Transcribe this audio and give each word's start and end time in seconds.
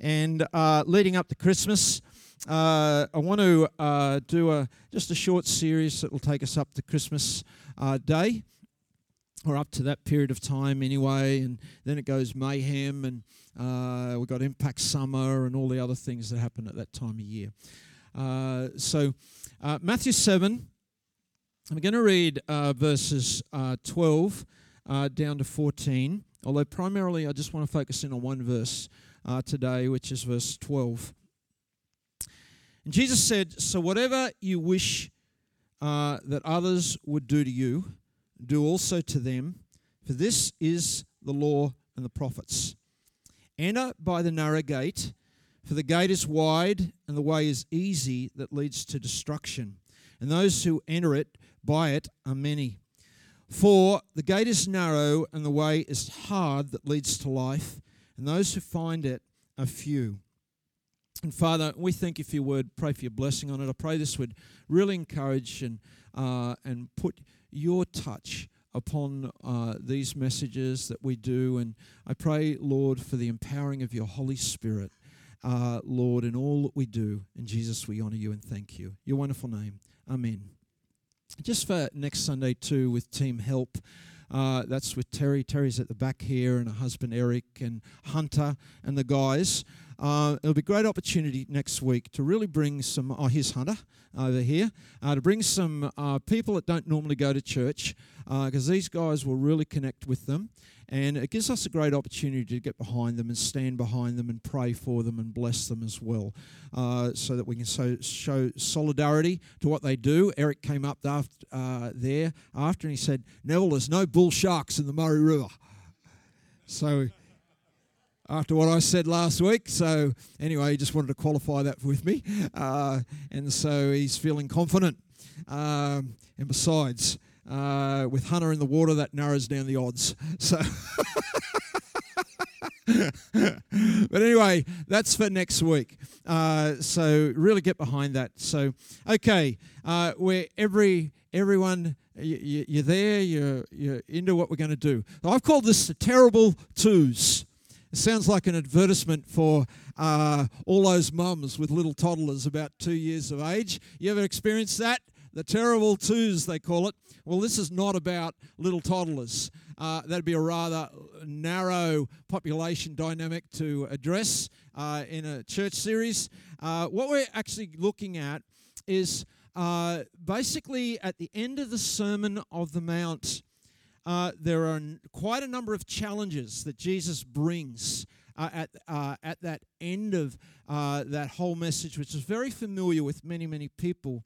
And 0.00 0.46
uh, 0.52 0.84
leading 0.86 1.16
up 1.16 1.28
to 1.28 1.34
Christmas, 1.34 2.00
uh, 2.48 3.06
I 3.12 3.18
want 3.18 3.40
to 3.40 3.68
uh, 3.80 4.20
do 4.28 4.52
a 4.52 4.68
just 4.92 5.10
a 5.10 5.14
short 5.14 5.44
series 5.44 6.02
that 6.02 6.12
will 6.12 6.20
take 6.20 6.42
us 6.44 6.56
up 6.56 6.72
to 6.74 6.82
Christmas 6.82 7.42
uh, 7.76 7.98
Day, 7.98 8.44
or 9.44 9.56
up 9.56 9.72
to 9.72 9.82
that 9.82 10.04
period 10.04 10.30
of 10.30 10.38
time 10.38 10.84
anyway. 10.84 11.40
And 11.40 11.58
then 11.84 11.98
it 11.98 12.04
goes 12.04 12.32
mayhem, 12.36 13.04
and 13.04 13.24
uh, 13.58 14.16
we've 14.18 14.28
got 14.28 14.40
Impact 14.40 14.78
Summer 14.78 15.46
and 15.46 15.56
all 15.56 15.68
the 15.68 15.80
other 15.80 15.96
things 15.96 16.30
that 16.30 16.38
happen 16.38 16.68
at 16.68 16.76
that 16.76 16.92
time 16.92 17.18
of 17.18 17.20
year. 17.20 17.50
Uh, 18.14 18.68
so, 18.76 19.14
Matthew 19.80 20.12
7, 20.12 20.64
I'm 21.72 21.78
going 21.78 21.92
to 21.92 22.02
read 22.02 22.40
verses 22.48 23.42
12 23.84 24.46
down 25.14 25.38
to 25.38 25.44
14, 25.44 26.24
although 26.46 26.64
primarily 26.64 27.26
I 27.26 27.32
just 27.32 27.52
want 27.52 27.66
to 27.66 27.72
focus 27.72 28.04
in 28.04 28.12
on 28.12 28.22
one 28.22 28.42
verse 28.44 28.88
today, 29.44 29.88
which 29.88 30.10
is 30.12 30.22
verse 30.22 30.56
12. 30.56 31.12
And 32.84 32.94
Jesus 32.94 33.22
said, 33.22 33.60
So 33.60 33.80
whatever 33.80 34.30
you 34.40 34.58
wish 34.58 35.10
uh, 35.80 36.18
that 36.24 36.44
others 36.44 36.96
would 37.04 37.26
do 37.26 37.44
to 37.44 37.50
you, 37.50 37.92
do 38.44 38.64
also 38.64 39.00
to 39.00 39.18
them, 39.18 39.60
for 40.06 40.12
this 40.12 40.52
is 40.60 41.04
the 41.22 41.32
law 41.32 41.74
and 41.96 42.04
the 42.04 42.10
prophets. 42.10 42.76
Enter 43.58 43.92
by 43.98 44.22
the 44.22 44.30
narrow 44.30 44.62
gate, 44.62 45.12
for 45.64 45.74
the 45.74 45.82
gate 45.82 46.10
is 46.10 46.26
wide 46.26 46.92
and 47.06 47.16
the 47.16 47.22
way 47.22 47.48
is 47.48 47.66
easy 47.70 48.30
that 48.36 48.52
leads 48.52 48.84
to 48.86 48.98
destruction, 48.98 49.76
and 50.20 50.30
those 50.30 50.64
who 50.64 50.80
enter 50.88 51.14
it 51.14 51.36
by 51.64 51.90
it 51.90 52.08
are 52.24 52.34
many. 52.34 52.78
For 53.50 54.00
the 54.14 54.22
gate 54.22 54.48
is 54.48 54.68
narrow 54.68 55.26
and 55.32 55.44
the 55.44 55.50
way 55.50 55.80
is 55.80 56.08
hard 56.08 56.70
that 56.72 56.86
leads 56.86 57.18
to 57.18 57.28
life, 57.28 57.80
and 58.18 58.28
those 58.28 58.52
who 58.52 58.60
find 58.60 59.06
it 59.06 59.22
are 59.56 59.66
few. 59.66 60.18
And 61.22 61.34
Father, 61.34 61.72
we 61.76 61.92
thank 61.92 62.18
you 62.18 62.24
for 62.24 62.36
your 62.36 62.44
word. 62.44 62.70
Pray 62.76 62.92
for 62.92 63.02
your 63.02 63.10
blessing 63.10 63.50
on 63.50 63.60
it. 63.60 63.68
I 63.68 63.72
pray 63.72 63.96
this 63.96 64.18
would 64.18 64.34
really 64.68 64.94
encourage 64.94 65.62
and 65.62 65.78
uh, 66.14 66.54
and 66.64 66.88
put 66.96 67.20
your 67.50 67.84
touch 67.84 68.48
upon 68.74 69.30
uh, 69.42 69.74
these 69.80 70.14
messages 70.14 70.88
that 70.88 71.02
we 71.02 71.16
do. 71.16 71.58
And 71.58 71.74
I 72.06 72.14
pray, 72.14 72.56
Lord, 72.60 73.00
for 73.00 73.16
the 73.16 73.28
empowering 73.28 73.82
of 73.82 73.94
your 73.94 74.06
Holy 74.06 74.36
Spirit, 74.36 74.92
uh, 75.42 75.80
Lord, 75.84 76.24
in 76.24 76.36
all 76.36 76.62
that 76.64 76.76
we 76.76 76.86
do. 76.86 77.22
In 77.36 77.46
Jesus, 77.46 77.88
we 77.88 78.00
honor 78.00 78.16
you 78.16 78.32
and 78.32 78.44
thank 78.44 78.78
you. 78.78 78.94
Your 79.04 79.16
wonderful 79.16 79.48
name. 79.48 79.80
Amen. 80.10 80.50
Just 81.42 81.66
for 81.66 81.88
next 81.92 82.20
Sunday, 82.20 82.54
too, 82.54 82.90
with 82.90 83.10
Team 83.10 83.38
Help. 83.38 83.78
Uh, 84.30 84.64
that's 84.66 84.96
with 84.96 85.10
Terry. 85.10 85.42
Terry's 85.42 85.80
at 85.80 85.88
the 85.88 85.94
back 85.94 86.22
here, 86.22 86.58
and 86.58 86.68
her 86.68 86.74
husband 86.74 87.14
Eric, 87.14 87.44
and 87.60 87.80
Hunter, 88.06 88.56
and 88.84 88.96
the 88.96 89.04
guys. 89.04 89.64
Uh, 89.98 90.36
it'll 90.42 90.54
be 90.54 90.60
a 90.60 90.62
great 90.62 90.86
opportunity 90.86 91.44
next 91.48 91.82
week 91.82 92.08
to 92.12 92.22
really 92.22 92.46
bring 92.46 92.82
some, 92.82 93.10
oh, 93.10 93.26
here's 93.26 93.50
Hunter 93.50 93.76
over 94.16 94.40
here, 94.40 94.70
uh, 95.02 95.14
to 95.16 95.20
bring 95.20 95.42
some 95.42 95.90
uh, 95.96 96.20
people 96.20 96.54
that 96.54 96.66
don't 96.66 96.86
normally 96.86 97.16
go 97.16 97.32
to 97.32 97.42
church, 97.42 97.96
because 98.24 98.68
uh, 98.68 98.72
these 98.72 98.88
guys 98.88 99.26
will 99.26 99.36
really 99.36 99.64
connect 99.64 100.06
with 100.06 100.26
them. 100.26 100.50
And 100.90 101.18
it 101.18 101.30
gives 101.30 101.50
us 101.50 101.66
a 101.66 101.68
great 101.68 101.92
opportunity 101.92 102.44
to 102.46 102.60
get 102.60 102.78
behind 102.78 103.18
them 103.18 103.28
and 103.28 103.36
stand 103.36 103.76
behind 103.76 104.16
them 104.16 104.30
and 104.30 104.42
pray 104.42 104.72
for 104.72 105.02
them 105.02 105.18
and 105.18 105.34
bless 105.34 105.68
them 105.68 105.82
as 105.82 106.00
well, 106.00 106.32
uh, 106.72 107.10
so 107.14 107.36
that 107.36 107.46
we 107.46 107.56
can 107.56 107.66
so, 107.66 107.96
show 108.00 108.50
solidarity 108.56 109.40
to 109.60 109.68
what 109.68 109.82
they 109.82 109.96
do. 109.96 110.32
Eric 110.38 110.62
came 110.62 110.84
up 110.84 110.98
after, 111.04 111.44
uh, 111.52 111.90
there 111.92 112.32
after 112.54 112.86
and 112.86 112.92
he 112.92 112.96
said, 112.96 113.24
Neville, 113.44 113.70
there's 113.70 113.90
no 113.90 114.06
bull 114.06 114.30
sharks 114.30 114.78
in 114.78 114.86
the 114.86 114.92
Murray 114.92 115.20
River. 115.20 115.48
So 116.64 117.08
after 118.28 118.54
what 118.54 118.68
I 118.68 118.78
said 118.78 119.06
last 119.06 119.40
week. 119.40 119.68
So, 119.68 120.12
anyway, 120.38 120.72
he 120.72 120.76
just 120.76 120.94
wanted 120.94 121.08
to 121.08 121.14
qualify 121.14 121.62
that 121.62 121.82
with 121.82 122.04
me. 122.04 122.22
Uh, 122.54 123.00
and 123.30 123.52
so 123.52 123.92
he's 123.92 124.16
feeling 124.16 124.48
confident. 124.48 124.98
Um, 125.46 126.14
and 126.36 126.46
besides, 126.46 127.18
uh, 127.48 128.06
with 128.10 128.28
Hunter 128.28 128.52
in 128.52 128.58
the 128.58 128.66
water, 128.66 128.94
that 128.94 129.14
narrows 129.14 129.48
down 129.48 129.66
the 129.66 129.76
odds. 129.76 130.14
So. 130.38 130.58
but 134.10 134.22
anyway, 134.22 134.64
that's 134.86 135.14
for 135.14 135.30
next 135.30 135.62
week. 135.62 135.98
Uh, 136.26 136.74
so 136.76 137.32
really 137.36 137.60
get 137.60 137.78
behind 137.78 138.14
that. 138.14 138.32
So 138.36 138.74
okay, 139.08 139.58
uh, 139.84 140.12
where 140.16 140.46
every 140.56 141.12
everyone 141.32 141.96
you, 142.16 142.80
are 142.80 142.82
there, 142.82 143.20
you're 143.20 143.64
you're 143.70 144.02
into 144.08 144.34
what 144.34 144.50
we're 144.50 144.56
going 144.56 144.70
to 144.70 144.76
do. 144.76 145.04
I've 145.24 145.42
called 145.42 145.64
this 145.64 145.86
the 145.86 145.94
terrible 145.94 146.54
twos. 146.74 147.46
It 147.90 147.96
sounds 147.96 148.28
like 148.28 148.46
an 148.46 148.54
advertisement 148.54 149.26
for 149.26 149.64
uh, 149.96 150.46
all 150.66 150.82
those 150.82 151.10
mums 151.10 151.58
with 151.58 151.70
little 151.70 151.94
toddlers 151.94 152.44
about 152.44 152.72
two 152.78 152.92
years 152.92 153.32
of 153.32 153.40
age. 153.40 153.80
You 153.98 154.10
ever 154.10 154.22
experienced 154.22 154.76
that? 154.78 155.00
The 155.32 155.42
terrible 155.42 155.96
twos, 155.96 156.44
they 156.44 156.58
call 156.58 156.88
it. 156.88 156.94
Well, 157.24 157.40
this 157.40 157.56
is 157.56 157.70
not 157.70 157.96
about 157.96 158.34
little 158.58 158.82
toddlers. 158.82 159.50
Uh, 159.78 160.02
that'd 160.04 160.26
be 160.26 160.34
a 160.34 160.40
rather 160.40 160.90
narrow 161.24 162.08
population 162.28 162.94
dynamic 162.94 163.48
to 163.52 163.88
address 163.90 164.50
uh, 164.74 165.04
in 165.08 165.24
a 165.24 165.42
church 165.44 165.72
series. 165.72 166.28
Uh, 166.60 166.88
what 166.88 167.08
we're 167.08 167.26
actually 167.32 167.70
looking 167.78 168.18
at 168.18 168.42
is 168.86 169.24
uh, 169.56 170.00
basically 170.22 171.00
at 171.00 171.16
the 171.16 171.30
end 171.34 171.58
of 171.58 171.70
the 171.70 171.78
Sermon 171.78 172.42
of 172.52 172.72
the 172.72 172.82
Mount 172.82 173.42
uh, 174.08 174.32
there 174.40 174.64
are 174.64 174.80
quite 175.12 175.42
a 175.42 175.46
number 175.46 175.74
of 175.74 175.86
challenges 175.86 176.64
that 176.64 176.78
Jesus 176.78 177.22
brings 177.22 178.06
uh, 178.38 178.48
at, 178.54 178.70
uh, 178.88 179.16
at 179.22 179.38
that 179.42 179.60
end 179.82 180.14
of 180.14 180.38
uh, 180.66 181.04
that 181.08 181.28
whole 181.28 181.54
message, 181.54 181.98
which 181.98 182.14
is 182.14 182.22
very 182.22 182.48
familiar 182.48 183.02
with 183.02 183.22
many, 183.22 183.46
many 183.46 183.68
people. 183.68 184.24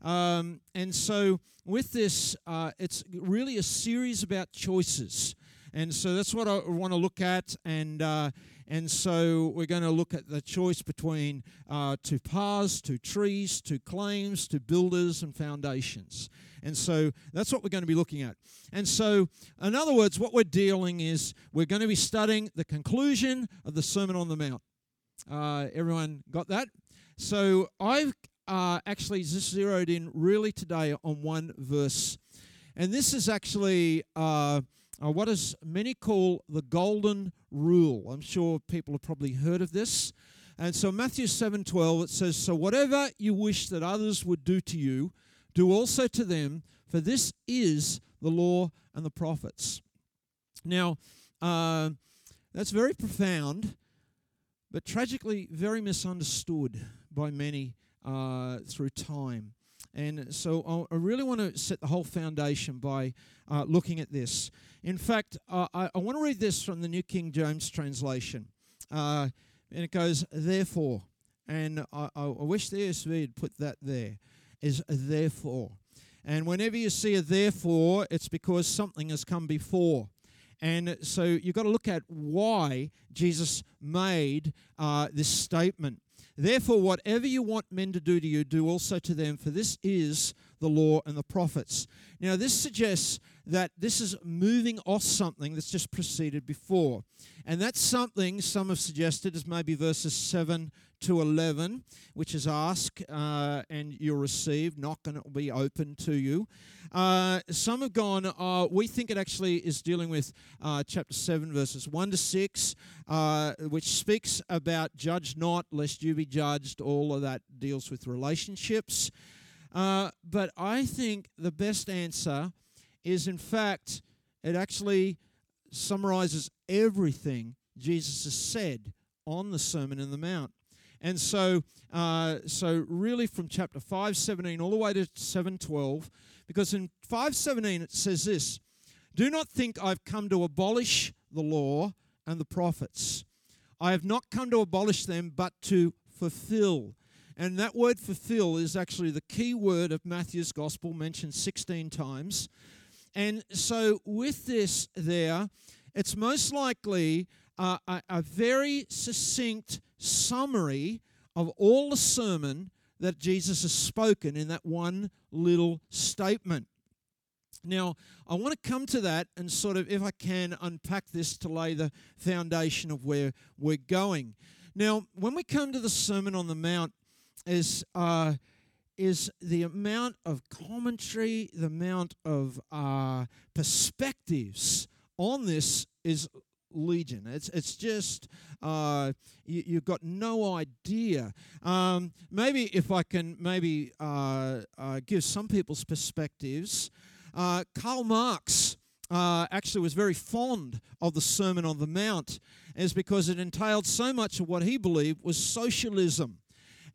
Um, 0.00 0.60
and 0.76 0.94
so, 0.94 1.40
with 1.64 1.90
this, 1.90 2.36
uh, 2.46 2.70
it's 2.78 3.02
really 3.12 3.56
a 3.56 3.64
series 3.64 4.22
about 4.22 4.52
choices. 4.52 5.34
And 5.72 5.92
so 5.92 6.14
that's 6.14 6.32
what 6.32 6.46
I 6.46 6.60
want 6.64 6.92
to 6.92 6.96
look 6.96 7.20
at. 7.20 7.56
And, 7.64 8.00
uh, 8.00 8.30
and 8.68 8.88
so 8.88 9.48
we're 9.56 9.66
going 9.66 9.82
to 9.82 9.90
look 9.90 10.14
at 10.14 10.28
the 10.28 10.40
choice 10.40 10.82
between 10.82 11.42
uh, 11.68 11.96
two 12.00 12.20
paths, 12.20 12.80
two 12.80 12.98
trees, 12.98 13.60
two 13.60 13.80
claims, 13.80 14.46
two 14.46 14.60
builders, 14.60 15.24
and 15.24 15.34
foundations. 15.34 16.30
And 16.66 16.76
so 16.76 17.12
that's 17.32 17.52
what 17.52 17.62
we're 17.62 17.70
going 17.70 17.84
to 17.84 17.86
be 17.86 17.94
looking 17.94 18.22
at. 18.22 18.34
And 18.72 18.88
so, 18.88 19.28
in 19.62 19.76
other 19.76 19.92
words, 19.92 20.18
what 20.18 20.34
we're 20.34 20.42
dealing 20.42 20.98
is 20.98 21.32
we're 21.52 21.64
going 21.64 21.80
to 21.80 21.86
be 21.86 21.94
studying 21.94 22.50
the 22.56 22.64
conclusion 22.64 23.46
of 23.64 23.74
the 23.74 23.82
Sermon 23.82 24.16
on 24.16 24.26
the 24.26 24.36
Mount. 24.36 24.60
Uh, 25.30 25.68
everyone 25.72 26.24
got 26.28 26.48
that? 26.48 26.66
So 27.18 27.68
I've 27.78 28.12
uh, 28.48 28.80
actually 28.84 29.20
just 29.20 29.50
zeroed 29.50 29.88
in 29.88 30.10
really 30.12 30.50
today 30.50 30.96
on 31.04 31.22
one 31.22 31.54
verse. 31.56 32.18
And 32.74 32.92
this 32.92 33.14
is 33.14 33.28
actually 33.28 34.02
uh, 34.16 34.62
uh, 35.00 35.10
what 35.12 35.28
is 35.28 35.54
many 35.64 35.94
call 35.94 36.42
the 36.48 36.62
golden 36.62 37.32
rule. 37.52 38.10
I'm 38.10 38.20
sure 38.20 38.58
people 38.68 38.92
have 38.94 39.02
probably 39.02 39.34
heard 39.34 39.62
of 39.62 39.70
this. 39.70 40.12
And 40.58 40.74
so 40.74 40.90
Matthew 40.90 41.26
7:12 41.28 42.04
it 42.04 42.10
says, 42.10 42.36
"So 42.36 42.56
whatever 42.56 43.08
you 43.18 43.34
wish 43.34 43.68
that 43.68 43.84
others 43.84 44.24
would 44.24 44.42
do 44.42 44.60
to 44.62 44.76
you, 44.76 45.12
do 45.56 45.72
also 45.72 46.06
to 46.06 46.22
them, 46.22 46.62
for 46.86 47.00
this 47.00 47.32
is 47.48 48.00
the 48.20 48.28
law 48.28 48.70
and 48.94 49.04
the 49.04 49.10
prophets. 49.10 49.80
Now, 50.64 50.98
uh, 51.40 51.90
that's 52.52 52.70
very 52.70 52.92
profound, 52.94 53.74
but 54.70 54.84
tragically 54.84 55.48
very 55.50 55.80
misunderstood 55.80 56.78
by 57.10 57.30
many 57.30 57.74
uh, 58.04 58.58
through 58.68 58.90
time. 58.90 59.54
And 59.94 60.34
so 60.34 60.86
I 60.90 60.94
really 60.94 61.22
want 61.22 61.40
to 61.40 61.58
set 61.58 61.80
the 61.80 61.86
whole 61.86 62.04
foundation 62.04 62.76
by 62.76 63.14
uh, 63.50 63.64
looking 63.66 63.98
at 63.98 64.12
this. 64.12 64.50
In 64.82 64.98
fact, 64.98 65.38
uh, 65.50 65.68
I, 65.72 65.88
I, 65.94 65.98
want 65.98 66.18
to 66.18 66.22
read 66.22 66.38
this 66.38 66.62
from 66.62 66.82
the 66.82 66.88
New 66.88 67.02
King 67.02 67.32
James 67.32 67.70
translation. 67.70 68.48
Uh, 68.90 69.28
and 69.72 69.84
it 69.84 69.90
goes, 69.90 70.26
therefore. 70.30 71.02
And 71.48 71.86
I, 71.94 72.10
I 72.14 72.26
wish 72.26 72.68
the 72.68 72.90
ESV 72.90 73.20
had 73.22 73.36
put 73.36 73.56
that 73.56 73.76
there 73.80 74.18
is 74.60 74.82
therefore. 74.88 75.72
And 76.24 76.46
whenever 76.46 76.76
you 76.76 76.90
see 76.90 77.14
a 77.14 77.22
therefore, 77.22 78.06
it's 78.10 78.28
because 78.28 78.66
something 78.66 79.10
has 79.10 79.24
come 79.24 79.46
before. 79.46 80.08
And 80.60 80.96
so 81.02 81.22
you've 81.22 81.54
got 81.54 81.64
to 81.64 81.68
look 81.68 81.88
at 81.88 82.02
why 82.08 82.90
Jesus 83.12 83.62
made 83.80 84.52
uh, 84.78 85.08
this 85.12 85.28
statement. 85.28 86.00
Therefore, 86.36 86.80
whatever 86.80 87.26
you 87.26 87.42
want 87.42 87.66
men 87.70 87.92
to 87.92 88.00
do 88.00 88.20
to 88.20 88.26
you, 88.26 88.44
do 88.44 88.68
also 88.68 88.98
to 88.98 89.14
them, 89.14 89.38
for 89.38 89.50
this 89.50 89.78
is 89.82 90.34
the 90.60 90.68
law 90.68 91.00
and 91.06 91.16
the 91.16 91.22
prophets. 91.22 91.86
Now, 92.20 92.36
this 92.36 92.52
suggests 92.52 93.20
that 93.46 93.70
this 93.78 94.00
is 94.00 94.16
moving 94.22 94.78
off 94.84 95.02
something 95.02 95.54
that's 95.54 95.70
just 95.70 95.90
preceded 95.90 96.46
before. 96.46 97.04
And 97.46 97.60
that's 97.60 97.80
something 97.80 98.40
some 98.40 98.68
have 98.68 98.80
suggested 98.80 99.36
is 99.36 99.46
maybe 99.46 99.74
verses 99.74 100.14
7 100.14 100.72
to 101.00 101.20
11, 101.20 101.84
which 102.14 102.34
is 102.34 102.46
ask 102.46 103.00
uh, 103.08 103.62
and 103.70 103.96
you'll 104.00 104.16
receive, 104.16 104.78
knock 104.78 105.00
and 105.06 105.16
it 105.16 105.24
will 105.24 105.30
be 105.30 105.50
open 105.50 105.94
to 105.96 106.12
you. 106.12 106.46
Uh, 106.92 107.40
some 107.50 107.82
have 107.82 107.92
gone, 107.92 108.26
uh, 108.26 108.66
we 108.70 108.86
think 108.86 109.10
it 109.10 109.18
actually 109.18 109.56
is 109.56 109.82
dealing 109.82 110.08
with 110.08 110.32
uh, 110.62 110.82
chapter 110.86 111.12
7, 111.12 111.52
verses 111.52 111.88
1 111.88 112.10
to 112.10 112.16
6, 112.16 112.74
uh, 113.08 113.52
which 113.68 113.88
speaks 113.88 114.40
about 114.48 114.94
judge 114.96 115.36
not, 115.36 115.66
lest 115.70 116.02
you 116.02 116.14
be 116.14 116.26
judged. 116.26 116.80
All 116.80 117.12
of 117.12 117.22
that 117.22 117.42
deals 117.58 117.90
with 117.90 118.06
relationships. 118.06 119.10
Uh, 119.74 120.10
but 120.28 120.50
I 120.56 120.86
think 120.86 121.28
the 121.36 121.52
best 121.52 121.90
answer 121.90 122.52
is, 123.04 123.28
in 123.28 123.38
fact, 123.38 124.02
it 124.42 124.56
actually 124.56 125.18
summarizes 125.70 126.50
everything 126.68 127.56
Jesus 127.76 128.24
has 128.24 128.34
said 128.34 128.92
on 129.26 129.50
the 129.50 129.58
Sermon 129.58 129.98
in 129.98 130.10
the 130.10 130.18
Mount. 130.18 130.52
And 131.00 131.20
so, 131.20 131.62
uh, 131.92 132.38
so 132.46 132.84
really 132.88 133.26
from 133.26 133.48
chapter 133.48 133.80
5:17 133.80 134.60
all 134.60 134.70
the 134.70 134.76
way 134.76 134.92
to 134.92 135.06
7:12, 135.14 136.10
because 136.46 136.74
in 136.74 136.90
5:17 137.00 137.82
it 137.82 137.92
says 137.92 138.24
this: 138.24 138.60
"Do 139.14 139.30
not 139.30 139.48
think 139.48 139.82
I've 139.82 140.04
come 140.04 140.28
to 140.30 140.44
abolish 140.44 141.12
the 141.30 141.42
law 141.42 141.94
and 142.26 142.40
the 142.40 142.44
prophets. 142.44 143.24
I 143.80 143.92
have 143.92 144.04
not 144.04 144.30
come 144.30 144.50
to 144.50 144.60
abolish 144.60 145.06
them, 145.06 145.30
but 145.34 145.52
to 145.62 145.94
fulfill." 146.08 146.94
And 147.36 147.58
that 147.58 147.76
word 147.76 148.00
fulfill 148.00 148.56
is 148.56 148.76
actually 148.76 149.10
the 149.10 149.20
key 149.20 149.52
word 149.52 149.92
of 149.92 150.06
Matthew's 150.06 150.52
gospel, 150.52 150.94
mentioned 150.94 151.34
16 151.34 151.90
times. 151.90 152.48
And 153.14 153.44
so, 153.50 154.00
with 154.04 154.46
this, 154.46 154.88
there, 154.94 155.48
it's 155.94 156.16
most 156.16 156.52
likely 156.52 157.28
uh, 157.58 157.78
a, 157.86 158.02
a 158.08 158.22
very 158.22 158.86
succinct 158.88 159.80
summary 159.98 161.02
of 161.34 161.48
all 161.56 161.90
the 161.90 161.96
sermon 161.96 162.70
that 163.00 163.18
Jesus 163.18 163.62
has 163.62 163.72
spoken 163.72 164.36
in 164.36 164.48
that 164.48 164.64
one 164.64 165.10
little 165.30 165.80
statement. 165.90 166.66
Now, 167.62 167.96
I 168.26 168.34
want 168.34 168.60
to 168.60 168.68
come 168.68 168.86
to 168.86 169.00
that 169.02 169.28
and 169.36 169.50
sort 169.50 169.76
of, 169.76 169.90
if 169.90 170.02
I 170.02 170.12
can, 170.12 170.56
unpack 170.60 171.10
this 171.10 171.36
to 171.38 171.48
lay 171.48 171.74
the 171.74 171.90
foundation 172.16 172.90
of 172.90 173.04
where 173.04 173.32
we're 173.58 173.76
going. 173.76 174.34
Now, 174.74 175.06
when 175.14 175.34
we 175.34 175.42
come 175.42 175.72
to 175.72 175.80
the 175.80 175.90
Sermon 175.90 176.34
on 176.34 176.46
the 176.46 176.54
Mount, 176.54 176.92
is 177.46 177.84
uh, 177.94 178.34
is 178.96 179.30
the 179.40 179.62
amount 179.62 180.16
of 180.24 180.42
commentary, 180.48 181.50
the 181.52 181.66
amount 181.66 182.14
of 182.24 182.60
uh, 182.72 183.26
perspectives 183.54 184.88
on 185.18 185.44
this 185.44 185.86
is 186.02 186.28
legion. 186.72 187.24
It's 187.26 187.48
it's 187.50 187.76
just 187.76 188.28
uh, 188.62 189.12
you, 189.44 189.74
have 189.74 189.84
got 189.84 190.02
no 190.02 190.54
idea. 190.54 191.32
Um, 191.62 192.12
maybe 192.30 192.64
if 192.76 192.90
I 192.90 193.02
can 193.02 193.36
maybe 193.38 193.92
uh, 194.00 194.60
uh, 194.78 195.00
give 195.04 195.24
some 195.24 195.48
people's 195.48 195.84
perspectives. 195.84 196.90
Uh, 197.34 197.64
Karl 197.74 198.02
Marx 198.02 198.76
uh, 199.10 199.46
actually 199.50 199.82
was 199.82 199.92
very 199.92 200.14
fond 200.14 200.80
of 201.00 201.14
the 201.14 201.20
Sermon 201.20 201.64
on 201.64 201.78
the 201.78 201.86
Mount, 201.86 202.40
is 202.74 202.92
because 202.92 203.28
it 203.28 203.38
entailed 203.38 203.86
so 203.86 204.12
much 204.12 204.40
of 204.40 204.48
what 204.48 204.62
he 204.62 204.78
believed 204.78 205.22
was 205.22 205.36
socialism. 205.36 206.38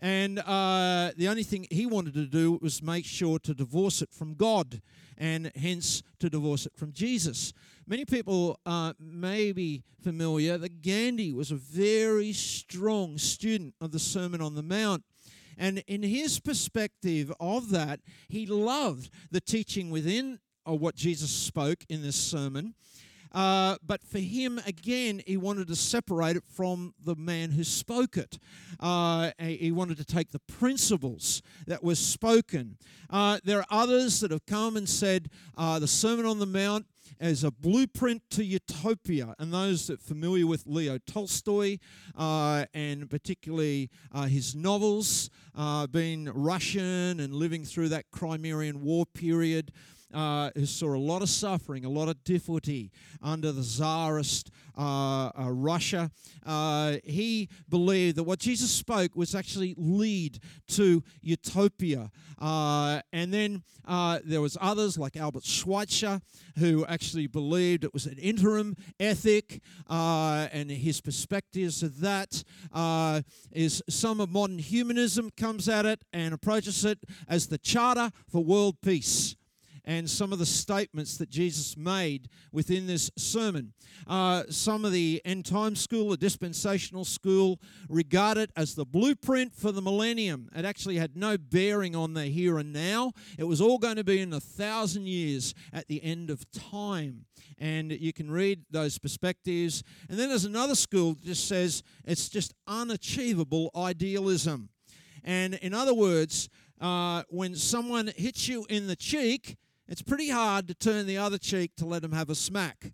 And 0.01 0.39
uh, 0.39 1.11
the 1.15 1.27
only 1.27 1.43
thing 1.43 1.67
he 1.69 1.85
wanted 1.85 2.15
to 2.15 2.25
do 2.25 2.57
was 2.61 2.81
make 2.81 3.05
sure 3.05 3.37
to 3.39 3.53
divorce 3.53 4.01
it 4.01 4.11
from 4.11 4.33
God 4.33 4.81
and 5.15 5.51
hence 5.55 6.01
to 6.19 6.29
divorce 6.29 6.65
it 6.65 6.75
from 6.75 6.91
Jesus. 6.91 7.53
Many 7.85 8.05
people 8.05 8.59
uh, 8.65 8.93
may 8.99 9.51
be 9.51 9.83
familiar 10.01 10.57
that 10.57 10.81
Gandhi 10.81 11.31
was 11.31 11.51
a 11.51 11.55
very 11.55 12.33
strong 12.33 13.19
student 13.19 13.75
of 13.79 13.91
the 13.91 13.99
Sermon 13.99 14.41
on 14.41 14.55
the 14.55 14.63
Mount. 14.63 15.03
And 15.57 15.83
in 15.87 16.01
his 16.01 16.39
perspective 16.39 17.31
of 17.39 17.69
that, 17.69 17.99
he 18.27 18.47
loved 18.47 19.11
the 19.29 19.41
teaching 19.41 19.91
within 19.91 20.39
of 20.65 20.79
what 20.79 20.95
Jesus 20.95 21.29
spoke 21.29 21.85
in 21.89 22.01
this 22.01 22.15
sermon. 22.15 22.73
Uh, 23.31 23.77
but 23.85 24.03
for 24.03 24.19
him, 24.19 24.59
again, 24.65 25.21
he 25.25 25.37
wanted 25.37 25.67
to 25.67 25.75
separate 25.75 26.35
it 26.35 26.43
from 26.53 26.93
the 27.03 27.15
man 27.15 27.51
who 27.51 27.63
spoke 27.63 28.17
it. 28.17 28.37
Uh, 28.79 29.31
he 29.39 29.71
wanted 29.71 29.97
to 29.97 30.05
take 30.05 30.31
the 30.31 30.39
principles 30.39 31.41
that 31.67 31.83
were 31.83 31.95
spoken. 31.95 32.77
Uh, 33.09 33.39
there 33.43 33.59
are 33.59 33.65
others 33.69 34.19
that 34.19 34.31
have 34.31 34.45
come 34.45 34.75
and 34.75 34.87
said 34.87 35.29
uh, 35.57 35.79
the 35.79 35.87
Sermon 35.87 36.25
on 36.25 36.39
the 36.39 36.45
Mount 36.45 36.85
as 37.19 37.43
a 37.43 37.51
blueprint 37.51 38.23
to 38.31 38.43
utopia. 38.43 39.35
And 39.37 39.53
those 39.53 39.87
that 39.87 39.99
are 39.99 40.03
familiar 40.03 40.47
with 40.47 40.65
Leo 40.65 40.97
Tolstoy 40.97 41.77
uh, 42.17 42.65
and 42.73 43.09
particularly 43.09 43.89
uh, 44.11 44.23
his 44.23 44.55
novels, 44.55 45.29
uh, 45.55 45.87
being 45.87 46.25
Russian 46.25 47.19
and 47.19 47.33
living 47.33 47.63
through 47.63 47.89
that 47.89 48.09
Crimean 48.11 48.81
War 48.81 49.05
period, 49.05 49.71
uh, 50.13 50.51
who 50.55 50.65
saw 50.65 50.95
a 50.95 50.97
lot 50.97 51.21
of 51.21 51.29
suffering, 51.29 51.85
a 51.85 51.89
lot 51.89 52.07
of 52.09 52.23
difficulty 52.23 52.91
under 53.21 53.51
the 53.51 53.61
Tsarist 53.61 54.51
uh, 54.77 55.31
uh, 55.37 55.51
Russia. 55.51 56.09
Uh, 56.45 56.97
he 57.03 57.49
believed 57.69 58.17
that 58.17 58.23
what 58.23 58.39
Jesus 58.39 58.71
spoke 58.71 59.15
was 59.15 59.35
actually 59.35 59.75
lead 59.77 60.39
to 60.67 61.03
utopia. 61.21 62.09
Uh, 62.39 63.01
and 63.13 63.33
then 63.33 63.63
there 64.23 64.41
was 64.41 64.57
others 64.59 64.97
like 64.97 65.15
Albert 65.17 65.43
Schweitzer 65.43 66.21
who 66.57 66.85
actually 66.85 67.27
believed 67.27 67.83
it 67.83 67.93
was 67.93 68.05
an 68.05 68.17
interim 68.17 68.75
ethic, 68.99 69.61
and 69.89 70.71
his 70.71 71.01
perspectives 71.01 71.83
of 71.83 71.99
that 71.99 72.43
is 73.51 73.83
some 73.89 74.19
of 74.19 74.29
modern 74.29 74.59
humanism 74.59 75.31
comes 75.37 75.67
at 75.69 75.85
it 75.85 76.03
and 76.13 76.33
approaches 76.33 76.85
it 76.85 76.99
as 77.27 77.47
the 77.47 77.57
charter 77.57 78.11
for 78.29 78.43
world 78.43 78.81
peace 78.81 79.35
and 79.85 80.09
some 80.09 80.31
of 80.31 80.39
the 80.39 80.45
statements 80.45 81.17
that 81.17 81.29
Jesus 81.29 81.75
made 81.75 82.29
within 82.51 82.87
this 82.87 83.11
sermon. 83.17 83.73
Uh, 84.07 84.43
some 84.49 84.85
of 84.85 84.91
the 84.91 85.21
end 85.25 85.45
time 85.45 85.75
school, 85.75 86.09
the 86.09 86.17
dispensational 86.17 87.05
school, 87.05 87.59
regard 87.89 88.37
it 88.37 88.51
as 88.55 88.75
the 88.75 88.85
blueprint 88.85 89.53
for 89.55 89.71
the 89.71 89.81
millennium. 89.81 90.49
It 90.55 90.65
actually 90.65 90.97
had 90.97 91.15
no 91.15 91.37
bearing 91.37 91.95
on 91.95 92.13
the 92.13 92.25
here 92.25 92.57
and 92.57 92.73
now. 92.73 93.13
It 93.37 93.45
was 93.45 93.61
all 93.61 93.77
going 93.77 93.95
to 93.95 94.03
be 94.03 94.19
in 94.19 94.33
a 94.33 94.39
thousand 94.39 95.07
years 95.07 95.53
at 95.73 95.87
the 95.87 96.03
end 96.03 96.29
of 96.29 96.49
time. 96.51 97.25
And 97.57 97.91
you 97.91 98.11
can 98.11 98.31
read 98.31 98.65
those 98.71 98.97
perspectives. 98.97 99.83
And 100.09 100.17
then 100.17 100.29
there's 100.29 100.45
another 100.45 100.75
school 100.75 101.13
that 101.13 101.23
just 101.23 101.47
says 101.47 101.83
it's 102.05 102.29
just 102.29 102.53
unachievable 102.67 103.69
idealism. 103.75 104.69
And 105.23 105.55
in 105.55 105.73
other 105.73 105.93
words, 105.93 106.49
uh, 106.79 107.23
when 107.29 107.55
someone 107.55 108.11
hits 108.15 108.47
you 108.47 108.65
in 108.67 108.87
the 108.87 108.95
cheek, 108.95 109.57
it's 109.91 110.01
pretty 110.01 110.29
hard 110.29 110.69
to 110.69 110.73
turn 110.73 111.05
the 111.05 111.17
other 111.17 111.37
cheek 111.37 111.75
to 111.75 111.85
let 111.85 112.01
them 112.01 112.13
have 112.13 112.29
a 112.29 112.35
smack. 112.35 112.93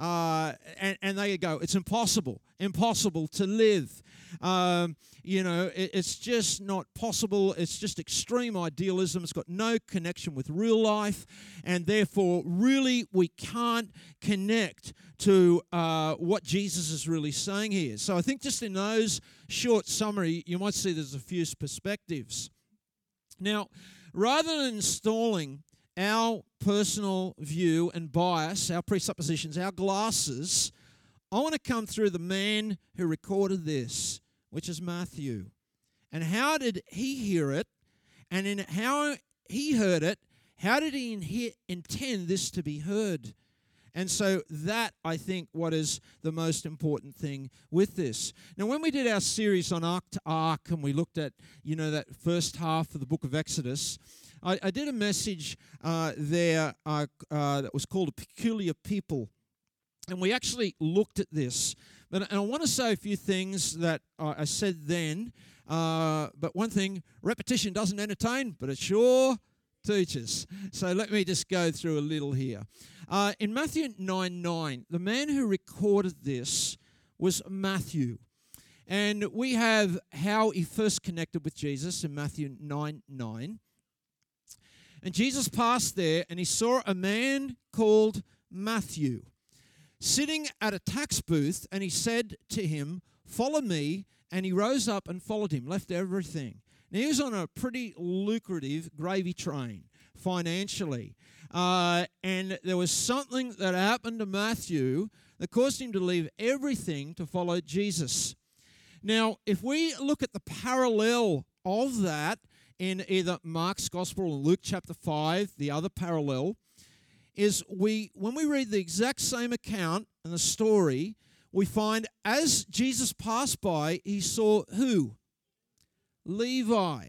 Uh, 0.00 0.54
and, 0.80 0.96
and 1.02 1.18
there 1.18 1.26
you 1.26 1.36
go. 1.36 1.58
It's 1.58 1.74
impossible, 1.74 2.40
impossible 2.58 3.28
to 3.28 3.46
live. 3.46 4.02
Um, 4.40 4.96
you 5.22 5.42
know, 5.42 5.70
it, 5.76 5.90
it's 5.92 6.18
just 6.18 6.62
not 6.62 6.86
possible. 6.94 7.52
It's 7.52 7.78
just 7.78 7.98
extreme 7.98 8.56
idealism. 8.56 9.22
It's 9.22 9.34
got 9.34 9.46
no 9.46 9.76
connection 9.86 10.34
with 10.34 10.48
real 10.48 10.80
life. 10.80 11.26
And 11.64 11.84
therefore, 11.84 12.42
really, 12.46 13.04
we 13.12 13.28
can't 13.28 13.90
connect 14.22 14.94
to 15.18 15.60
uh, 15.70 16.14
what 16.14 16.42
Jesus 16.42 16.90
is 16.90 17.06
really 17.06 17.30
saying 17.30 17.72
here. 17.72 17.98
So 17.98 18.16
I 18.16 18.22
think 18.22 18.40
just 18.40 18.62
in 18.62 18.72
those 18.72 19.20
short 19.50 19.86
summary, 19.86 20.42
you 20.46 20.58
might 20.58 20.74
see 20.74 20.94
there's 20.94 21.14
a 21.14 21.20
few 21.20 21.44
perspectives. 21.60 22.48
Now, 23.38 23.68
rather 24.14 24.56
than 24.64 24.76
installing 24.76 25.62
our 25.96 26.42
personal 26.60 27.34
view 27.38 27.90
and 27.94 28.10
bias, 28.10 28.70
our 28.70 28.82
presuppositions, 28.82 29.58
our 29.58 29.72
glasses, 29.72 30.72
I 31.30 31.36
want 31.36 31.54
to 31.54 31.58
come 31.58 31.86
through 31.86 32.10
the 32.10 32.18
man 32.18 32.78
who 32.96 33.06
recorded 33.06 33.64
this, 33.64 34.20
which 34.50 34.68
is 34.68 34.82
Matthew. 34.82 35.46
And 36.12 36.22
how 36.22 36.58
did 36.58 36.82
he 36.88 37.16
hear 37.16 37.52
it? 37.52 37.66
And 38.30 38.46
in 38.46 38.58
how 38.58 39.16
he 39.48 39.76
heard 39.76 40.02
it, 40.02 40.18
how 40.58 40.78
did 40.78 40.94
he 40.94 41.14
in- 41.14 41.52
intend 41.68 42.28
this 42.28 42.50
to 42.50 42.62
be 42.62 42.80
heard? 42.80 43.34
And 43.94 44.10
so 44.10 44.42
that 44.48 44.94
I 45.04 45.16
think 45.16 45.48
what 45.52 45.74
is 45.74 46.00
the 46.22 46.32
most 46.32 46.64
important 46.64 47.14
thing 47.14 47.50
with 47.70 47.96
this. 47.96 48.32
Now 48.56 48.66
when 48.66 48.80
we 48.80 48.90
did 48.90 49.06
our 49.06 49.20
series 49.20 49.70
on 49.72 49.84
ark 49.84 50.04
to 50.12 50.20
ark 50.24 50.60
and 50.68 50.82
we 50.82 50.92
looked 50.92 51.18
at, 51.18 51.32
you 51.62 51.76
know, 51.76 51.90
that 51.90 52.14
first 52.16 52.56
half 52.56 52.94
of 52.94 53.00
the 53.00 53.06
book 53.06 53.24
of 53.24 53.34
Exodus, 53.34 53.98
I, 54.42 54.58
I 54.62 54.70
did 54.70 54.88
a 54.88 54.92
message 54.92 55.56
uh, 55.84 56.12
there 56.16 56.74
uh, 56.84 57.06
uh, 57.30 57.62
that 57.62 57.72
was 57.72 57.86
called 57.86 58.08
A 58.08 58.12
Peculiar 58.12 58.74
People. 58.74 59.28
And 60.08 60.20
we 60.20 60.32
actually 60.32 60.74
looked 60.80 61.20
at 61.20 61.28
this. 61.30 61.76
But, 62.10 62.22
and 62.22 62.38
I 62.38 62.40
want 62.40 62.62
to 62.62 62.68
say 62.68 62.92
a 62.92 62.96
few 62.96 63.16
things 63.16 63.78
that 63.78 64.02
I 64.18 64.44
said 64.44 64.86
then. 64.86 65.32
Uh, 65.68 66.28
but 66.38 66.56
one 66.56 66.70
thing 66.70 67.02
repetition 67.22 67.72
doesn't 67.72 68.00
entertain, 68.00 68.56
but 68.58 68.68
it 68.68 68.78
sure 68.78 69.36
teaches. 69.86 70.46
So 70.72 70.92
let 70.92 71.10
me 71.10 71.24
just 71.24 71.48
go 71.48 71.70
through 71.70 71.98
a 71.98 72.00
little 72.00 72.32
here. 72.32 72.62
Uh, 73.08 73.32
in 73.38 73.54
Matthew 73.54 73.90
9 73.96 74.42
9, 74.42 74.86
the 74.90 74.98
man 74.98 75.28
who 75.28 75.46
recorded 75.46 76.14
this 76.22 76.76
was 77.18 77.42
Matthew. 77.48 78.18
And 78.88 79.24
we 79.32 79.54
have 79.54 79.98
how 80.12 80.50
he 80.50 80.64
first 80.64 81.02
connected 81.02 81.44
with 81.44 81.54
Jesus 81.54 82.04
in 82.04 82.14
Matthew 82.14 82.56
9 82.60 83.02
9. 83.08 83.58
And 85.02 85.12
Jesus 85.12 85.48
passed 85.48 85.96
there 85.96 86.24
and 86.30 86.38
he 86.38 86.44
saw 86.44 86.80
a 86.86 86.94
man 86.94 87.56
called 87.72 88.22
Matthew 88.50 89.22
sitting 90.00 90.48
at 90.60 90.74
a 90.74 90.78
tax 90.78 91.20
booth 91.20 91.66
and 91.70 91.82
he 91.82 91.88
said 91.88 92.36
to 92.50 92.66
him, 92.66 93.02
Follow 93.24 93.60
me. 93.60 94.06
And 94.30 94.46
he 94.46 94.52
rose 94.52 94.88
up 94.88 95.08
and 95.08 95.22
followed 95.22 95.52
him, 95.52 95.66
left 95.66 95.90
everything. 95.90 96.62
Now, 96.90 97.00
he 97.00 97.06
was 97.06 97.20
on 97.20 97.34
a 97.34 97.46
pretty 97.46 97.92
lucrative 97.98 98.88
gravy 98.96 99.34
train 99.34 99.84
financially. 100.16 101.16
Uh, 101.50 102.06
and 102.22 102.58
there 102.64 102.78
was 102.78 102.90
something 102.90 103.52
that 103.58 103.74
happened 103.74 104.20
to 104.20 104.26
Matthew 104.26 105.08
that 105.38 105.50
caused 105.50 105.82
him 105.82 105.92
to 105.92 106.00
leave 106.00 106.30
everything 106.38 107.14
to 107.14 107.26
follow 107.26 107.60
Jesus. 107.60 108.34
Now, 109.02 109.36
if 109.44 109.62
we 109.62 109.94
look 109.96 110.22
at 110.22 110.32
the 110.32 110.40
parallel 110.40 111.44
of 111.64 112.00
that 112.00 112.38
in 112.82 113.04
either 113.06 113.38
Mark's 113.44 113.88
Gospel 113.88 114.24
or 114.24 114.30
Luke 114.30 114.58
chapter 114.60 114.92
5, 114.92 115.52
the 115.56 115.70
other 115.70 115.88
parallel, 115.88 116.56
is 117.36 117.62
we 117.70 118.10
when 118.16 118.34
we 118.34 118.44
read 118.44 118.72
the 118.72 118.80
exact 118.80 119.20
same 119.20 119.52
account 119.52 120.08
and 120.24 120.34
the 120.34 120.38
story, 120.38 121.14
we 121.52 121.64
find 121.64 122.08
as 122.24 122.64
Jesus 122.64 123.12
passed 123.12 123.60
by, 123.60 124.00
he 124.04 124.20
saw 124.20 124.64
who? 124.74 125.14
Levi. 126.24 127.04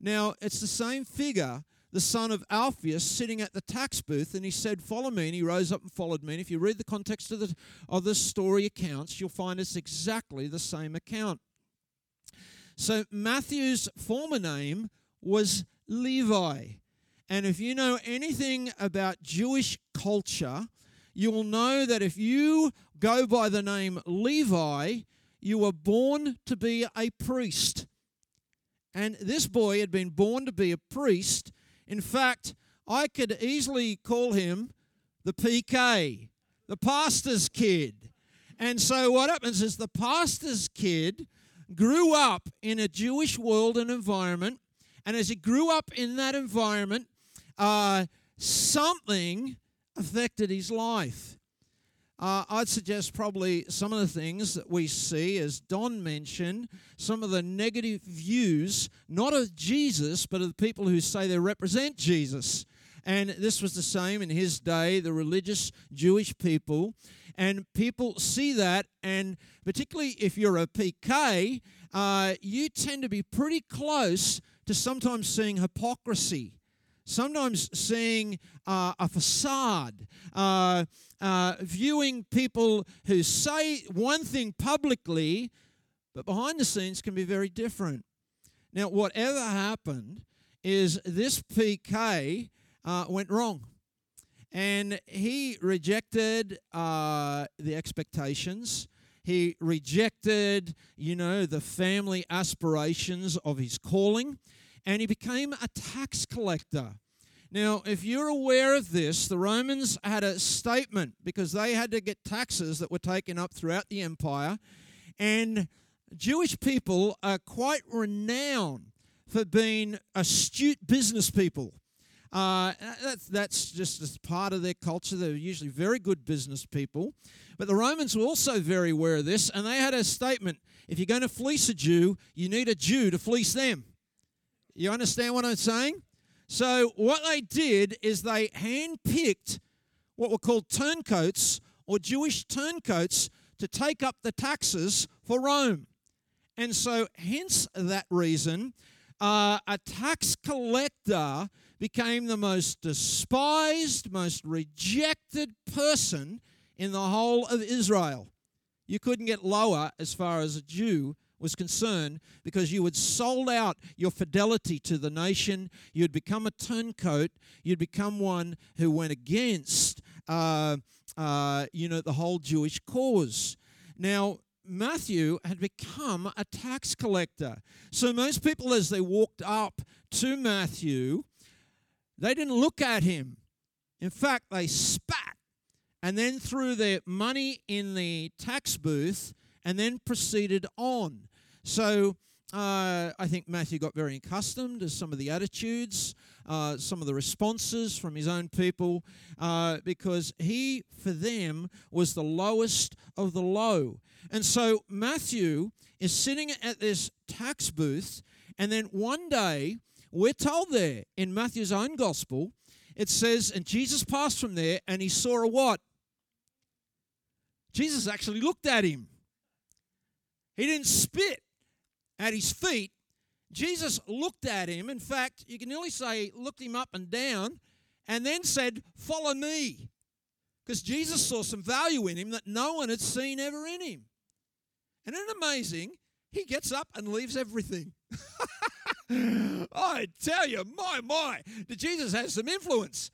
Now, 0.00 0.36
it's 0.40 0.60
the 0.60 0.66
same 0.66 1.04
figure, 1.04 1.64
the 1.92 2.00
son 2.00 2.32
of 2.32 2.42
Alphaeus, 2.50 3.04
sitting 3.04 3.42
at 3.42 3.52
the 3.52 3.60
tax 3.60 4.00
booth, 4.00 4.34
and 4.34 4.42
he 4.42 4.50
said, 4.50 4.82
Follow 4.82 5.10
me. 5.10 5.26
And 5.26 5.34
he 5.34 5.42
rose 5.42 5.70
up 5.70 5.82
and 5.82 5.92
followed 5.92 6.22
me. 6.22 6.32
And 6.32 6.40
if 6.40 6.50
you 6.50 6.58
read 6.58 6.78
the 6.78 6.84
context 6.84 7.30
of 7.30 7.40
the, 7.40 7.54
of 7.90 8.04
the 8.04 8.14
story 8.14 8.64
accounts, 8.64 9.20
you'll 9.20 9.28
find 9.28 9.60
it's 9.60 9.76
exactly 9.76 10.46
the 10.46 10.58
same 10.58 10.96
account. 10.96 11.40
So, 12.76 13.04
Matthew's 13.10 13.88
former 13.96 14.38
name 14.38 14.90
was 15.22 15.64
Levi. 15.86 16.64
And 17.28 17.46
if 17.46 17.60
you 17.60 17.74
know 17.74 17.98
anything 18.04 18.72
about 18.78 19.22
Jewish 19.22 19.78
culture, 19.94 20.66
you 21.14 21.30
will 21.30 21.44
know 21.44 21.86
that 21.86 22.02
if 22.02 22.18
you 22.18 22.72
go 22.98 23.26
by 23.26 23.48
the 23.48 23.62
name 23.62 24.00
Levi, 24.06 25.00
you 25.40 25.58
were 25.58 25.72
born 25.72 26.36
to 26.46 26.56
be 26.56 26.86
a 26.96 27.10
priest. 27.10 27.86
And 28.92 29.16
this 29.20 29.46
boy 29.46 29.80
had 29.80 29.90
been 29.90 30.10
born 30.10 30.44
to 30.46 30.52
be 30.52 30.72
a 30.72 30.78
priest. 30.78 31.52
In 31.86 32.00
fact, 32.00 32.54
I 32.88 33.08
could 33.08 33.38
easily 33.40 33.96
call 33.96 34.32
him 34.32 34.70
the 35.24 35.32
PK, 35.32 36.28
the 36.68 36.76
pastor's 36.76 37.48
kid. 37.48 38.10
And 38.58 38.80
so 38.80 39.10
what 39.12 39.30
happens 39.30 39.62
is 39.62 39.76
the 39.76 39.88
pastor's 39.88 40.68
kid 40.68 41.26
grew 41.74 42.14
up 42.14 42.48
in 42.62 42.78
a 42.78 42.88
Jewish 42.88 43.38
world 43.38 43.78
and 43.78 43.90
environment. 43.90 44.60
And 45.06 45.16
as 45.16 45.28
he 45.28 45.36
grew 45.36 45.70
up 45.70 45.90
in 45.94 46.16
that 46.16 46.34
environment, 46.34 47.06
uh, 47.58 48.06
something 48.36 49.56
affected 49.96 50.50
his 50.50 50.70
life. 50.70 51.38
Uh, 52.18 52.44
I'd 52.48 52.68
suggest 52.68 53.12
probably 53.12 53.64
some 53.68 53.92
of 53.92 53.98
the 53.98 54.06
things 54.08 54.54
that 54.54 54.70
we 54.70 54.86
see, 54.86 55.38
as 55.38 55.60
Don 55.60 56.02
mentioned, 56.02 56.68
some 56.96 57.22
of 57.22 57.30
the 57.30 57.42
negative 57.42 58.02
views, 58.02 58.88
not 59.08 59.34
of 59.34 59.54
Jesus, 59.54 60.24
but 60.24 60.40
of 60.40 60.48
the 60.48 60.54
people 60.54 60.88
who 60.88 61.00
say 61.00 61.26
they 61.26 61.38
represent 61.38 61.96
Jesus. 61.96 62.66
And 63.04 63.30
this 63.30 63.60
was 63.60 63.74
the 63.74 63.82
same 63.82 64.22
in 64.22 64.30
his 64.30 64.60
day, 64.60 65.00
the 65.00 65.12
religious 65.12 65.72
Jewish 65.92 66.36
people. 66.38 66.94
And 67.36 67.66
people 67.74 68.18
see 68.18 68.52
that, 68.54 68.86
and 69.02 69.36
particularly 69.64 70.10
if 70.12 70.38
you're 70.38 70.56
a 70.56 70.66
PK, 70.66 71.60
uh, 71.92 72.34
you 72.40 72.68
tend 72.68 73.02
to 73.02 73.08
be 73.08 73.22
pretty 73.22 73.60
close 73.60 74.40
to 74.66 74.74
sometimes 74.74 75.28
seeing 75.28 75.56
hypocrisy 75.58 76.54
sometimes 77.04 77.68
seeing 77.78 78.38
uh, 78.66 78.94
a 78.98 79.08
facade, 79.08 80.06
uh, 80.34 80.84
uh, 81.20 81.54
viewing 81.60 82.24
people 82.30 82.86
who 83.06 83.22
say 83.22 83.80
one 83.92 84.24
thing 84.24 84.54
publicly, 84.58 85.50
but 86.14 86.24
behind 86.24 86.58
the 86.58 86.64
scenes 86.64 87.02
can 87.02 87.14
be 87.14 87.24
very 87.24 87.48
different. 87.48 88.04
Now, 88.72 88.88
whatever 88.88 89.40
happened 89.40 90.22
is 90.62 91.00
this 91.04 91.42
PK 91.42 92.50
uh, 92.84 93.04
went 93.08 93.30
wrong. 93.30 93.66
And 94.52 95.00
he 95.06 95.58
rejected 95.60 96.58
uh, 96.72 97.46
the 97.58 97.74
expectations. 97.74 98.88
He 99.24 99.56
rejected, 99.60 100.74
you 100.96 101.16
know, 101.16 101.46
the 101.46 101.60
family 101.60 102.24
aspirations 102.30 103.36
of 103.38 103.58
his 103.58 103.78
calling 103.78 104.38
and 104.86 105.00
he 105.00 105.06
became 105.06 105.52
a 105.52 105.68
tax 105.74 106.26
collector. 106.26 106.94
Now, 107.50 107.82
if 107.86 108.04
you're 108.04 108.28
aware 108.28 108.76
of 108.76 108.90
this, 108.90 109.28
the 109.28 109.38
Romans 109.38 109.96
had 110.02 110.24
a 110.24 110.38
statement 110.38 111.14
because 111.22 111.52
they 111.52 111.74
had 111.74 111.90
to 111.92 112.00
get 112.00 112.24
taxes 112.24 112.80
that 112.80 112.90
were 112.90 112.98
taken 112.98 113.38
up 113.38 113.54
throughout 113.54 113.88
the 113.88 114.00
empire, 114.00 114.58
and 115.18 115.68
Jewish 116.16 116.58
people 116.58 117.16
are 117.22 117.38
quite 117.38 117.82
renowned 117.90 118.86
for 119.28 119.44
being 119.44 119.98
astute 120.14 120.84
business 120.86 121.30
people. 121.30 121.74
Uh, 122.34 122.72
that's, 123.00 123.26
that's 123.28 123.70
just 123.70 124.02
as 124.02 124.18
part 124.18 124.52
of 124.52 124.60
their 124.60 124.74
culture. 124.74 125.14
They're 125.14 125.30
usually 125.30 125.70
very 125.70 126.00
good 126.00 126.24
business 126.24 126.66
people. 126.66 127.14
But 127.56 127.68
the 127.68 127.76
Romans 127.76 128.16
were 128.16 128.24
also 128.24 128.58
very 128.58 128.90
aware 128.90 129.16
of 129.16 129.24
this, 129.24 129.50
and 129.50 129.64
they 129.64 129.76
had 129.76 129.94
a 129.94 130.02
statement 130.02 130.58
if 130.88 130.98
you're 130.98 131.06
going 131.06 131.22
to 131.22 131.28
fleece 131.28 131.68
a 131.68 131.74
Jew, 131.74 132.18
you 132.34 132.48
need 132.48 132.68
a 132.68 132.74
Jew 132.74 133.10
to 133.10 133.18
fleece 133.18 133.52
them. 133.52 133.84
You 134.74 134.90
understand 134.90 135.34
what 135.34 135.44
I'm 135.44 135.56
saying? 135.56 136.02
So, 136.46 136.92
what 136.96 137.22
they 137.24 137.40
did 137.40 137.96
is 138.02 138.22
they 138.22 138.48
handpicked 138.48 139.60
what 140.16 140.30
were 140.30 140.38
called 140.38 140.68
turncoats 140.68 141.60
or 141.86 141.98
Jewish 141.98 142.44
turncoats 142.44 143.30
to 143.58 143.68
take 143.68 144.02
up 144.02 144.16
the 144.22 144.32
taxes 144.32 145.08
for 145.22 145.40
Rome. 145.40 145.86
And 146.56 146.74
so, 146.76 147.06
hence 147.16 147.66
that 147.74 148.06
reason, 148.10 148.74
uh, 149.20 149.58
a 149.66 149.78
tax 149.78 150.36
collector 150.36 151.48
became 151.78 152.26
the 152.26 152.36
most 152.36 152.80
despised, 152.80 154.12
most 154.12 154.44
rejected 154.44 155.54
person 155.74 156.40
in 156.76 156.92
the 156.92 157.00
whole 157.00 157.46
of 157.46 157.62
Israel. 157.62 158.28
You 158.86 158.98
couldn't 158.98 159.26
get 159.26 159.44
lower 159.44 159.90
as 159.98 160.14
far 160.14 160.40
as 160.40 160.56
a 160.56 160.62
Jew 160.62 161.16
was 161.38 161.54
concerned 161.54 162.20
because 162.42 162.72
you 162.72 162.84
had 162.84 162.96
sold 162.96 163.50
out 163.50 163.76
your 163.96 164.10
fidelity 164.10 164.78
to 164.80 164.98
the 164.98 165.10
nation. 165.10 165.70
You'd 165.92 166.12
become 166.12 166.46
a 166.46 166.50
turncoat. 166.50 167.30
You'd 167.62 167.78
become 167.78 168.18
one 168.18 168.56
who 168.76 168.90
went 168.90 169.12
against, 169.12 170.00
uh, 170.28 170.78
uh, 171.16 171.66
you 171.72 171.88
know, 171.88 172.00
the 172.00 172.14
whole 172.14 172.38
Jewish 172.38 172.78
cause. 172.80 173.56
Now, 173.98 174.38
Matthew 174.66 175.38
had 175.44 175.60
become 175.60 176.32
a 176.36 176.44
tax 176.44 176.94
collector. 176.94 177.58
So 177.90 178.12
most 178.12 178.42
people, 178.42 178.72
as 178.72 178.88
they 178.88 179.00
walked 179.00 179.42
up 179.42 179.82
to 180.12 180.36
Matthew, 180.36 181.24
they 182.18 182.34
didn't 182.34 182.54
look 182.54 182.80
at 182.80 183.02
him. 183.02 183.36
In 184.00 184.10
fact, 184.10 184.46
they 184.50 184.66
spat 184.66 185.36
and 186.02 186.18
then 186.18 186.38
threw 186.38 186.74
their 186.74 187.00
money 187.06 187.60
in 187.66 187.94
the 187.94 188.30
tax 188.38 188.76
booth 188.76 189.32
and 189.64 189.78
then 189.78 190.00
proceeded 190.04 190.66
on. 190.76 191.28
So 191.62 192.16
uh, 192.52 193.10
I 193.18 193.26
think 193.26 193.48
Matthew 193.48 193.78
got 193.78 193.94
very 193.94 194.16
accustomed 194.16 194.80
to 194.80 194.88
some 194.88 195.12
of 195.12 195.18
the 195.18 195.30
attitudes, 195.30 196.14
uh, 196.46 196.76
some 196.76 197.00
of 197.00 197.06
the 197.06 197.14
responses 197.14 197.98
from 197.98 198.14
his 198.14 198.28
own 198.28 198.48
people, 198.48 199.02
uh, 199.38 199.78
because 199.84 200.32
he, 200.38 200.84
for 201.02 201.10
them, 201.10 201.68
was 201.90 202.14
the 202.14 202.22
lowest 202.22 202.94
of 203.16 203.32
the 203.32 203.42
low. 203.42 203.98
And 204.30 204.44
so 204.44 204.84
Matthew 204.88 205.70
is 205.98 206.12
sitting 206.12 206.50
at 206.62 206.78
this 206.78 207.10
tax 207.26 207.70
booth, 207.70 208.22
and 208.58 208.70
then 208.70 208.84
one 208.86 209.28
day, 209.28 209.78
we're 210.14 210.32
told 210.32 210.70
there 210.70 211.04
in 211.16 211.34
Matthew's 211.34 211.72
own 211.72 211.96
gospel, 211.96 212.52
it 212.96 213.08
says, 213.08 213.50
and 213.50 213.64
Jesus 213.64 214.04
passed 214.04 214.40
from 214.40 214.54
there, 214.54 214.80
and 214.86 215.02
he 215.02 215.08
saw 215.08 215.42
a 215.42 215.48
what? 215.48 215.80
Jesus 217.72 218.06
actually 218.06 218.40
looked 218.40 218.66
at 218.66 218.84
him. 218.84 219.08
He 220.56 220.66
didn't 220.66 220.86
spit 220.86 221.40
at 222.18 222.32
his 222.32 222.52
feet, 222.52 222.92
Jesus 223.54 224.00
looked 224.06 224.46
at 224.46 224.68
him. 224.68 224.90
In 224.90 224.98
fact, 224.98 225.44
you 225.46 225.58
can 225.58 225.68
nearly 225.68 225.90
say 225.90 226.30
looked 226.34 226.60
him 226.60 226.74
up 226.74 226.88
and 226.92 227.08
down 227.08 227.60
and 228.08 228.26
then 228.26 228.42
said, 228.42 228.82
Follow 228.96 229.32
me. 229.32 229.90
Because 230.64 230.82
Jesus 230.82 231.24
saw 231.24 231.42
some 231.42 231.62
value 231.62 232.06
in 232.08 232.16
him 232.16 232.30
that 232.30 232.46
no 232.46 232.74
one 232.74 232.88
had 232.88 233.00
seen 233.00 233.38
ever 233.38 233.66
in 233.66 233.80
him. 233.80 234.04
And 235.06 235.14
isn't 235.14 235.36
amazing? 235.36 235.92
He 236.32 236.44
gets 236.44 236.72
up 236.72 236.88
and 236.94 237.08
leaves 237.08 237.36
everything. 237.36 237.92
I 239.10 240.08
tell 240.22 240.46
you, 240.46 240.64
my, 240.76 241.00
my, 241.02 241.40
that 241.68 241.78
Jesus 241.78 242.12
has 242.12 242.34
some 242.34 242.48
influence. 242.48 243.10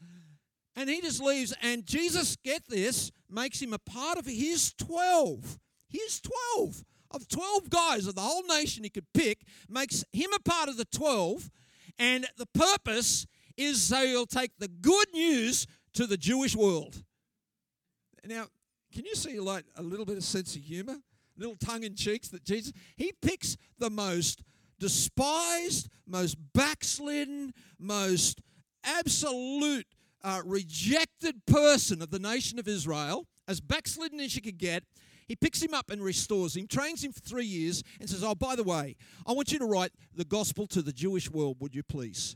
And 0.77 0.89
he 0.89 1.01
just 1.01 1.21
leaves, 1.21 1.53
and 1.63 1.85
Jesus, 1.85 2.37
get 2.45 2.63
this, 2.69 3.11
makes 3.29 3.61
him 3.61 3.73
a 3.73 3.79
part 3.79 4.19
of 4.19 4.27
his 4.27 4.73
12. 4.75 5.59
His 5.89 6.21
12. 6.21 6.85
Of 7.13 7.29
12 7.29 7.71
guys 7.71 8.07
of 8.07 8.15
the 8.15 8.21
whole 8.21 8.45
nation 8.45 8.85
he 8.85 8.91
could 8.91 9.13
pick, 9.13 9.41
makes 9.69 10.05
him 10.13 10.31
a 10.33 10.41
part 10.41 10.69
of 10.69 10.77
the 10.77 10.85
12. 10.85 11.51
And 11.99 12.27
the 12.37 12.47
purpose 12.47 13.27
is 13.57 13.83
so 13.83 14.07
he'll 14.07 14.27
take 14.27 14.53
the 14.59 14.69
good 14.69 15.13
news 15.13 15.67
to 15.95 16.07
the 16.07 16.17
Jewish 16.17 16.55
world. 16.55 17.03
Now, 18.25 18.47
can 18.93 19.05
you 19.05 19.15
see 19.15 19.41
like 19.41 19.65
a 19.77 19.83
little 19.83 20.07
bit 20.07 20.17
of 20.17 20.25
sense 20.25 20.55
of 20.55 20.63
humor? 20.63 20.99
Little 21.37 21.57
tongue 21.57 21.85
in 21.85 21.95
cheeks 21.97 22.29
that 22.29 22.45
Jesus, 22.45 22.73
he 22.97 23.13
picks 23.21 23.57
the 23.79 23.91
most 23.91 24.43
despised, 24.81 25.89
most 26.07 26.37
backslidden, 26.53 27.55
most 27.79 28.41
absolute 28.83 29.87
uh, 30.25 30.43
rejected 30.45 31.47
person 31.47 32.03
of 32.03 32.11
the 32.11 32.19
nation 32.19 32.59
of 32.59 32.67
Israel, 32.67 33.27
as 33.47 33.61
backslidden 33.61 34.19
as 34.19 34.35
you 34.35 34.43
could 34.43 34.59
get. 34.59 34.83
He 35.29 35.37
picks 35.37 35.63
him 35.63 35.75
up 35.75 35.91
and 35.91 36.03
restores 36.03 36.57
him, 36.57 36.67
trains 36.67 37.05
him 37.05 37.13
for 37.13 37.21
three 37.21 37.45
years, 37.45 37.85
and 38.01 38.11
says, 38.11 38.25
Oh, 38.25 38.35
by 38.35 38.57
the 38.57 38.65
way, 38.65 38.97
I 39.25 39.33
want 39.33 39.53
you 39.53 39.61
to 39.61 39.65
write 39.65 39.93
the 40.13 40.25
gospel 40.25 40.67
to 40.69 40.83
the 40.83 40.93
Jewish 40.93 41.31
world, 41.31 41.59
would 41.61 41.73
you 41.73 41.85
please? 41.85 42.35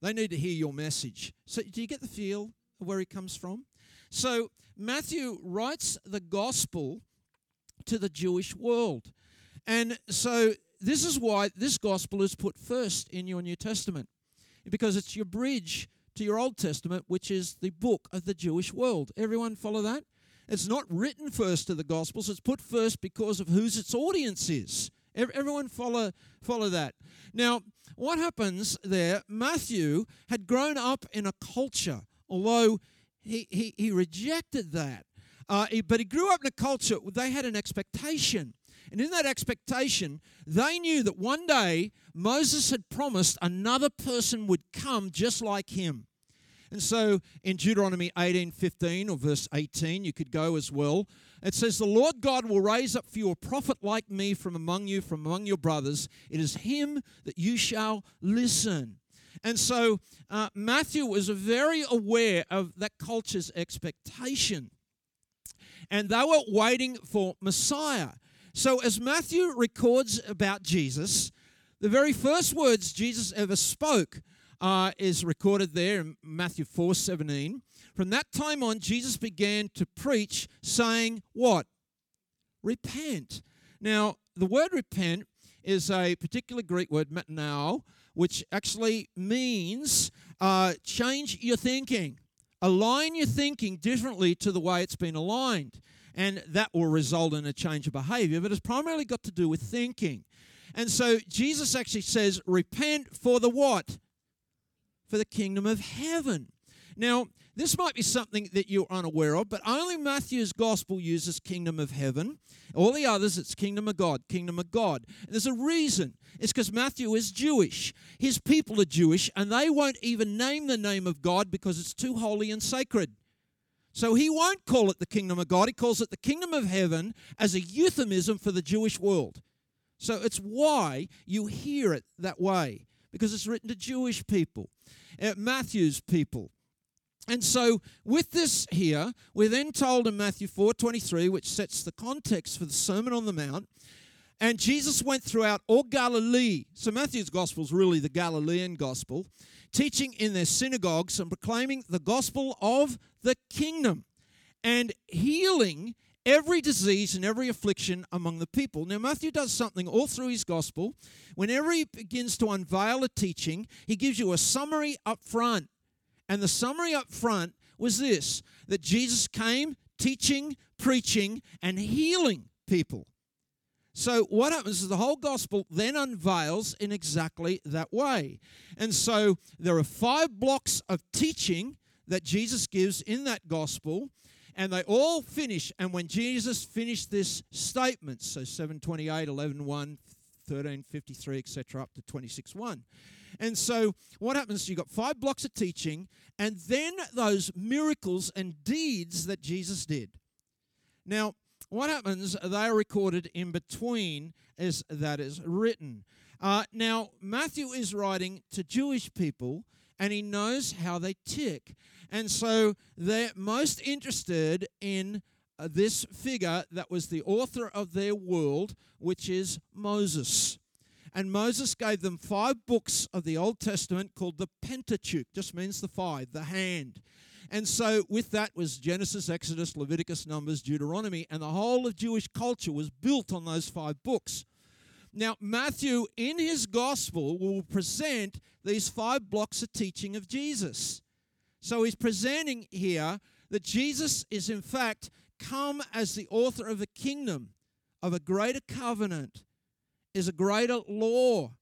They 0.00 0.12
need 0.12 0.30
to 0.30 0.36
hear 0.36 0.52
your 0.52 0.72
message. 0.72 1.32
So, 1.44 1.60
do 1.62 1.80
you 1.80 1.88
get 1.88 2.00
the 2.00 2.06
feel 2.06 2.52
of 2.80 2.86
where 2.86 3.00
he 3.00 3.04
comes 3.04 3.34
from? 3.34 3.64
So, 4.10 4.50
Matthew 4.76 5.38
writes 5.42 5.98
the 6.04 6.20
gospel 6.20 7.00
to 7.86 7.98
the 7.98 8.08
Jewish 8.08 8.54
world. 8.54 9.12
And 9.66 9.98
so, 10.08 10.52
this 10.80 11.04
is 11.04 11.18
why 11.18 11.50
this 11.56 11.78
gospel 11.78 12.22
is 12.22 12.34
put 12.34 12.58
first 12.58 13.08
in 13.10 13.26
your 13.26 13.42
New 13.42 13.56
Testament, 13.56 14.08
because 14.68 14.96
it's 14.96 15.16
your 15.16 15.24
bridge 15.24 15.88
to 16.16 16.24
your 16.24 16.38
Old 16.38 16.56
Testament, 16.56 17.04
which 17.06 17.30
is 17.30 17.56
the 17.60 17.70
book 17.70 18.08
of 18.12 18.24
the 18.24 18.34
Jewish 18.34 18.72
world. 18.72 19.12
Everyone 19.16 19.56
follow 19.56 19.82
that? 19.82 20.04
It's 20.48 20.66
not 20.66 20.84
written 20.88 21.30
first 21.30 21.66
to 21.66 21.74
the 21.74 21.84
Gospels, 21.84 22.28
it's 22.28 22.40
put 22.40 22.60
first 22.60 23.00
because 23.00 23.40
of 23.40 23.48
whose 23.48 23.76
its 23.76 23.94
audience 23.94 24.48
is. 24.48 24.90
Everyone 25.14 25.68
follow, 25.68 26.12
follow 26.42 26.68
that. 26.68 26.94
Now, 27.34 27.62
what 27.96 28.18
happens 28.18 28.78
there? 28.84 29.22
Matthew 29.28 30.04
had 30.28 30.46
grown 30.46 30.78
up 30.78 31.06
in 31.12 31.26
a 31.26 31.32
culture, 31.40 32.02
although 32.28 32.78
he, 33.20 33.48
he, 33.50 33.74
he 33.76 33.90
rejected 33.90 34.72
that. 34.72 35.04
Uh, 35.48 35.66
he, 35.70 35.80
but 35.80 35.98
he 35.98 36.04
grew 36.04 36.32
up 36.32 36.42
in 36.42 36.46
a 36.46 36.50
culture, 36.50 36.98
they 37.12 37.30
had 37.30 37.44
an 37.44 37.56
expectation. 37.56 38.54
And 38.90 39.00
in 39.00 39.10
that 39.10 39.26
expectation, 39.26 40.20
they 40.46 40.78
knew 40.78 41.02
that 41.02 41.18
one 41.18 41.46
day 41.46 41.92
Moses 42.14 42.70
had 42.70 42.88
promised 42.88 43.38
another 43.42 43.90
person 43.90 44.46
would 44.46 44.62
come 44.72 45.10
just 45.10 45.42
like 45.42 45.70
him. 45.70 46.06
And 46.70 46.82
so 46.82 47.20
in 47.42 47.56
Deuteronomy 47.56 48.10
18:15 48.16 49.08
or 49.08 49.16
verse 49.16 49.48
18, 49.54 50.04
you 50.04 50.12
could 50.12 50.30
go 50.30 50.56
as 50.56 50.70
well. 50.70 51.08
It 51.42 51.54
says, 51.54 51.78
The 51.78 51.86
Lord 51.86 52.20
God 52.20 52.44
will 52.44 52.60
raise 52.60 52.94
up 52.94 53.06
for 53.06 53.18
you 53.18 53.30
a 53.30 53.36
prophet 53.36 53.78
like 53.80 54.10
me 54.10 54.34
from 54.34 54.54
among 54.54 54.86
you, 54.86 55.00
from 55.00 55.24
among 55.24 55.46
your 55.46 55.56
brothers. 55.56 56.08
It 56.28 56.40
is 56.40 56.56
him 56.56 57.02
that 57.24 57.38
you 57.38 57.56
shall 57.56 58.04
listen. 58.20 58.96
And 59.44 59.58
so 59.58 60.00
uh, 60.30 60.48
Matthew 60.54 61.06
was 61.06 61.28
very 61.28 61.84
aware 61.90 62.44
of 62.50 62.72
that 62.76 62.98
culture's 62.98 63.50
expectation. 63.54 64.70
And 65.90 66.08
they 66.08 66.22
were 66.22 66.42
waiting 66.48 66.96
for 66.96 67.34
Messiah. 67.40 68.10
So 68.58 68.80
as 68.80 69.00
Matthew 69.00 69.52
records 69.56 70.20
about 70.26 70.64
Jesus, 70.64 71.30
the 71.80 71.88
very 71.88 72.12
first 72.12 72.54
words 72.54 72.92
Jesus 72.92 73.32
ever 73.34 73.54
spoke 73.54 74.20
uh, 74.60 74.90
is 74.98 75.24
recorded 75.24 75.74
there 75.74 76.00
in 76.00 76.16
Matthew 76.24 76.64
4 76.64 76.96
17. 76.96 77.62
From 77.94 78.10
that 78.10 78.32
time 78.32 78.64
on, 78.64 78.80
Jesus 78.80 79.16
began 79.16 79.70
to 79.74 79.86
preach, 79.86 80.48
saying, 80.60 81.22
What? 81.34 81.66
Repent. 82.64 83.42
Now, 83.80 84.16
the 84.34 84.46
word 84.46 84.70
repent 84.72 85.28
is 85.62 85.88
a 85.88 86.16
particular 86.16 86.62
Greek 86.62 86.90
word, 86.90 87.10
metanoeo, 87.10 87.82
which 88.14 88.42
actually 88.50 89.08
means 89.14 90.10
uh, 90.40 90.74
change 90.82 91.38
your 91.40 91.56
thinking. 91.56 92.18
Align 92.60 93.14
your 93.14 93.26
thinking 93.26 93.76
differently 93.76 94.34
to 94.34 94.50
the 94.50 94.58
way 94.58 94.82
it's 94.82 94.96
been 94.96 95.14
aligned. 95.14 95.80
And 96.18 96.42
that 96.48 96.68
will 96.74 96.86
result 96.86 97.32
in 97.32 97.46
a 97.46 97.52
change 97.54 97.86
of 97.86 97.94
behavior, 97.94 98.40
but 98.40 98.50
it's 98.50 98.60
primarily 98.60 99.06
got 99.06 99.22
to 99.22 99.30
do 99.30 99.48
with 99.48 99.62
thinking. 99.62 100.24
And 100.74 100.90
so 100.90 101.18
Jesus 101.28 101.74
actually 101.74 102.02
says, 102.02 102.42
Repent 102.44 103.16
for 103.16 103.40
the 103.40 103.48
what? 103.48 103.96
for 105.08 105.18
the 105.18 105.24
kingdom 105.24 105.66
of 105.66 105.80
heaven. 105.80 106.48
Now, 106.96 107.26
this 107.56 107.76
might 107.76 107.94
be 107.94 108.02
something 108.02 108.50
that 108.52 108.70
you're 108.70 108.86
unaware 108.90 109.34
of, 109.34 109.48
but 109.48 109.60
only 109.66 109.96
Matthew's 109.96 110.52
gospel 110.52 111.00
uses 111.00 111.40
kingdom 111.40 111.80
of 111.80 111.90
heaven. 111.90 112.38
All 112.74 112.92
the 112.92 113.06
others, 113.06 113.38
it's 113.38 113.54
kingdom 113.54 113.88
of 113.88 113.96
God, 113.96 114.22
kingdom 114.28 114.58
of 114.58 114.70
God. 114.70 115.04
And 115.24 115.32
there's 115.32 115.46
a 115.46 115.52
reason. 115.52 116.14
It's 116.38 116.52
because 116.52 116.72
Matthew 116.72 117.14
is 117.14 117.32
Jewish. 117.32 117.92
His 118.18 118.38
people 118.38 118.80
are 118.80 118.84
Jewish, 118.84 119.30
and 119.34 119.50
they 119.50 119.70
won't 119.70 119.98
even 120.02 120.36
name 120.36 120.66
the 120.66 120.76
name 120.76 121.06
of 121.06 121.20
God 121.20 121.50
because 121.50 121.80
it's 121.80 121.94
too 121.94 122.16
holy 122.16 122.50
and 122.50 122.62
sacred. 122.62 123.12
So 123.92 124.14
he 124.14 124.30
won't 124.30 124.64
call 124.66 124.90
it 124.90 124.98
the 124.98 125.06
kingdom 125.06 125.38
of 125.38 125.48
God. 125.48 125.68
He 125.68 125.72
calls 125.72 126.00
it 126.00 126.10
the 126.10 126.16
kingdom 126.16 126.52
of 126.52 126.66
heaven 126.66 127.14
as 127.38 127.54
a 127.54 127.60
euphemism 127.60 128.38
for 128.38 128.52
the 128.52 128.62
Jewish 128.62 129.00
world. 129.00 129.42
So 129.98 130.20
it's 130.22 130.38
why 130.38 131.08
you 131.26 131.46
hear 131.46 131.92
it 131.92 132.04
that 132.18 132.40
way, 132.40 132.86
because 133.12 133.34
it's 133.34 133.46
written 133.46 133.68
to 133.68 133.74
Jewish 133.74 134.24
people 134.26 134.70
uh, 135.20 135.34
Matthew's 135.36 136.00
people. 136.00 136.50
And 137.28 137.44
so, 137.44 137.82
with 138.04 138.30
this 138.30 138.66
here, 138.70 139.12
we're 139.34 139.50
then 139.50 139.72
told 139.72 140.06
in 140.06 140.16
Matthew 140.16 140.48
4 140.48 140.72
23, 140.72 141.28
which 141.28 141.48
sets 141.48 141.82
the 141.82 141.92
context 141.92 142.58
for 142.58 142.64
the 142.64 142.72
Sermon 142.72 143.12
on 143.12 143.26
the 143.26 143.34
Mount, 143.34 143.68
and 144.40 144.58
Jesus 144.58 145.02
went 145.02 145.22
throughout 145.22 145.60
all 145.66 145.82
Galilee. 145.82 146.64
So, 146.72 146.90
Matthew's 146.90 147.28
gospel 147.28 147.64
is 147.64 147.72
really 147.72 147.98
the 147.98 148.08
Galilean 148.08 148.76
gospel, 148.76 149.26
teaching 149.72 150.12
in 150.14 150.32
their 150.32 150.44
synagogues 150.44 151.20
and 151.20 151.30
proclaiming 151.30 151.84
the 151.88 151.98
gospel 151.98 152.56
of 152.60 152.98
the 153.22 153.36
kingdom 153.50 154.04
and 154.64 154.92
healing 155.06 155.94
every 156.26 156.60
disease 156.60 157.14
and 157.14 157.24
every 157.24 157.48
affliction 157.48 158.04
among 158.12 158.38
the 158.38 158.46
people. 158.46 158.84
Now, 158.84 158.98
Matthew 158.98 159.30
does 159.30 159.52
something 159.52 159.88
all 159.88 160.06
through 160.06 160.28
his 160.28 160.44
gospel. 160.44 160.94
Whenever 161.34 161.72
he 161.72 161.84
begins 161.84 162.36
to 162.38 162.50
unveil 162.50 163.02
a 163.02 163.08
teaching, 163.08 163.66
he 163.86 163.96
gives 163.96 164.18
you 164.18 164.32
a 164.32 164.38
summary 164.38 164.96
up 165.06 165.20
front. 165.22 165.68
And 166.28 166.42
the 166.42 166.48
summary 166.48 166.94
up 166.94 167.10
front 167.10 167.54
was 167.78 167.98
this 167.98 168.42
that 168.66 168.82
Jesus 168.82 169.26
came 169.26 169.76
teaching, 169.98 170.56
preaching, 170.78 171.42
and 171.62 171.78
healing 171.78 172.44
people. 172.66 173.06
So, 173.98 174.26
what 174.26 174.52
happens 174.52 174.80
is 174.80 174.88
the 174.88 174.96
whole 174.96 175.16
gospel 175.16 175.66
then 175.68 175.96
unveils 175.96 176.74
in 176.74 176.92
exactly 176.92 177.60
that 177.64 177.92
way. 177.92 178.38
And 178.76 178.94
so, 178.94 179.38
there 179.58 179.76
are 179.76 179.82
five 179.82 180.38
blocks 180.38 180.80
of 180.88 181.02
teaching 181.12 181.78
that 182.06 182.22
Jesus 182.22 182.68
gives 182.68 183.02
in 183.02 183.24
that 183.24 183.48
gospel 183.48 184.10
and 184.54 184.72
they 184.72 184.84
all 184.84 185.20
finish. 185.20 185.72
And 185.80 185.92
when 185.92 186.06
Jesus 186.06 186.64
finished 186.64 187.10
this 187.10 187.42
statement, 187.50 188.22
so 188.22 188.44
728, 188.44 189.26
11, 189.26 189.64
1, 189.64 189.98
13, 190.48 190.84
53, 190.88 191.38
etc., 191.38 191.82
up 191.82 191.92
to 191.94 192.02
26, 192.02 192.54
1. 192.54 192.84
And 193.40 193.58
so 193.58 193.96
what 194.20 194.36
happens? 194.36 194.68
You've 194.68 194.78
got 194.78 194.90
five 194.90 195.18
blocks 195.18 195.44
of 195.44 195.52
teaching, 195.54 196.06
and 196.38 196.56
then 196.68 196.94
those 197.14 197.50
miracles 197.56 198.30
and 198.36 198.62
deeds 198.62 199.26
that 199.26 199.42
Jesus 199.42 199.86
did. 199.86 200.10
Now, 201.04 201.34
what 201.70 201.90
happens? 201.90 202.36
They 202.42 202.56
are 202.56 202.74
recorded 202.74 203.30
in 203.34 203.50
between 203.52 204.32
as 204.58 204.84
that 204.88 205.20
is 205.20 205.40
written. 205.44 206.04
Uh, 206.40 206.64
now, 206.72 207.10
Matthew 207.20 207.68
is 207.68 207.94
writing 207.94 208.42
to 208.52 208.62
Jewish 208.62 209.12
people, 209.12 209.64
and 209.98 210.12
he 210.12 210.22
knows 210.22 210.72
how 210.72 210.98
they 210.98 211.16
tick. 211.26 211.74
And 212.10 212.30
so 212.30 212.74
they're 212.96 213.32
most 213.34 213.82
interested 213.82 214.66
in 214.80 215.22
uh, 215.58 215.68
this 215.70 216.04
figure 216.04 216.64
that 216.70 216.90
was 216.90 217.08
the 217.08 217.22
author 217.22 217.68
of 217.68 217.92
their 217.92 218.14
world, 218.14 218.74
which 218.98 219.28
is 219.28 219.58
Moses. 219.74 220.58
And 221.14 221.32
Moses 221.32 221.74
gave 221.74 222.00
them 222.00 222.16
five 222.16 222.64
books 222.66 223.08
of 223.12 223.24
the 223.24 223.36
Old 223.36 223.58
Testament 223.58 224.12
called 224.14 224.38
the 224.38 224.48
Pentateuch, 224.62 225.26
just 225.34 225.54
means 225.54 225.80
the 225.80 225.88
five, 225.88 226.28
the 226.32 226.44
hand. 226.44 227.00
And 227.50 227.66
so, 227.66 228.04
with 228.08 228.30
that 228.32 228.50
was 228.54 228.76
Genesis, 228.76 229.30
Exodus, 229.30 229.76
Leviticus, 229.76 230.26
Numbers, 230.26 230.60
Deuteronomy, 230.60 231.26
and 231.30 231.40
the 231.40 231.48
whole 231.48 231.86
of 231.86 231.96
Jewish 231.96 232.28
culture 232.28 232.72
was 232.72 232.90
built 232.90 233.32
on 233.32 233.46
those 233.46 233.68
five 233.68 234.02
books. 234.02 234.44
Now, 235.14 235.36
Matthew, 235.40 236.06
in 236.16 236.38
his 236.38 236.66
gospel, 236.66 237.38
will 237.38 237.62
present 237.62 238.40
these 238.64 238.88
five 238.88 239.30
blocks 239.30 239.62
of 239.62 239.72
teaching 239.72 240.14
of 240.14 240.28
Jesus. 240.28 241.00
So 241.60 241.82
he's 241.84 241.94
presenting 241.94 242.66
here 242.70 243.18
that 243.50 243.62
Jesus 243.62 244.26
is, 244.30 244.50
in 244.50 244.60
fact, 244.60 245.10
come 245.38 245.82
as 245.94 246.14
the 246.14 246.28
author 246.30 246.68
of 246.68 246.82
a 246.82 246.86
kingdom, 246.86 247.50
of 248.02 248.12
a 248.12 248.20
greater 248.20 248.60
covenant, 248.68 249.42
is 250.12 250.28
a 250.28 250.32
greater 250.32 250.80
law, 250.86 251.52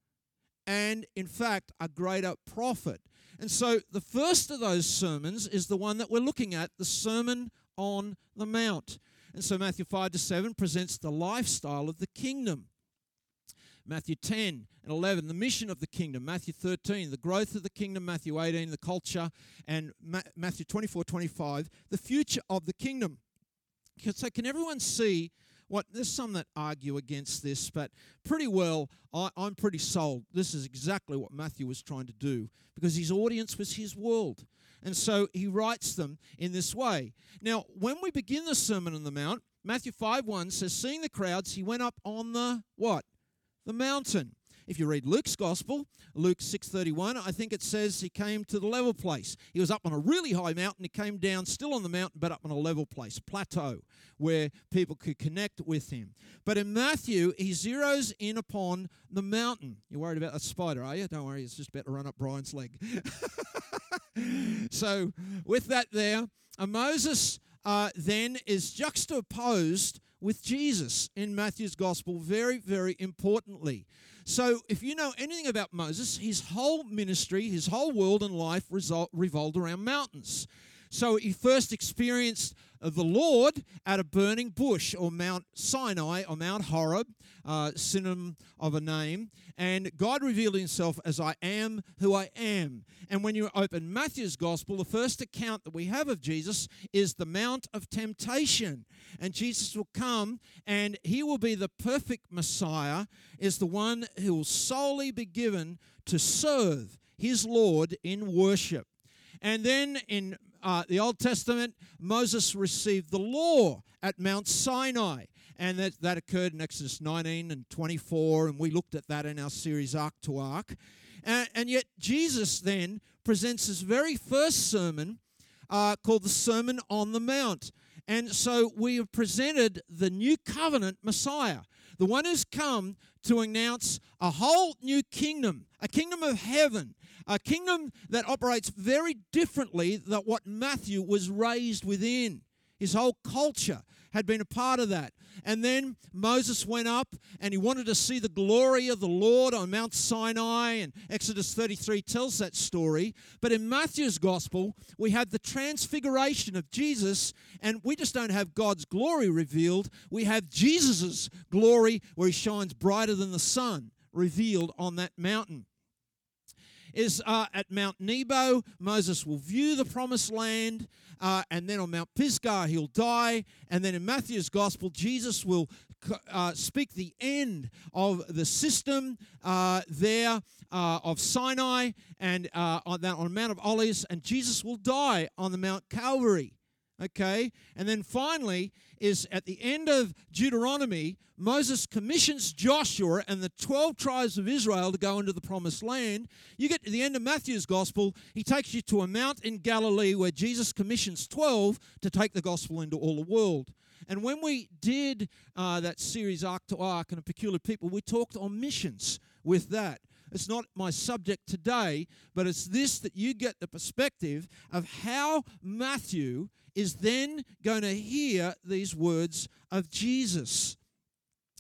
and, 0.67 1.07
in 1.15 1.27
fact, 1.27 1.71
a 1.81 1.89
greater 1.89 2.35
prophet. 2.45 3.01
And 3.39 3.51
so 3.51 3.81
the 3.93 4.01
first 4.01 4.51
of 4.51 4.61
those 4.61 4.87
sermons 4.87 5.47
is 5.47 5.67
the 5.67 5.77
one 5.77 5.99
that 5.99 6.11
we're 6.11 6.21
looking 6.21 6.55
at, 6.55 6.71
the 6.79 6.85
Sermon 6.85 7.51
on 7.77 8.17
the 8.35 8.47
Mount. 8.47 8.99
And 9.35 9.45
so 9.45 9.59
Matthew 9.59 9.85
5 9.85 10.13
to 10.13 10.19
7 10.19 10.55
presents 10.55 10.97
the 10.97 11.11
lifestyle 11.11 11.89
of 11.89 11.99
the 11.99 12.07
kingdom. 12.07 12.67
Matthew 13.87 14.17
10 14.17 14.67
and 14.83 14.93
11, 14.93 15.29
the 15.29 15.35
mission 15.35 15.71
of 15.71 15.79
the 15.79 15.87
kingdom. 15.87 16.25
Matthew 16.25 16.55
13, 16.55 17.11
the 17.11 17.17
growth 17.17 17.55
of 17.55 17.63
the 17.63 17.71
kingdom. 17.71 18.05
Matthew 18.05 18.41
18, 18.41 18.71
the 18.71 18.79
culture. 18.79 19.31
And 19.69 19.93
Matthew 20.35 20.65
24, 20.65 21.05
25, 21.05 21.69
the 21.91 21.99
future 21.99 22.41
of 22.49 22.67
the 22.67 22.73
kingdom. 22.73 23.19
So, 24.15 24.29
can 24.29 24.45
everyone 24.45 24.81
see 24.81 25.33
what? 25.69 25.87
There's 25.93 26.11
some 26.11 26.33
that 26.35 26.47
argue 26.55 26.97
against 26.97 27.43
this, 27.43 27.71
but 27.71 27.91
pretty 28.25 28.47
well, 28.47 28.91
I, 29.13 29.31
I'm 29.37 29.55
pretty 29.55 29.79
sold. 29.79 30.25
This 30.33 30.55
is 30.55 30.65
exactly 30.65 31.17
what 31.17 31.33
Matthew 31.33 31.67
was 31.67 31.83
trying 31.83 32.07
to 32.07 32.13
do 32.13 32.49
because 32.75 32.97
his 32.97 33.11
audience 33.11 33.59
was 33.59 33.77
his 33.77 33.97
world. 33.97 34.45
And 34.83 34.97
so 34.97 35.29
he 35.33 35.47
writes 35.47 35.95
them 35.95 36.19
in 36.39 36.53
this 36.53 36.75
way. 36.75 37.15
Now, 37.41 37.65
when 37.79 37.97
we 38.03 38.11
begin 38.11 38.45
the 38.45 38.55
Sermon 38.55 38.95
on 38.95 39.05
the 39.05 39.11
Mount, 39.11 39.43
Matthew 39.65 39.91
5 39.91 40.27
1 40.27 40.51
says, 40.51 40.73
Seeing 40.73 41.01
the 41.01 41.09
crowds, 41.09 41.55
he 41.55 41.63
went 41.63 41.83
up 41.83 41.95
on 42.05 42.33
the 42.33 42.63
what? 42.77 43.05
the 43.67 43.73
mountain. 43.73 44.35
If 44.67 44.81
you 44.81 44.87
read 44.87 45.07
Luke's 45.07 45.37
gospel, 45.37 45.87
Luke 46.15 46.39
6:31, 46.41 47.17
I 47.17 47.31
think 47.31 47.53
it 47.53 47.63
says 47.63 48.01
he 48.01 48.09
came 48.09 48.45
to 48.47 48.59
the 48.59 48.67
level 48.67 48.93
place. 48.93 49.37
He 49.53 49.61
was 49.61 49.71
up 49.71 49.83
on 49.85 49.93
a 49.93 49.99
really 49.99 50.33
high 50.33 50.55
mountain, 50.55 50.85
he 50.85 50.89
came 50.89 51.19
down 51.19 51.47
still 51.47 51.73
on 51.73 51.83
the 51.83 51.89
mountain 51.89 52.19
but 52.19 52.33
up 52.33 52.41
on 52.45 52.51
a 52.51 52.57
level 52.57 52.85
place, 52.85 53.19
plateau 53.19 53.81
where 54.19 54.51
people 54.71 54.97
could 54.97 55.19
connect 55.19 55.61
with 55.61 55.91
him. 55.91 56.15
But 56.45 56.59
in 56.59 56.73
Matthew, 56.73 57.33
he 57.39 57.51
zeroes 57.51 58.13
in 58.19 58.39
upon 58.39 58.89
the 59.11 59.23
mountain. 59.23 59.77
You're 59.91 60.01
worried 60.01 60.19
about 60.19 60.35
a 60.35 60.41
spider, 60.41 60.83
are 60.83 60.97
you? 60.97 61.07
Don't 61.07 61.27
worry, 61.27 61.45
it's 61.45 61.57
just 61.57 61.69
about 61.69 61.85
to 61.85 61.91
run 61.91 62.07
up 62.07 62.17
Brian's 62.19 62.55
leg. 62.55 62.79
so, 64.71 65.13
with 65.45 65.67
that 65.69 65.87
there, 65.93 66.29
uh, 66.59 66.67
Moses 66.67 67.39
uh, 67.65 67.91
then 67.95 68.39
is 68.47 68.73
juxtaposed 68.73 70.01
with 70.21 70.43
Jesus 70.43 71.11
in 71.15 71.35
Matthew's 71.35 71.75
gospel 71.75 72.19
very, 72.19 72.59
very 72.59 72.97
importantly. 72.99 73.87
So, 74.29 74.61
if 74.69 74.83
you 74.83 74.97
know 74.97 75.13
anything 75.19 75.47
about 75.47 75.73
Moses, 75.73 76.17
his 76.17 76.41
whole 76.49 76.83
ministry, 76.83 77.49
his 77.49 77.69
whole 77.69 77.93
world 77.93 78.25
and 78.25 78.35
life 78.35 78.65
revolved 79.13 79.57
around 79.57 79.85
mountains. 79.85 80.49
So 80.97 81.17
he 81.17 81.31
first 81.31 81.75
experienced 81.75 82.55
the 82.81 83.05
Lord 83.05 83.63
at 83.85 84.01
a 84.01 84.05
burning 84.05 84.49
bush 84.49 84.95
or 84.99 85.11
Mount 85.11 85.45
Sinai 85.53 86.23
or 86.27 86.37
Mount 86.37 86.65
Horeb, 86.65 87.09
uh, 87.45 87.73
synonym 87.77 88.39
of 88.59 88.75
a 88.75 88.81
name. 88.81 89.31
And 89.59 89.95
God 89.99 90.23
revealed 90.23 90.55
himself 90.55 90.99
as 91.05 91.21
I 91.21 91.35
am 91.43 91.83
who 91.99 92.15
I 92.15 92.31
am. 92.35 92.87
And 93.11 93.23
when 93.23 93.35
you 93.35 93.51
open 93.55 93.93
Matthew's 93.93 94.37
gospel, 94.37 94.79
the 94.79 94.87
first 94.87 95.21
account 95.21 95.65
that 95.65 95.75
we 95.75 95.85
have 95.85 96.09
of 96.09 96.23
Jesus 96.23 96.67
is 96.95 97.17
the 97.17 97.27
Mount 97.27 97.67
of 97.75 97.91
Temptation. 97.91 98.87
And 99.21 99.35
Jesus 99.35 99.77
will 99.77 99.91
come 99.93 100.41
and 100.67 100.99
he 101.05 101.23
will 101.23 101.37
be 101.37 101.55
the 101.55 101.69
perfect 101.69 102.29
Messiah, 102.31 103.05
is 103.39 103.59
the 103.59 103.67
one 103.67 104.07
who 104.19 104.35
will 104.35 104.45
solely 104.45 105.11
be 105.11 105.27
given 105.27 105.79
to 106.07 106.19
serve 106.19 106.99
his 107.19 107.45
Lord 107.45 107.99
in 108.03 108.33
worship. 108.35 108.87
And 109.43 109.63
then 109.63 109.99
in 110.09 110.39
uh, 110.63 110.85
the 110.89 111.01
Old 111.01 111.19
Testament, 111.19 111.75
Moses 111.99 112.55
received 112.55 113.11
the 113.11 113.19
law 113.19 113.83
at 114.03 114.19
Mount 114.19 114.49
Sinai. 114.49 115.25
And 115.59 115.79
that, 115.79 116.01
that 116.03 116.19
occurred 116.19 116.53
in 116.53 116.61
Exodus 116.61 117.01
19 117.01 117.51
and 117.51 117.69
24, 117.71 118.49
and 118.49 118.59
we 118.59 118.71
looked 118.71 118.95
at 118.95 119.09
that 119.09 119.25
in 119.25 119.39
our 119.39 119.49
series 119.49 119.95
Ark 119.95 120.13
to 120.23 120.39
Ark. 120.39 120.75
And, 121.25 121.49
and 121.55 121.71
yet, 121.71 121.85
Jesus 121.99 122.61
then 122.61 123.01
presents 123.25 123.67
his 123.67 123.81
very 123.81 124.17
first 124.17 124.71
sermon 124.71 125.19
uh, 125.71 125.97
called 126.05 126.25
the 126.25 126.29
Sermon 126.29 126.79
on 126.91 127.13
the 127.13 127.21
Mount. 127.21 127.73
And 128.07 128.31
so 128.31 128.71
we 128.77 128.97
have 128.97 129.11
presented 129.11 129.81
the 129.89 130.11
new 130.11 130.37
covenant 130.37 130.99
Messiah, 131.03 131.61
the 131.99 132.07
one 132.07 132.25
who's 132.25 132.45
come 132.45 132.97
to 133.25 133.41
announce 133.41 133.99
a 134.21 134.31
whole 134.31 134.77
new 134.81 135.03
kingdom, 135.03 135.67
a 135.81 135.89
kingdom 135.89 136.23
of 136.23 136.41
heaven, 136.41 136.95
a 137.27 137.39
kingdom 137.39 137.93
that 138.09 138.29
operates 138.29 138.69
very 138.71 139.17
differently 139.33 139.97
than 139.97 140.21
what 140.21 140.47
Matthew 140.47 141.03
was 141.03 141.31
raised 141.31 141.85
within. 141.85 142.43
His 142.79 142.93
whole 142.93 143.17
culture 143.25 143.83
had 144.13 144.27
been 144.27 144.41
a 144.41 144.47
part 144.47 144.81
of 144.81 144.89
that. 144.91 145.13
And 145.45 145.63
then 145.65 145.97
Moses 146.13 146.65
went 146.65 146.89
up 146.89 147.15
and 147.41 147.53
he 147.53 147.59
wanted 147.59 147.87
to 147.87 147.95
see 147.95 148.19
the 148.19 148.29
glory 148.29 148.89
of 148.89 149.01
the 149.01 149.09
Lord 149.09 149.53
on 149.53 149.71
Mount 149.71 149.93
Sinai, 149.93 150.73
and 150.73 150.93
Exodus 151.11 151.53
33 151.53 152.01
tells 152.03 152.39
that 152.39 152.57
story. 152.57 153.15
But 153.43 153.53
in 153.53 153.69
Matthew's 153.69 154.19
gospel, 154.19 154.75
we 154.99 155.11
have 155.11 155.31
the 155.31 155.39
transfiguration 155.39 156.57
of 156.57 156.71
Jesus, 156.71 157.35
and 157.61 157.81
we 157.85 157.97
just 157.97 158.15
don't 158.15 158.31
have 158.31 158.55
God's 158.55 158.87
glory 158.87 159.29
revealed, 159.29 159.91
we 160.11 160.25
have 160.25 160.49
Jesus' 160.49 161.29
glory 161.51 162.01
where 162.15 162.29
he 162.29 162.33
shines 162.33 162.73
brighter 162.73 163.15
than 163.15 163.33
the 163.33 163.39
sun 163.39 163.91
revealed 164.13 164.73
on 164.79 164.97
that 164.97 165.13
mountain 165.19 165.67
is 166.97 167.23
uh, 167.27 167.47
at 167.55 167.71
Mount 167.71 168.01
Nebo. 168.01 168.63
Moses 168.81 169.25
will 169.25 169.39
view 169.39 169.77
the 169.77 169.85
promised 169.85 170.33
land, 170.33 170.89
uh, 171.21 171.43
and 171.51 171.69
then 171.69 171.79
on 171.79 171.91
Mount 171.91 172.09
Pisgah, 172.17 172.67
he'll 172.67 172.89
die. 172.89 173.45
And 173.71 173.85
then 173.85 173.95
in 173.95 174.05
Matthew's 174.05 174.49
gospel, 174.49 174.91
Jesus 174.91 175.45
will 175.45 175.69
uh, 176.33 176.53
speak 176.55 176.95
the 176.95 177.15
end 177.21 177.71
of 177.93 178.27
the 178.35 178.45
system 178.45 179.19
uh, 179.45 179.83
there 179.89 180.41
uh, 180.73 181.01
of 181.05 181.21
Sinai 181.21 181.93
and 182.19 182.49
uh, 182.55 182.81
on, 182.87 183.01
that, 183.03 183.15
on 183.15 183.33
Mount 183.33 183.53
of 183.53 183.59
Olives, 183.63 184.05
and 184.11 184.23
Jesus 184.23 184.65
will 184.65 184.77
die 184.77 185.29
on 185.39 185.53
the 185.53 185.59
Mount 185.59 185.89
Calvary. 185.89 186.56
Okay, 187.03 187.53
and 187.77 187.87
then 187.87 188.03
finally 188.03 188.73
is 188.99 189.29
at 189.31 189.45
the 189.45 189.59
end 189.61 189.89
of 189.89 190.15
Deuteronomy, 190.33 191.19
Moses 191.37 191.85
commissions 191.85 192.55
Joshua 192.55 193.23
and 193.29 193.43
the 193.43 193.51
12 193.61 193.99
tribes 193.99 194.39
of 194.39 194.49
Israel 194.49 194.91
to 194.93 194.99
go 194.99 195.19
into 195.19 195.35
the 195.35 195.41
promised 195.43 195.83
land. 195.83 196.29
You 196.57 196.71
get 196.71 196.83
to 196.85 196.91
the 196.91 197.03
end 197.03 197.15
of 197.15 197.21
Matthew's 197.21 197.67
gospel, 197.67 198.15
he 198.33 198.43
takes 198.43 198.73
you 198.73 198.81
to 198.83 199.03
a 199.03 199.07
mount 199.07 199.45
in 199.45 199.59
Galilee 199.59 200.15
where 200.15 200.31
Jesus 200.31 200.73
commissions 200.73 201.29
12 201.29 201.79
to 202.01 202.09
take 202.09 202.33
the 202.33 202.41
gospel 202.41 202.81
into 202.81 202.97
all 202.97 203.17
the 203.17 203.31
world. 203.31 203.73
And 204.09 204.23
when 204.23 204.41
we 204.41 204.69
did 204.81 205.29
uh, 205.55 205.81
that 205.81 206.01
series, 206.01 206.45
Ark 206.45 206.63
to 206.69 206.79
Ark 206.79 207.09
and 207.11 207.19
a 207.19 207.23
Peculiar 207.23 207.59
People, 207.59 207.91
we 207.91 208.01
talked 208.01 208.37
on 208.37 208.59
missions 208.59 209.21
with 209.45 209.69
that. 209.71 210.01
It's 210.33 210.49
not 210.49 210.65
my 210.75 210.91
subject 210.91 211.47
today, 211.47 212.07
but 212.35 212.47
it's 212.47 212.67
this 212.67 212.99
that 213.01 213.17
you 213.17 213.35
get 213.35 213.61
the 213.61 213.69
perspective 213.69 214.49
of 214.73 214.89
how 215.03 215.45
Matthew 215.63 216.49
is 216.77 216.97
then 216.97 217.43
going 217.65 217.83
to 217.83 217.95
hear 217.95 218.55
these 218.65 218.95
words 218.95 219.49
of 219.73 219.91
Jesus. 219.91 220.77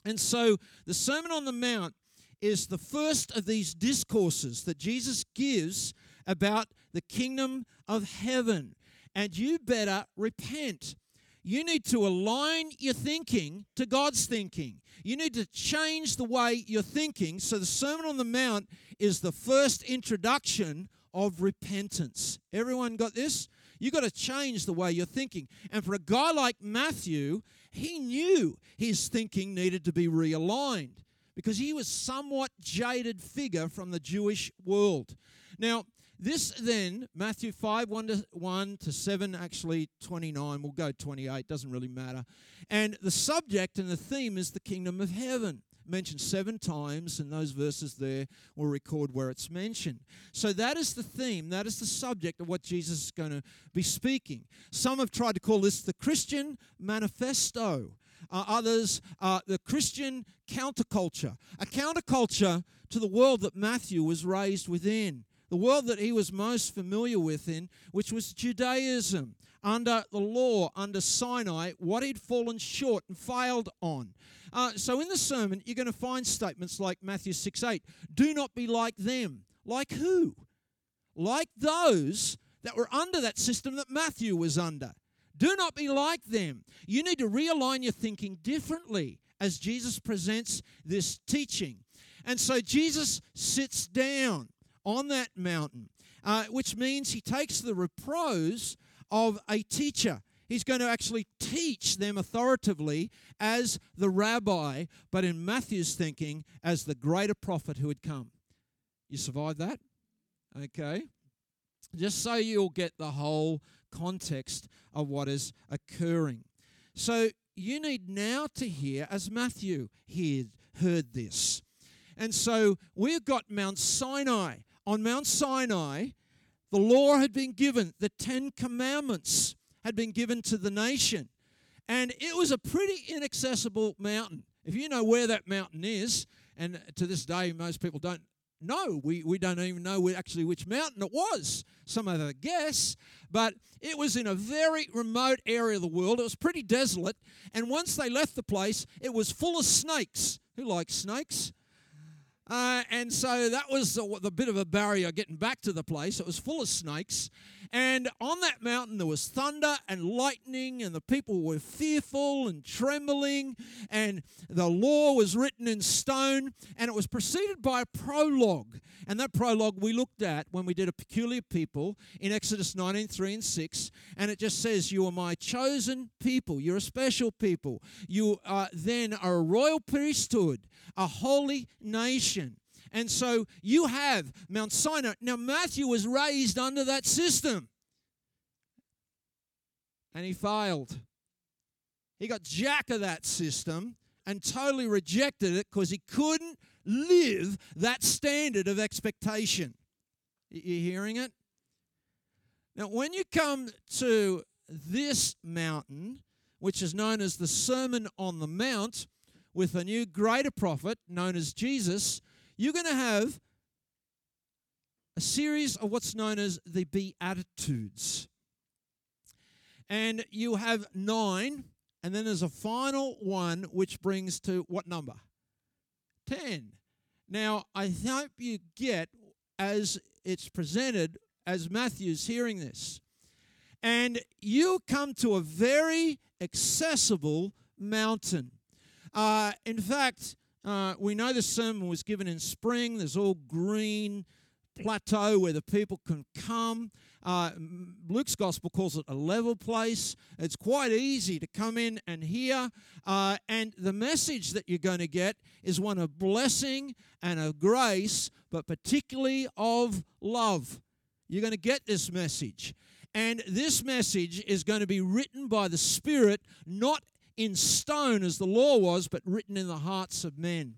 And 0.04 0.20
so 0.20 0.58
the 0.86 0.94
Sermon 0.94 1.32
on 1.32 1.44
the 1.44 1.52
Mount 1.52 1.94
is 2.40 2.68
the 2.68 2.78
first 2.78 3.36
of 3.36 3.46
these 3.46 3.74
discourses 3.74 4.64
that 4.64 4.78
Jesus 4.78 5.24
gives 5.34 5.94
about 6.26 6.68
the 6.92 7.00
kingdom 7.00 7.64
of 7.88 8.04
heaven. 8.04 8.76
And 9.14 9.36
you 9.36 9.58
better 9.58 10.04
repent. 10.16 10.94
You 11.42 11.64
need 11.64 11.84
to 11.86 12.06
align 12.06 12.70
your 12.78 12.92
thinking 12.92 13.64
to 13.76 13.86
God's 13.86 14.26
thinking. 14.26 14.80
You 15.02 15.16
need 15.16 15.34
to 15.34 15.46
change 15.46 16.16
the 16.16 16.24
way 16.24 16.64
you're 16.66 16.82
thinking. 16.82 17.38
So, 17.38 17.58
the 17.58 17.66
Sermon 17.66 18.04
on 18.04 18.16
the 18.16 18.24
Mount 18.24 18.68
is 18.98 19.20
the 19.20 19.32
first 19.32 19.82
introduction 19.84 20.88
of 21.14 21.40
repentance. 21.40 22.38
Everyone 22.52 22.96
got 22.96 23.14
this? 23.14 23.48
You've 23.78 23.94
got 23.94 24.04
to 24.04 24.10
change 24.10 24.66
the 24.66 24.72
way 24.72 24.92
you're 24.92 25.06
thinking. 25.06 25.48
And 25.70 25.84
for 25.84 25.94
a 25.94 25.98
guy 25.98 26.32
like 26.32 26.56
Matthew, 26.60 27.42
he 27.70 27.98
knew 27.98 28.58
his 28.76 29.08
thinking 29.08 29.54
needed 29.54 29.84
to 29.84 29.92
be 29.92 30.08
realigned 30.08 30.98
because 31.34 31.58
he 31.58 31.72
was 31.72 31.86
somewhat 31.86 32.50
jaded 32.60 33.20
figure 33.20 33.68
from 33.68 33.90
the 33.90 34.00
Jewish 34.00 34.50
world. 34.64 35.16
Now, 35.58 35.84
this 36.18 36.50
then, 36.52 37.08
Matthew 37.14 37.52
5, 37.52 37.90
1 37.90 38.06
to, 38.06 38.26
1 38.30 38.76
to 38.78 38.92
7, 38.92 39.34
actually 39.34 39.90
29, 40.02 40.62
we'll 40.62 40.72
go 40.72 40.90
28, 40.90 41.46
doesn't 41.46 41.70
really 41.70 41.88
matter. 41.88 42.24
And 42.70 42.96
the 43.02 43.10
subject 43.10 43.78
and 43.78 43.90
the 43.90 43.98
theme 43.98 44.38
is 44.38 44.50
the 44.50 44.60
kingdom 44.60 45.02
of 45.02 45.10
heaven 45.10 45.62
mentioned 45.88 46.20
seven 46.20 46.58
times, 46.58 47.20
and 47.20 47.32
those 47.32 47.50
verses 47.50 47.94
there 47.94 48.26
will 48.54 48.66
record 48.66 49.12
where 49.12 49.30
it's 49.30 49.50
mentioned. 49.50 50.00
So 50.32 50.52
that 50.52 50.76
is 50.76 50.94
the 50.94 51.02
theme, 51.02 51.50
that 51.50 51.66
is 51.66 51.78
the 51.78 51.86
subject 51.86 52.40
of 52.40 52.48
what 52.48 52.62
Jesus 52.62 53.04
is 53.04 53.10
going 53.10 53.30
to 53.30 53.42
be 53.74 53.82
speaking. 53.82 54.44
Some 54.70 54.98
have 54.98 55.10
tried 55.10 55.34
to 55.34 55.40
call 55.40 55.60
this 55.60 55.82
the 55.82 55.94
Christian 55.94 56.58
manifesto. 56.78 57.92
Uh, 58.30 58.44
others, 58.48 59.02
uh, 59.20 59.40
the 59.46 59.58
Christian 59.58 60.24
counterculture, 60.48 61.36
a 61.60 61.66
counterculture 61.66 62.64
to 62.88 62.98
the 62.98 63.06
world 63.06 63.42
that 63.42 63.54
Matthew 63.54 64.02
was 64.02 64.24
raised 64.24 64.68
within, 64.68 65.24
the 65.48 65.56
world 65.56 65.86
that 65.86 65.98
he 65.98 66.12
was 66.12 66.32
most 66.32 66.74
familiar 66.74 67.20
with 67.20 67.48
in, 67.48 67.68
which 67.92 68.12
was 68.12 68.32
Judaism 68.32 69.36
under 69.66 70.04
the 70.12 70.18
law, 70.18 70.70
under 70.76 71.00
Sinai, 71.00 71.72
what 71.78 72.04
he'd 72.04 72.20
fallen 72.20 72.56
short 72.56 73.02
and 73.08 73.18
failed 73.18 73.68
on. 73.80 74.14
Uh, 74.52 74.70
so 74.76 75.00
in 75.00 75.08
the 75.08 75.18
sermon, 75.18 75.60
you're 75.66 75.74
going 75.74 75.86
to 75.86 75.92
find 75.92 76.24
statements 76.24 76.78
like 76.78 77.02
Matthew 77.02 77.32
6 77.32 77.62
8. 77.64 77.82
Do 78.14 78.32
not 78.32 78.54
be 78.54 78.68
like 78.68 78.96
them. 78.96 79.42
Like 79.64 79.90
who? 79.90 80.36
Like 81.16 81.48
those 81.56 82.38
that 82.62 82.76
were 82.76 82.88
under 82.94 83.20
that 83.20 83.38
system 83.38 83.74
that 83.76 83.90
Matthew 83.90 84.36
was 84.36 84.56
under. 84.56 84.92
Do 85.36 85.54
not 85.56 85.74
be 85.74 85.88
like 85.88 86.22
them. 86.24 86.62
You 86.86 87.02
need 87.02 87.18
to 87.18 87.28
realign 87.28 87.82
your 87.82 87.92
thinking 87.92 88.38
differently 88.42 89.18
as 89.40 89.58
Jesus 89.58 89.98
presents 89.98 90.62
this 90.84 91.18
teaching. 91.26 91.78
And 92.24 92.38
so 92.38 92.60
Jesus 92.60 93.20
sits 93.34 93.86
down 93.86 94.48
on 94.84 95.08
that 95.08 95.28
mountain, 95.36 95.88
uh, 96.24 96.44
which 96.44 96.76
means 96.76 97.12
he 97.12 97.20
takes 97.20 97.60
the 97.60 97.74
repose 97.74 98.76
of 99.10 99.38
a 99.48 99.62
teacher. 99.62 100.22
He's 100.48 100.64
going 100.64 100.80
to 100.80 100.88
actually 100.88 101.26
teach 101.40 101.96
them 101.96 102.16
authoritatively 102.16 103.10
as 103.40 103.80
the 103.96 104.10
rabbi, 104.10 104.84
but 105.10 105.24
in 105.24 105.44
Matthew's 105.44 105.94
thinking, 105.94 106.44
as 106.62 106.84
the 106.84 106.94
greater 106.94 107.34
prophet 107.34 107.78
who 107.78 107.88
had 107.88 108.02
come. 108.02 108.30
You 109.08 109.18
survived 109.18 109.58
that? 109.58 109.80
Okay. 110.60 111.02
Just 111.94 112.22
so 112.22 112.34
you'll 112.34 112.70
get 112.70 112.92
the 112.98 113.12
whole 113.12 113.60
context 113.90 114.68
of 114.94 115.08
what 115.08 115.28
is 115.28 115.52
occurring. 115.70 116.44
So 116.94 117.28
you 117.56 117.80
need 117.80 118.08
now 118.08 118.46
to 118.56 118.68
hear, 118.68 119.06
as 119.10 119.30
Matthew 119.30 119.88
heard, 120.14 120.50
heard 120.80 121.12
this. 121.12 121.62
And 122.16 122.34
so 122.34 122.76
we've 122.94 123.24
got 123.24 123.44
Mount 123.48 123.78
Sinai. 123.78 124.56
On 124.86 125.02
Mount 125.02 125.26
Sinai, 125.26 126.08
the 126.70 126.78
law 126.78 127.16
had 127.18 127.32
been 127.32 127.52
given, 127.52 127.92
the 128.00 128.08
Ten 128.08 128.50
Commandments 128.50 129.54
had 129.84 129.94
been 129.94 130.12
given 130.12 130.42
to 130.42 130.56
the 130.56 130.70
nation. 130.70 131.28
And 131.88 132.12
it 132.18 132.36
was 132.36 132.50
a 132.50 132.58
pretty 132.58 133.04
inaccessible 133.08 133.94
mountain. 133.98 134.42
If 134.64 134.74
you 134.74 134.88
know 134.88 135.04
where 135.04 135.28
that 135.28 135.46
mountain 135.46 135.84
is, 135.84 136.26
and 136.56 136.80
to 136.96 137.06
this 137.06 137.24
day 137.24 137.52
most 137.52 137.80
people 137.80 138.00
don't 138.00 138.22
know, 138.60 139.00
we, 139.04 139.22
we 139.22 139.38
don't 139.38 139.60
even 139.60 139.82
know 139.84 140.08
actually 140.10 140.44
which 140.44 140.66
mountain 140.66 141.02
it 141.02 141.12
was. 141.12 141.64
Some 141.84 142.08
a 142.08 142.32
guess, 142.32 142.96
but 143.30 143.54
it 143.80 143.96
was 143.96 144.16
in 144.16 144.26
a 144.26 144.34
very 144.34 144.88
remote 144.92 145.40
area 145.46 145.76
of 145.76 145.82
the 145.82 145.88
world. 145.88 146.18
It 146.18 146.24
was 146.24 146.34
pretty 146.34 146.62
desolate. 146.62 147.16
And 147.54 147.70
once 147.70 147.94
they 147.94 148.10
left 148.10 148.34
the 148.34 148.42
place, 148.42 148.86
it 149.00 149.14
was 149.14 149.30
full 149.30 149.58
of 149.58 149.64
snakes. 149.64 150.40
Who 150.56 150.64
likes 150.64 150.94
snakes? 150.94 151.52
Uh, 152.48 152.84
and 152.90 153.12
so 153.12 153.48
that 153.48 153.70
was 153.70 153.94
the, 153.94 154.18
the 154.22 154.30
bit 154.30 154.48
of 154.48 154.56
a 154.56 154.64
barrier 154.64 155.10
getting 155.10 155.36
back 155.36 155.60
to 155.62 155.72
the 155.72 155.82
place. 155.82 156.20
It 156.20 156.26
was 156.26 156.38
full 156.38 156.62
of 156.62 156.68
snakes. 156.68 157.30
And 157.72 158.08
on 158.20 158.40
that 158.40 158.62
mountain, 158.62 158.98
there 158.98 159.06
was 159.06 159.26
thunder 159.26 159.76
and 159.88 160.04
lightning, 160.04 160.82
and 160.82 160.94
the 160.94 161.00
people 161.00 161.42
were 161.42 161.58
fearful 161.58 162.46
and 162.48 162.64
trembling. 162.64 163.56
And 163.90 164.22
the 164.48 164.68
law 164.68 165.14
was 165.14 165.36
written 165.36 165.66
in 165.66 165.80
stone, 165.80 166.52
and 166.76 166.88
it 166.88 166.94
was 166.94 167.06
preceded 167.06 167.62
by 167.62 167.82
a 167.82 167.86
prologue. 167.86 168.78
And 169.08 169.20
that 169.20 169.32
prologue 169.32 169.76
we 169.80 169.92
looked 169.92 170.22
at 170.22 170.46
when 170.50 170.66
we 170.66 170.74
did 170.74 170.88
a 170.88 170.92
peculiar 170.92 171.42
people 171.42 171.96
in 172.20 172.32
Exodus 172.32 172.74
19 172.74 173.06
3 173.06 173.34
and 173.34 173.44
6. 173.44 173.90
And 174.16 174.30
it 174.30 174.38
just 174.38 174.60
says, 174.60 174.90
You 174.90 175.06
are 175.06 175.12
my 175.12 175.34
chosen 175.34 176.10
people. 176.20 176.60
You're 176.60 176.78
a 176.78 176.80
special 176.80 177.30
people. 177.30 177.82
You 178.08 178.38
then 178.72 179.14
are 179.14 179.36
a 179.36 179.42
royal 179.42 179.80
priesthood, 179.80 180.60
a 180.96 181.06
holy 181.06 181.68
nation. 181.80 182.56
And 182.92 183.10
so 183.10 183.46
you 183.62 183.86
have 183.86 184.32
Mount 184.48 184.72
Sinai. 184.72 185.14
Now, 185.20 185.36
Matthew 185.36 185.86
was 185.86 186.06
raised 186.06 186.58
under 186.58 186.84
that 186.84 187.04
system. 187.04 187.68
And 190.14 190.24
he 190.24 190.32
failed. 190.32 190.98
He 192.18 192.26
got 192.26 192.42
jack 192.42 192.88
of 192.90 193.00
that 193.00 193.26
system 193.26 193.96
and 194.24 194.42
totally 194.42 194.86
rejected 194.86 195.54
it 195.54 195.66
because 195.70 195.90
he 195.90 196.00
couldn't 196.10 196.58
live 196.84 197.58
that 197.76 198.02
standard 198.02 198.66
of 198.68 198.78
expectation. 198.78 199.74
You 200.50 200.80
hearing 200.80 201.16
it? 201.16 201.32
Now, 202.74 202.88
when 202.88 203.12
you 203.12 203.24
come 203.32 203.68
to 203.98 204.42
this 204.68 205.36
mountain, 205.44 206.20
which 206.58 206.82
is 206.82 206.94
known 206.94 207.20
as 207.20 207.36
the 207.36 207.46
Sermon 207.46 208.08
on 208.18 208.38
the 208.38 208.46
Mount, 208.46 209.06
with 209.56 209.74
a 209.74 209.82
new 209.82 210.04
greater 210.04 210.50
prophet 210.50 210.98
known 211.08 211.34
as 211.34 211.54
Jesus, 211.54 212.20
you're 212.58 212.74
going 212.74 212.84
to 212.84 212.94
have 212.94 213.40
a 215.16 215.20
series 215.20 215.76
of 215.76 215.90
what's 215.90 216.14
known 216.14 216.38
as 216.38 216.60
the 216.66 216.84
Beatitudes. 216.84 218.28
And 219.88 220.26
you 220.30 220.56
have 220.56 220.86
nine, 220.94 221.64
and 222.02 222.14
then 222.14 222.26
there's 222.26 222.42
a 222.42 222.50
final 222.50 223.16
one 223.20 223.64
which 223.72 224.02
brings 224.02 224.40
to 224.40 224.66
what 224.68 224.86
number? 224.86 225.14
Ten. 226.28 226.72
Now, 227.28 227.64
I 227.74 227.92
hope 228.06 228.32
you 228.36 228.58
get 228.76 229.08
as 229.58 229.98
it's 230.22 230.50
presented 230.50 231.16
as 231.46 231.70
Matthew's 231.70 232.26
hearing 232.26 232.60
this. 232.60 233.00
And 233.82 234.20
you 234.40 234.80
come 234.86 235.14
to 235.14 235.36
a 235.36 235.40
very 235.40 236.18
accessible 236.42 237.54
mountain. 237.78 238.50
Uh, 239.16 239.50
in 239.64 239.80
fact, 239.80 240.36
uh, 240.62 240.94
we 240.98 241.14
know 241.14 241.32
the 241.32 241.40
sermon 241.40 241.88
was 241.88 242.02
given 242.02 242.28
in 242.28 242.38
spring. 242.38 242.98
There's 242.98 243.16
all 243.16 243.34
green 243.48 244.26
plateau 244.78 245.38
where 245.38 245.54
the 245.54 245.62
people 245.62 246.02
can 246.06 246.26
come. 246.46 246.90
Uh, 247.22 247.50
Luke's 248.08 248.36
gospel 248.36 248.68
calls 248.68 248.96
it 248.98 249.06
a 249.08 249.14
level 249.14 249.56
place. 249.56 250.16
It's 250.38 250.54
quite 250.54 250.92
easy 250.92 251.38
to 251.38 251.46
come 251.46 251.78
in 251.78 251.98
and 252.06 252.22
hear. 252.22 252.68
Uh, 253.06 253.38
and 253.48 253.72
the 253.78 253.92
message 253.94 254.52
that 254.52 254.68
you're 254.68 254.78
going 254.78 254.98
to 254.98 255.08
get 255.08 255.36
is 255.62 255.80
one 255.80 255.98
of 255.98 256.18
blessing 256.18 256.94
and 257.22 257.40
of 257.40 257.58
grace, 257.58 258.30
but 258.52 258.66
particularly 258.66 259.48
of 259.56 260.04
love. 260.20 260.82
You're 261.28 261.40
going 261.40 261.52
to 261.52 261.56
get 261.56 261.86
this 261.86 262.12
message. 262.12 262.74
And 263.14 263.42
this 263.48 263.82
message 263.82 264.44
is 264.46 264.62
going 264.62 264.80
to 264.80 264.86
be 264.86 265.00
written 265.00 265.48
by 265.48 265.68
the 265.68 265.78
Spirit, 265.78 266.42
not 266.66 267.02
in 267.36 267.54
stone 267.54 268.22
as 268.22 268.38
the 268.38 268.46
law 268.46 268.76
was, 268.78 269.08
but 269.08 269.22
written 269.24 269.56
in 269.56 269.68
the 269.68 269.78
hearts 269.78 270.24
of 270.24 270.38
men. 270.38 270.76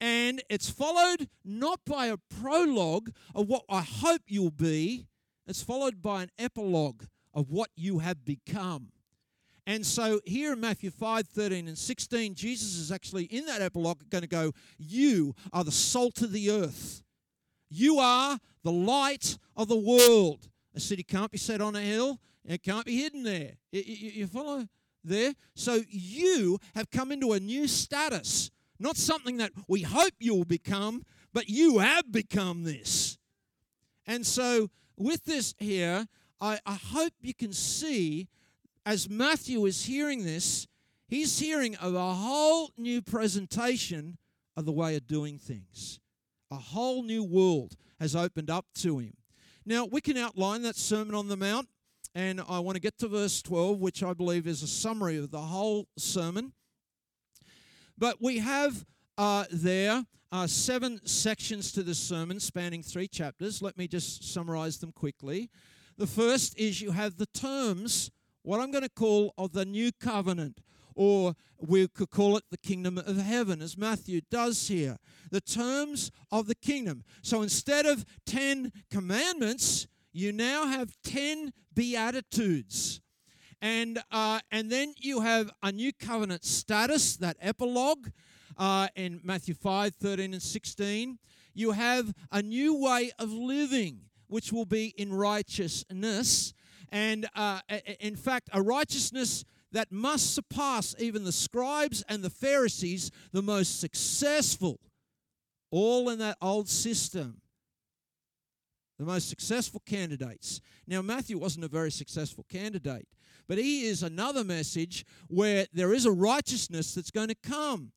And 0.00 0.42
it's 0.50 0.68
followed 0.68 1.28
not 1.44 1.80
by 1.86 2.06
a 2.06 2.16
prologue 2.16 3.10
of 3.34 3.48
what 3.48 3.64
I 3.68 3.82
hope 3.82 4.22
you'll 4.26 4.50
be, 4.50 5.06
it's 5.46 5.62
followed 5.62 6.02
by 6.02 6.24
an 6.24 6.30
epilogue 6.38 7.04
of 7.32 7.50
what 7.50 7.70
you 7.76 8.00
have 8.00 8.24
become. 8.24 8.88
And 9.66 9.86
so 9.86 10.20
here 10.26 10.52
in 10.52 10.60
Matthew 10.60 10.90
5 10.90 11.26
13 11.26 11.68
and 11.68 11.78
16, 11.78 12.34
Jesus 12.34 12.76
is 12.76 12.92
actually 12.92 13.24
in 13.24 13.46
that 13.46 13.62
epilogue 13.62 14.02
going 14.10 14.22
to 14.22 14.28
go, 14.28 14.52
You 14.78 15.34
are 15.52 15.64
the 15.64 15.72
salt 15.72 16.20
of 16.20 16.32
the 16.32 16.50
earth. 16.50 17.02
You 17.70 17.98
are 17.98 18.38
the 18.62 18.72
light 18.72 19.38
of 19.56 19.68
the 19.68 19.76
world. 19.76 20.48
A 20.74 20.80
city 20.80 21.02
can't 21.02 21.30
be 21.30 21.38
set 21.38 21.60
on 21.60 21.76
a 21.76 21.80
hill, 21.80 22.20
it 22.44 22.62
can't 22.62 22.84
be 22.84 22.98
hidden 23.00 23.22
there. 23.22 23.52
You 23.72 24.26
follow? 24.26 24.68
There. 25.04 25.34
So 25.54 25.82
you 25.88 26.58
have 26.74 26.90
come 26.90 27.12
into 27.12 27.32
a 27.32 27.40
new 27.40 27.68
status, 27.68 28.50
not 28.78 28.96
something 28.96 29.36
that 29.38 29.52
we 29.68 29.82
hope 29.82 30.14
you'll 30.18 30.44
become, 30.44 31.04
but 31.32 31.48
you 31.48 31.78
have 31.78 32.10
become 32.10 32.64
this. 32.64 33.18
And 34.06 34.26
so 34.26 34.70
with 34.96 35.24
this 35.24 35.54
here, 35.58 36.06
I, 36.40 36.60
I 36.66 36.74
hope 36.74 37.12
you 37.20 37.34
can 37.34 37.52
see 37.52 38.28
as 38.86 39.08
Matthew 39.08 39.64
is 39.64 39.86
hearing 39.86 40.24
this, 40.24 40.66
he's 41.08 41.38
hearing 41.38 41.74
of 41.76 41.94
a 41.94 42.14
whole 42.14 42.70
new 42.76 43.00
presentation 43.00 44.18
of 44.56 44.66
the 44.66 44.72
way 44.72 44.96
of 44.96 45.06
doing 45.06 45.38
things. 45.38 46.00
A 46.50 46.56
whole 46.56 47.02
new 47.02 47.24
world 47.24 47.76
has 47.98 48.14
opened 48.14 48.50
up 48.50 48.66
to 48.76 48.98
him. 48.98 49.14
Now, 49.64 49.86
we 49.86 50.02
can 50.02 50.18
outline 50.18 50.62
that 50.62 50.76
Sermon 50.76 51.14
on 51.14 51.28
the 51.28 51.36
Mount 51.36 51.68
and 52.14 52.40
I 52.48 52.60
want 52.60 52.76
to 52.76 52.80
get 52.80 52.96
to 52.98 53.08
verse 53.08 53.42
12, 53.42 53.80
which 53.80 54.02
I 54.02 54.12
believe 54.12 54.46
is 54.46 54.62
a 54.62 54.68
summary 54.68 55.18
of 55.18 55.30
the 55.30 55.40
whole 55.40 55.88
sermon. 55.96 56.52
But 57.98 58.18
we 58.20 58.38
have 58.38 58.84
uh, 59.18 59.44
there 59.50 60.04
uh, 60.30 60.46
seven 60.46 61.00
sections 61.06 61.72
to 61.72 61.82
the 61.82 61.94
sermon 61.94 62.40
spanning 62.40 62.82
three 62.82 63.08
chapters. 63.08 63.62
Let 63.62 63.78
me 63.78 63.86
just 63.86 64.32
summarize 64.32 64.78
them 64.78 64.92
quickly. 64.92 65.50
The 65.96 66.06
first 66.06 66.58
is 66.58 66.80
you 66.80 66.90
have 66.90 67.16
the 67.16 67.26
terms, 67.26 68.10
what 68.42 68.60
I'm 68.60 68.72
going 68.72 68.82
to 68.82 68.90
call 68.90 69.32
of 69.38 69.52
the 69.52 69.64
new 69.64 69.92
covenant, 69.92 70.60
or 70.96 71.34
we 71.58 71.86
could 71.88 72.10
call 72.10 72.36
it 72.36 72.44
the 72.50 72.58
kingdom 72.58 72.98
of 72.98 73.16
heaven, 73.16 73.62
as 73.62 73.78
Matthew 73.78 74.20
does 74.30 74.68
here. 74.68 74.98
The 75.30 75.40
terms 75.40 76.10
of 76.30 76.46
the 76.46 76.54
kingdom. 76.54 77.04
So 77.22 77.42
instead 77.42 77.86
of 77.86 78.04
10 78.26 78.72
commandments, 78.90 79.86
you 80.14 80.32
now 80.32 80.66
have 80.66 80.94
10 81.02 81.52
beatitudes. 81.74 83.00
And, 83.60 84.00
uh, 84.12 84.40
and 84.50 84.70
then 84.70 84.94
you 84.96 85.20
have 85.20 85.50
a 85.62 85.72
new 85.72 85.92
covenant 85.92 86.44
status, 86.44 87.16
that 87.16 87.36
epilogue 87.40 88.08
uh, 88.56 88.88
in 88.94 89.20
Matthew 89.24 89.54
5 89.54 89.94
13 89.96 90.32
and 90.32 90.42
16. 90.42 91.18
You 91.52 91.72
have 91.72 92.14
a 92.30 92.42
new 92.42 92.80
way 92.80 93.10
of 93.18 93.32
living, 93.32 94.02
which 94.28 94.52
will 94.52 94.66
be 94.66 94.94
in 94.96 95.12
righteousness. 95.12 96.54
And 96.90 97.26
uh, 97.34 97.60
in 97.98 98.14
fact, 98.14 98.50
a 98.52 98.62
righteousness 98.62 99.44
that 99.72 99.90
must 99.90 100.32
surpass 100.32 100.94
even 101.00 101.24
the 101.24 101.32
scribes 101.32 102.04
and 102.08 102.22
the 102.22 102.30
Pharisees, 102.30 103.10
the 103.32 103.42
most 103.42 103.80
successful, 103.80 104.78
all 105.72 106.08
in 106.10 106.20
that 106.20 106.36
old 106.40 106.68
system. 106.68 107.40
The 108.98 109.04
most 109.04 109.28
successful 109.28 109.82
candidates. 109.84 110.60
Now, 110.86 111.02
Matthew 111.02 111.38
wasn't 111.38 111.64
a 111.64 111.68
very 111.68 111.90
successful 111.90 112.44
candidate, 112.48 113.08
but 113.48 113.58
he 113.58 113.86
is 113.86 114.02
another 114.02 114.44
message 114.44 115.04
where 115.28 115.66
there 115.72 115.92
is 115.92 116.06
a 116.06 116.12
righteousness 116.12 116.94
that's 116.94 117.10
going 117.10 117.28
to 117.28 117.34
come. 117.34 117.92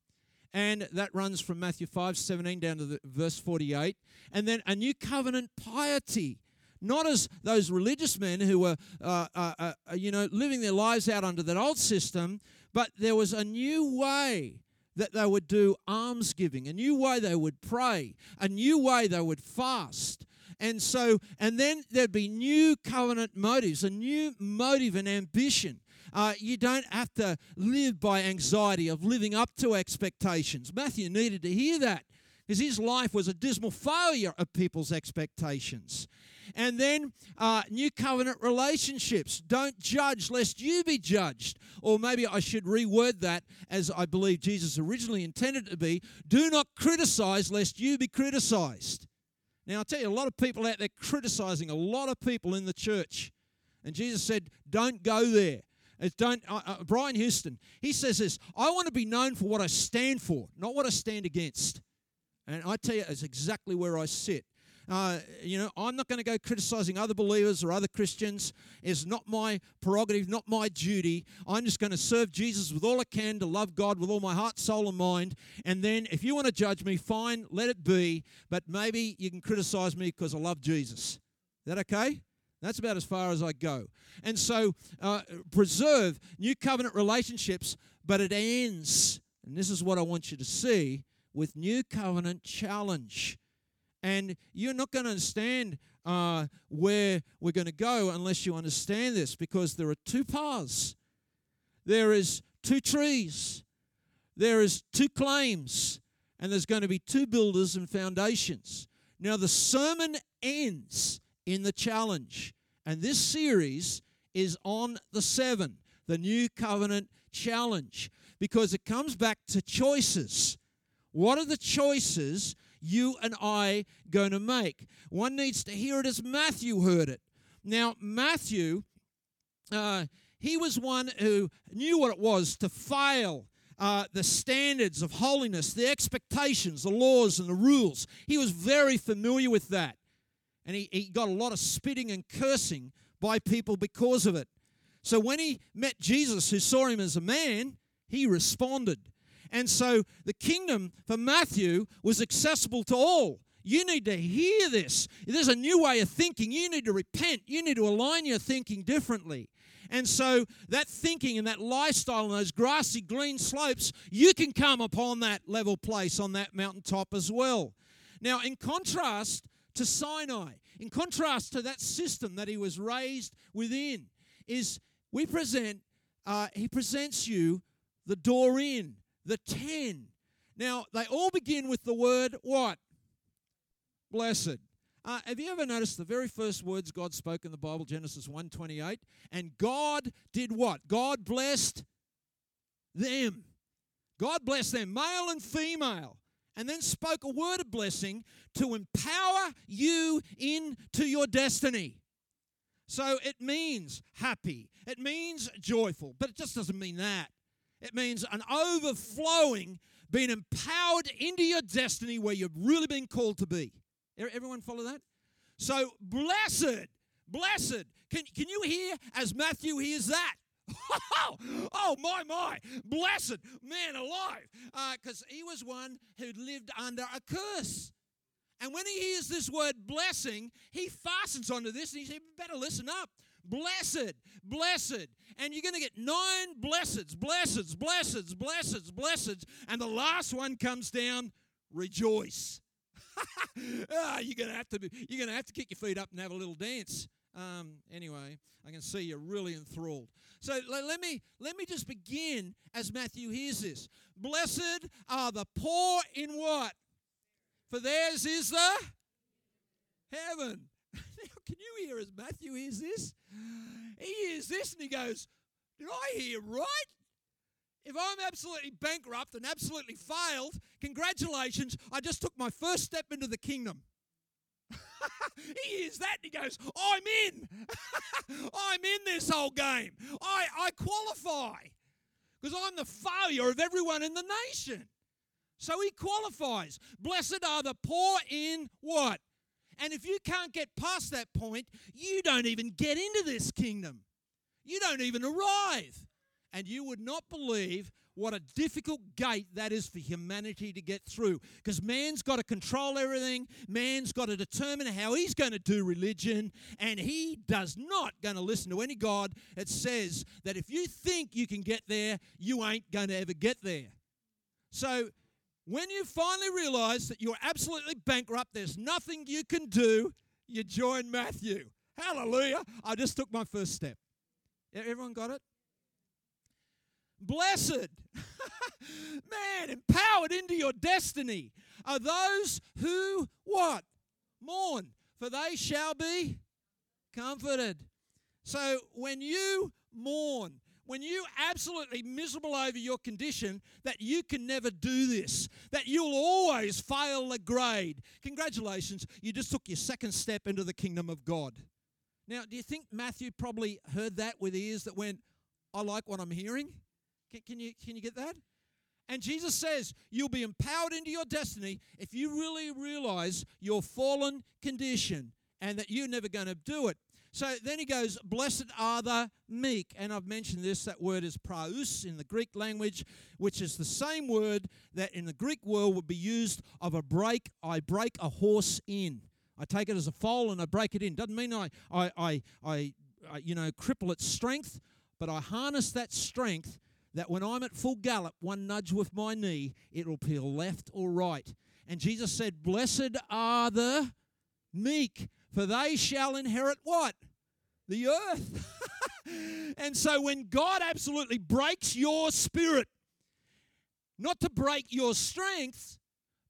And 0.52 0.88
that 0.92 1.14
runs 1.14 1.40
from 1.40 1.60
Matthew 1.60 1.86
5 1.86 2.16
17 2.16 2.58
down 2.58 2.78
to 2.78 2.84
the, 2.86 3.00
verse 3.04 3.38
48. 3.38 3.96
And 4.32 4.48
then 4.48 4.62
a 4.66 4.74
new 4.74 4.94
covenant 4.94 5.50
piety 5.62 6.38
not 6.80 7.06
as 7.06 7.28
those 7.42 7.70
religious 7.70 8.18
men 8.18 8.40
who 8.40 8.60
were, 8.60 8.76
uh, 9.02 9.26
uh, 9.34 9.52
uh, 9.58 9.72
you 9.94 10.10
know, 10.10 10.28
living 10.30 10.60
their 10.60 10.72
lives 10.72 11.08
out 11.08 11.24
under 11.24 11.42
that 11.42 11.56
old 11.56 11.78
system, 11.78 12.40
but 12.72 12.90
there 12.98 13.16
was 13.16 13.32
a 13.32 13.44
new 13.44 13.98
way 13.98 14.60
that 14.96 15.12
they 15.12 15.26
would 15.26 15.46
do 15.46 15.76
almsgiving, 15.86 16.66
a 16.68 16.72
new 16.72 16.96
way 16.96 17.20
they 17.20 17.34
would 17.34 17.60
pray, 17.60 18.14
a 18.40 18.48
new 18.48 18.78
way 18.78 19.06
they 19.06 19.20
would 19.20 19.40
fast. 19.40 20.26
And 20.60 20.82
so, 20.82 21.18
and 21.38 21.58
then 21.58 21.84
there'd 21.90 22.12
be 22.12 22.28
new 22.28 22.76
covenant 22.76 23.36
motives, 23.36 23.84
a 23.84 23.90
new 23.90 24.34
motive 24.38 24.96
and 24.96 25.08
ambition. 25.08 25.80
Uh, 26.12 26.34
you 26.38 26.56
don't 26.56 26.86
have 26.92 27.12
to 27.14 27.36
live 27.56 28.00
by 28.00 28.22
anxiety 28.22 28.88
of 28.88 29.04
living 29.04 29.34
up 29.34 29.50
to 29.58 29.74
expectations. 29.74 30.72
Matthew 30.74 31.08
needed 31.10 31.42
to 31.42 31.52
hear 31.52 31.78
that 31.80 32.04
because 32.46 32.60
his 32.60 32.78
life 32.78 33.12
was 33.12 33.28
a 33.28 33.34
dismal 33.34 33.70
failure 33.70 34.32
of 34.38 34.52
people's 34.52 34.90
expectations. 34.90 36.08
And 36.54 36.80
then 36.80 37.12
uh, 37.36 37.62
new 37.68 37.90
covenant 37.90 38.38
relationships. 38.40 39.40
Don't 39.40 39.78
judge 39.78 40.30
lest 40.30 40.60
you 40.60 40.82
be 40.82 40.98
judged. 40.98 41.58
Or 41.82 41.98
maybe 41.98 42.26
I 42.26 42.40
should 42.40 42.64
reword 42.64 43.20
that 43.20 43.44
as 43.70 43.90
I 43.90 44.06
believe 44.06 44.40
Jesus 44.40 44.78
originally 44.78 45.24
intended 45.24 45.66
to 45.66 45.76
be. 45.76 46.02
Do 46.26 46.48
not 46.48 46.66
criticize 46.74 47.52
lest 47.52 47.78
you 47.78 47.98
be 47.98 48.08
criticized. 48.08 49.07
Now, 49.68 49.78
I'll 49.78 49.84
tell 49.84 50.00
you, 50.00 50.08
a 50.08 50.10
lot 50.10 50.26
of 50.26 50.36
people 50.38 50.66
out 50.66 50.78
there 50.78 50.88
criticizing 50.98 51.68
a 51.68 51.74
lot 51.74 52.08
of 52.08 52.18
people 52.20 52.54
in 52.54 52.64
the 52.64 52.72
church. 52.72 53.30
And 53.84 53.94
Jesus 53.94 54.22
said, 54.22 54.48
don't 54.68 55.02
go 55.02 55.30
there. 55.30 55.60
It's 56.00 56.14
don't, 56.14 56.42
uh, 56.48 56.62
uh, 56.64 56.84
Brian 56.84 57.14
Houston, 57.14 57.58
he 57.82 57.92
says 57.92 58.18
this 58.18 58.38
I 58.56 58.70
want 58.70 58.86
to 58.86 58.92
be 58.92 59.04
known 59.04 59.34
for 59.34 59.44
what 59.44 59.60
I 59.60 59.66
stand 59.66 60.22
for, 60.22 60.48
not 60.56 60.74
what 60.74 60.86
I 60.86 60.90
stand 60.90 61.26
against. 61.26 61.82
And 62.46 62.62
I 62.64 62.76
tell 62.76 62.94
you, 62.94 63.04
it's 63.06 63.22
exactly 63.22 63.74
where 63.74 63.98
I 63.98 64.06
sit. 64.06 64.46
Uh, 64.88 65.18
you 65.42 65.58
know, 65.58 65.70
I'm 65.76 65.96
not 65.96 66.08
going 66.08 66.18
to 66.18 66.24
go 66.24 66.38
criticizing 66.38 66.96
other 66.96 67.12
believers 67.12 67.62
or 67.62 67.72
other 67.72 67.88
Christians. 67.88 68.54
It's 68.82 69.04
not 69.04 69.24
my 69.26 69.60
prerogative, 69.82 70.28
not 70.28 70.44
my 70.48 70.68
duty. 70.68 71.26
I'm 71.46 71.64
just 71.64 71.78
going 71.78 71.90
to 71.90 71.98
serve 71.98 72.32
Jesus 72.32 72.72
with 72.72 72.84
all 72.84 72.98
I 73.00 73.04
can 73.04 73.38
to 73.40 73.46
love 73.46 73.74
God 73.74 73.98
with 73.98 74.08
all 74.08 74.20
my 74.20 74.34
heart, 74.34 74.58
soul, 74.58 74.88
and 74.88 74.96
mind. 74.96 75.34
And 75.66 75.82
then 75.82 76.06
if 76.10 76.24
you 76.24 76.34
want 76.34 76.46
to 76.46 76.52
judge 76.52 76.84
me, 76.84 76.96
fine, 76.96 77.46
let 77.50 77.68
it 77.68 77.84
be. 77.84 78.24
But 78.48 78.64
maybe 78.66 79.14
you 79.18 79.30
can 79.30 79.42
criticize 79.42 79.94
me 79.94 80.06
because 80.06 80.34
I 80.34 80.38
love 80.38 80.60
Jesus. 80.60 80.98
Is 81.00 81.20
that 81.66 81.78
okay? 81.78 82.22
That's 82.62 82.78
about 82.78 82.96
as 82.96 83.04
far 83.04 83.30
as 83.30 83.42
I 83.42 83.52
go. 83.52 83.86
And 84.24 84.38
so, 84.38 84.74
uh, 85.00 85.20
preserve 85.50 86.18
new 86.38 86.56
covenant 86.56 86.94
relationships, 86.94 87.76
but 88.04 88.20
it 88.20 88.32
ends, 88.32 89.20
and 89.46 89.56
this 89.56 89.70
is 89.70 89.84
what 89.84 89.98
I 89.98 90.02
want 90.02 90.30
you 90.30 90.36
to 90.38 90.44
see, 90.44 91.04
with 91.34 91.54
new 91.54 91.84
covenant 91.84 92.42
challenge. 92.42 93.38
And 94.02 94.36
you're 94.52 94.74
not 94.74 94.90
going 94.90 95.04
to 95.04 95.10
understand 95.10 95.78
uh, 96.04 96.46
where 96.68 97.22
we're 97.40 97.52
going 97.52 97.66
to 97.66 97.72
go 97.72 98.10
unless 98.10 98.46
you 98.46 98.54
understand 98.54 99.16
this 99.16 99.34
because 99.34 99.74
there 99.74 99.88
are 99.88 99.96
two 100.06 100.24
paths. 100.24 100.96
There 101.84 102.12
is 102.12 102.42
two 102.62 102.80
trees. 102.80 103.64
There 104.36 104.60
is 104.60 104.82
two 104.92 105.08
claims. 105.08 106.00
And 106.40 106.52
there's 106.52 106.66
going 106.66 106.82
to 106.82 106.88
be 106.88 107.00
two 107.00 107.26
builders 107.26 107.76
and 107.76 107.90
foundations. 107.90 108.86
Now, 109.18 109.36
the 109.36 109.48
sermon 109.48 110.16
ends 110.42 111.20
in 111.46 111.62
the 111.62 111.72
challenge. 111.72 112.54
And 112.86 113.02
this 113.02 113.18
series 113.18 114.02
is 114.34 114.56
on 114.64 114.98
the 115.12 115.22
seven, 115.22 115.78
the 116.06 116.18
new 116.18 116.48
covenant 116.48 117.08
challenge, 117.32 118.10
because 118.38 118.72
it 118.72 118.84
comes 118.84 119.16
back 119.16 119.38
to 119.48 119.60
choices. 119.60 120.56
What 121.12 121.38
are 121.38 121.44
the 121.44 121.56
choices 121.56 122.54
you 122.80 123.16
and 123.22 123.34
I 123.40 123.84
going 124.10 124.30
to 124.30 124.38
make. 124.38 124.86
One 125.10 125.36
needs 125.36 125.64
to 125.64 125.72
hear 125.72 126.00
it 126.00 126.06
as 126.06 126.22
Matthew 126.22 126.80
heard 126.80 127.08
it. 127.08 127.20
Now, 127.64 127.96
Matthew, 128.00 128.82
uh, 129.70 130.06
he 130.38 130.56
was 130.56 130.78
one 130.78 131.10
who 131.18 131.50
knew 131.72 131.98
what 131.98 132.12
it 132.12 132.18
was 132.18 132.56
to 132.58 132.68
fail. 132.68 133.46
Uh, 133.78 134.04
the 134.12 134.24
standards 134.24 135.02
of 135.02 135.12
holiness, 135.12 135.72
the 135.72 135.86
expectations, 135.86 136.82
the 136.82 136.90
laws, 136.90 137.38
and 137.38 137.48
the 137.48 137.54
rules. 137.54 138.08
He 138.26 138.36
was 138.36 138.50
very 138.50 138.96
familiar 138.96 139.50
with 139.50 139.68
that. 139.68 139.96
And 140.66 140.74
he, 140.74 140.88
he 140.90 141.04
got 141.04 141.28
a 141.28 141.32
lot 141.32 141.52
of 141.52 141.58
spitting 141.60 142.10
and 142.10 142.26
cursing 142.28 142.92
by 143.20 143.38
people 143.38 143.76
because 143.76 144.26
of 144.26 144.34
it. 144.34 144.48
So 145.02 145.20
when 145.20 145.38
he 145.38 145.60
met 145.74 145.98
Jesus, 146.00 146.50
who 146.50 146.58
saw 146.58 146.86
him 146.86 147.00
as 147.00 147.16
a 147.16 147.20
man, 147.20 147.76
he 148.08 148.26
responded. 148.26 148.98
And 149.50 149.68
so 149.68 150.02
the 150.24 150.32
kingdom 150.34 150.92
for 151.06 151.16
Matthew 151.16 151.86
was 152.02 152.20
accessible 152.20 152.84
to 152.84 152.94
all. 152.94 153.40
You 153.62 153.84
need 153.84 154.04
to 154.06 154.16
hear 154.16 154.70
this. 154.70 155.08
There's 155.26 155.48
a 155.48 155.54
new 155.54 155.82
way 155.82 156.00
of 156.00 156.08
thinking. 156.08 156.50
You 156.50 156.70
need 156.70 156.86
to 156.86 156.92
repent. 156.92 157.42
You 157.46 157.62
need 157.62 157.76
to 157.76 157.86
align 157.86 158.24
your 158.24 158.38
thinking 158.38 158.82
differently. 158.82 159.50
And 159.90 160.06
so 160.06 160.44
that 160.68 160.88
thinking 160.88 161.38
and 161.38 161.46
that 161.46 161.60
lifestyle 161.60 162.24
and 162.24 162.32
those 162.32 162.52
grassy 162.52 163.00
green 163.00 163.38
slopes, 163.38 163.92
you 164.10 164.34
can 164.34 164.52
come 164.52 164.80
upon 164.80 165.20
that 165.20 165.42
level 165.46 165.76
place 165.76 166.20
on 166.20 166.32
that 166.32 166.54
mountaintop 166.54 167.14
as 167.14 167.32
well. 167.32 167.74
Now, 168.20 168.40
in 168.40 168.56
contrast 168.56 169.46
to 169.74 169.86
Sinai, 169.86 170.52
in 170.78 170.90
contrast 170.90 171.52
to 171.52 171.62
that 171.62 171.80
system 171.80 172.36
that 172.36 172.48
he 172.48 172.56
was 172.56 172.78
raised 172.78 173.34
within, 173.54 174.06
is 174.46 174.80
we 175.12 175.26
present, 175.26 175.80
uh, 176.26 176.48
he 176.54 176.68
presents 176.68 177.26
you 177.26 177.62
the 178.06 178.16
door 178.16 178.58
in 178.58 178.94
the 179.28 179.36
ten. 179.36 180.06
Now, 180.56 180.86
they 180.92 181.04
all 181.04 181.30
begin 181.30 181.68
with 181.68 181.84
the 181.84 181.94
word 181.94 182.36
what? 182.42 182.78
Blessed. 184.10 184.56
Uh, 185.04 185.20
have 185.26 185.38
you 185.38 185.52
ever 185.52 185.64
noticed 185.64 185.96
the 185.96 186.04
very 186.04 186.26
first 186.26 186.64
words 186.64 186.90
God 186.90 187.14
spoke 187.14 187.44
in 187.44 187.52
the 187.52 187.56
Bible, 187.56 187.84
Genesis 187.84 188.26
1:28? 188.26 188.98
And 189.30 189.56
God 189.58 190.12
did 190.32 190.50
what? 190.50 190.88
God 190.88 191.24
blessed 191.24 191.84
them. 192.94 193.44
God 194.18 194.44
blessed 194.44 194.72
them, 194.72 194.92
male 194.92 195.30
and 195.30 195.40
female, 195.40 196.18
and 196.56 196.68
then 196.68 196.82
spoke 196.82 197.22
a 197.22 197.30
word 197.30 197.60
of 197.60 197.70
blessing 197.70 198.24
to 198.54 198.74
empower 198.74 199.52
you 199.68 200.20
into 200.36 201.06
your 201.06 201.28
destiny. 201.28 202.00
So 202.88 203.18
it 203.22 203.36
means 203.40 204.02
happy, 204.14 204.70
it 204.86 204.98
means 204.98 205.48
joyful, 205.60 206.16
but 206.18 206.30
it 206.30 206.36
just 206.36 206.56
doesn't 206.56 206.78
mean 206.78 206.96
that. 206.96 207.28
It 207.80 207.94
means 207.94 208.24
an 208.30 208.42
overflowing, 208.50 209.78
being 210.10 210.30
empowered 210.30 211.10
into 211.18 211.44
your 211.44 211.62
destiny 211.62 212.18
where 212.18 212.34
you've 212.34 212.56
really 212.56 212.86
been 212.86 213.06
called 213.06 213.38
to 213.38 213.46
be. 213.46 213.72
Everyone 214.18 214.60
follow 214.60 214.84
that? 214.84 215.00
So, 215.58 215.90
blessed, 216.00 216.86
blessed. 217.28 217.84
Can, 218.10 218.22
can 218.34 218.48
you 218.48 218.62
hear 218.62 218.96
as 219.14 219.34
Matthew 219.34 219.78
hears 219.78 220.06
that? 220.06 220.34
oh, 221.72 221.96
my, 222.00 222.22
my. 222.28 222.58
Blessed, 222.84 223.38
man 223.62 223.96
alive. 223.96 224.48
Because 225.00 225.22
uh, 225.22 225.26
he 225.28 225.42
was 225.42 225.64
one 225.64 225.98
who 226.18 226.26
lived 226.36 226.70
under 226.78 227.02
a 227.02 227.20
curse. 227.20 227.92
And 228.60 228.74
when 228.74 228.86
he 228.86 229.00
hears 229.00 229.28
this 229.28 229.48
word 229.48 229.74
blessing, 229.86 230.50
he 230.72 230.88
fastens 230.88 231.50
onto 231.50 231.70
this 231.70 231.92
and 231.92 232.00
he 232.00 232.06
says, 232.06 232.20
better 232.36 232.56
listen 232.56 232.88
up. 232.88 233.10
Blessed, 233.48 234.14
blessed. 234.44 235.06
And 235.38 235.54
you're 235.54 235.62
going 235.62 235.74
to 235.74 235.80
get 235.80 235.96
nine 235.96 236.60
blesseds, 236.60 237.14
blesseds, 237.14 237.74
blesseds, 237.74 238.34
blesseds, 238.34 238.90
blesseds. 238.90 239.44
And 239.68 239.80
the 239.80 239.86
last 239.86 240.34
one 240.34 240.56
comes 240.56 240.90
down, 240.90 241.32
rejoice. 241.72 242.60
oh, 243.18 244.18
you're 244.22 244.34
going 244.34 244.50
to 244.50 244.56
have 244.56 244.68
to 244.70 244.80
be, 244.80 244.90
you're 245.08 245.18
going 245.18 245.28
to 245.28 245.36
have 245.36 245.46
to 245.46 245.52
kick 245.52 245.68
your 245.70 245.88
feet 245.88 245.98
up 245.98 246.10
and 246.10 246.20
have 246.20 246.30
a 246.30 246.34
little 246.34 246.54
dance. 246.54 247.08
Um, 247.36 247.74
anyway, 247.92 248.38
I 248.66 248.70
can 248.70 248.82
see 248.82 249.00
you're 249.00 249.18
really 249.18 249.54
enthralled. 249.54 250.08
So 250.40 250.58
let, 250.68 250.84
let, 250.84 251.00
me 251.00 251.22
let 251.40 251.56
me 251.56 251.64
just 251.66 251.86
begin 251.86 252.54
as 252.74 252.92
Matthew 252.92 253.30
hears 253.30 253.60
this. 253.60 253.88
Blessed 254.16 254.86
are 255.08 255.32
the 255.32 255.46
poor 255.56 256.00
in 256.14 256.30
what? 256.30 256.72
For 257.70 257.80
theirs 257.80 258.24
is 258.24 258.50
the 258.50 258.72
heaven. 260.12 260.67
Can 261.46 261.56
you 261.58 261.86
hear 261.86 261.98
as 261.98 262.08
Matthew 262.16 262.54
hears 262.54 262.80
this? 262.80 263.14
He 263.98 264.12
hears 264.28 264.48
this 264.48 264.72
and 264.74 264.82
he 264.82 264.88
goes, 264.88 265.28
Did 265.78 265.88
I 265.88 266.18
hear 266.18 266.40
right? 266.40 266.88
If 267.84 267.96
I'm 267.98 268.18
absolutely 268.26 268.72
bankrupt 268.80 269.34
and 269.34 269.46
absolutely 269.46 269.94
failed, 269.94 270.60
congratulations, 270.80 271.76
I 271.90 272.00
just 272.00 272.20
took 272.20 272.32
my 272.36 272.50
first 272.50 272.84
step 272.84 273.06
into 273.10 273.26
the 273.26 273.38
kingdom. 273.38 273.80
he 275.36 275.78
hears 275.78 275.96
that 275.98 276.18
and 276.22 276.30
he 276.32 276.38
goes, 276.38 276.58
I'm 276.76 277.02
in. 277.26 277.48
I'm 278.54 278.84
in 278.84 278.98
this 279.06 279.30
whole 279.30 279.50
game. 279.50 279.92
I, 280.20 280.46
I 280.58 280.70
qualify 280.72 281.56
because 282.42 282.56
I'm 282.62 282.76
the 282.76 282.84
failure 282.84 283.48
of 283.48 283.58
everyone 283.58 284.02
in 284.02 284.12
the 284.12 284.24
nation. 284.48 284.88
So 285.58 285.80
he 285.80 285.90
qualifies. 285.90 286.78
Blessed 287.00 287.44
are 287.46 287.62
the 287.62 287.74
poor 287.82 288.18
in 288.30 288.68
what? 288.80 289.20
And 289.78 289.92
if 289.92 290.06
you 290.06 290.18
can't 290.24 290.52
get 290.52 290.68
past 290.76 291.10
that 291.12 291.32
point, 291.32 291.66
you 291.94 292.22
don't 292.22 292.46
even 292.46 292.72
get 292.76 292.98
into 292.98 293.22
this 293.24 293.50
kingdom. 293.50 294.00
You 294.64 294.80
don't 294.80 295.00
even 295.00 295.24
arrive. 295.24 296.06
And 296.52 296.66
you 296.66 296.84
would 296.84 297.00
not 297.00 297.24
believe 297.30 297.90
what 298.18 298.34
a 298.34 298.40
difficult 298.56 299.00
gate 299.16 299.46
that 299.54 299.70
is 299.70 299.86
for 299.86 300.00
humanity 300.00 300.72
to 300.72 300.82
get 300.82 301.02
through. 301.08 301.40
Because 301.56 301.80
man's 301.80 302.20
got 302.20 302.36
to 302.36 302.44
control 302.44 302.98
everything, 302.98 303.46
man's 303.68 304.12
got 304.12 304.26
to 304.26 304.36
determine 304.36 304.88
how 304.88 305.14
he's 305.14 305.34
going 305.34 305.52
to 305.52 305.58
do 305.58 305.84
religion, 305.84 306.50
and 306.80 306.98
he 306.98 307.38
does 307.46 307.76
not 307.78 308.14
going 308.20 308.34
to 308.34 308.40
listen 308.40 308.72
to 308.72 308.80
any 308.80 308.96
God 308.96 309.32
that 309.54 309.68
says 309.68 310.24
that 310.44 310.56
if 310.56 310.68
you 310.68 310.86
think 310.86 311.30
you 311.36 311.46
can 311.46 311.62
get 311.62 311.82
there, 311.86 312.18
you 312.38 312.64
ain't 312.64 312.90
going 312.90 313.08
to 313.08 313.16
ever 313.16 313.34
get 313.34 313.58
there. 313.62 313.86
So 314.70 315.10
when 315.68 315.90
you 315.90 316.04
finally 316.04 316.48
realize 316.54 317.08
that 317.08 317.20
you're 317.20 317.36
absolutely 317.42 317.94
bankrupt, 318.06 318.54
there's 318.54 318.78
nothing 318.78 319.24
you 319.26 319.44
can 319.44 319.66
do, 319.66 320.14
you 320.46 320.64
join 320.64 321.10
Matthew. 321.10 321.66
Hallelujah. 321.98 322.62
I 322.84 322.94
just 322.94 323.16
took 323.16 323.30
my 323.32 323.44
first 323.44 323.74
step. 323.74 323.96
Everyone 324.74 325.12
got 325.12 325.30
it? 325.30 325.42
Blessed, 327.20 327.88
man, 328.14 329.70
empowered 329.70 330.32
into 330.32 330.54
your 330.54 330.72
destiny 330.72 331.52
are 331.84 331.98
those 331.98 332.60
who 332.80 333.26
what? 333.44 333.84
Mourn, 334.42 334.88
for 335.18 335.28
they 335.28 335.56
shall 335.56 335.94
be 335.94 336.38
comforted. 337.14 337.78
So 338.44 338.78
when 338.92 339.20
you 339.20 339.72
mourn, 339.94 340.60
when 340.88 341.02
you 341.02 341.22
absolutely 341.50 342.02
miserable 342.02 342.54
over 342.54 342.78
your 342.78 342.96
condition 342.96 343.60
that 343.84 344.00
you 344.00 344.22
can 344.22 344.46
never 344.46 344.70
do 344.70 345.06
this, 345.06 345.46
that 345.70 345.86
you'll 345.86 346.14
always 346.14 346.80
fail 346.80 347.28
the 347.28 347.38
grade, 347.38 348.00
congratulations, 348.22 349.06
you 349.20 349.30
just 349.30 349.52
took 349.52 349.68
your 349.68 349.76
second 349.76 350.12
step 350.12 350.46
into 350.46 350.64
the 350.64 350.72
kingdom 350.72 351.10
of 351.10 351.26
God. 351.26 351.52
Now, 352.26 352.42
do 352.48 352.56
you 352.56 352.62
think 352.62 352.86
Matthew 352.90 353.30
probably 353.30 353.78
heard 353.94 354.16
that 354.16 354.36
with 354.40 354.56
ears 354.56 354.84
that 354.84 354.96
went, 354.96 355.18
I 355.74 355.82
like 355.82 356.08
what 356.08 356.20
I'm 356.20 356.30
hearing? 356.30 356.70
Can, 357.32 357.42
can, 357.46 357.60
you, 357.60 357.72
can 357.84 357.94
you 357.94 358.00
get 358.00 358.16
that? 358.16 358.34
And 359.10 359.20
Jesus 359.20 359.54
says, 359.54 359.92
You'll 360.10 360.30
be 360.30 360.42
empowered 360.42 360.94
into 360.94 361.10
your 361.10 361.26
destiny 361.26 361.80
if 361.98 362.14
you 362.14 362.30
really 362.30 362.70
realize 362.72 363.44
your 363.60 363.82
fallen 363.82 364.42
condition 364.62 365.32
and 365.60 365.78
that 365.78 365.90
you're 365.90 366.08
never 366.08 366.28
going 366.28 366.46
to 366.46 366.54
do 366.54 366.88
it. 366.88 366.96
So 367.32 367.54
then 367.62 367.78
he 367.78 367.84
goes, 367.84 368.18
Blessed 368.24 368.66
are 368.78 369.02
the 369.02 369.30
meek. 369.48 369.92
And 369.96 370.12
I've 370.12 370.26
mentioned 370.26 370.64
this, 370.64 370.84
that 370.84 371.00
word 371.00 371.24
is 371.24 371.36
praus 371.36 372.04
in 372.06 372.16
the 372.16 372.24
Greek 372.24 372.50
language, 372.54 373.04
which 373.36 373.60
is 373.60 373.76
the 373.76 373.84
same 373.84 374.28
word 374.28 374.66
that 374.94 375.14
in 375.14 375.24
the 375.24 375.32
Greek 375.32 375.64
world 375.64 375.94
would 375.94 376.06
be 376.06 376.16
used 376.16 376.62
of 376.80 376.94
a 376.94 377.02
break. 377.02 377.50
I 377.62 377.80
break 377.80 378.16
a 378.20 378.28
horse 378.28 378.80
in. 378.86 379.22
I 379.58 379.64
take 379.64 379.88
it 379.88 379.96
as 379.96 380.06
a 380.06 380.12
foal 380.12 380.52
and 380.52 380.62
I 380.62 380.66
break 380.66 380.94
it 380.94 381.02
in. 381.02 381.14
Doesn't 381.14 381.34
mean 381.34 381.52
I, 381.52 381.68
I, 381.90 382.10
I, 382.16 382.42
I, 382.64 382.92
I 383.30 383.38
you 383.44 383.54
know, 383.54 383.70
cripple 383.72 384.12
its 384.12 384.24
strength, 384.24 384.80
but 385.18 385.28
I 385.28 385.40
harness 385.40 385.92
that 385.92 386.12
strength 386.12 386.78
that 387.14 387.30
when 387.30 387.42
I'm 387.42 387.62
at 387.62 387.74
full 387.74 387.96
gallop, 387.96 388.34
one 388.40 388.66
nudge 388.66 388.92
with 388.92 389.14
my 389.14 389.34
knee, 389.34 389.74
it'll 389.90 390.18
peel 390.18 390.54
left 390.54 390.90
or 390.92 391.10
right. 391.10 391.52
And 391.88 391.98
Jesus 391.98 392.30
said, 392.30 392.62
Blessed 392.62 393.16
are 393.30 393.70
the 393.70 394.12
meek, 394.72 395.28
for 395.54 395.66
they 395.66 395.96
shall 395.96 396.36
inherit 396.36 396.78
what? 396.82 397.14
The 397.88 398.08
earth. 398.08 398.66
and 399.78 399.96
so 399.96 400.20
when 400.20 400.46
God 400.48 400.82
absolutely 400.82 401.38
breaks 401.38 401.96
your 401.96 402.30
spirit, 402.30 402.88
not 404.18 404.40
to 404.40 404.50
break 404.50 404.86
your 404.90 405.14
strength, 405.14 405.98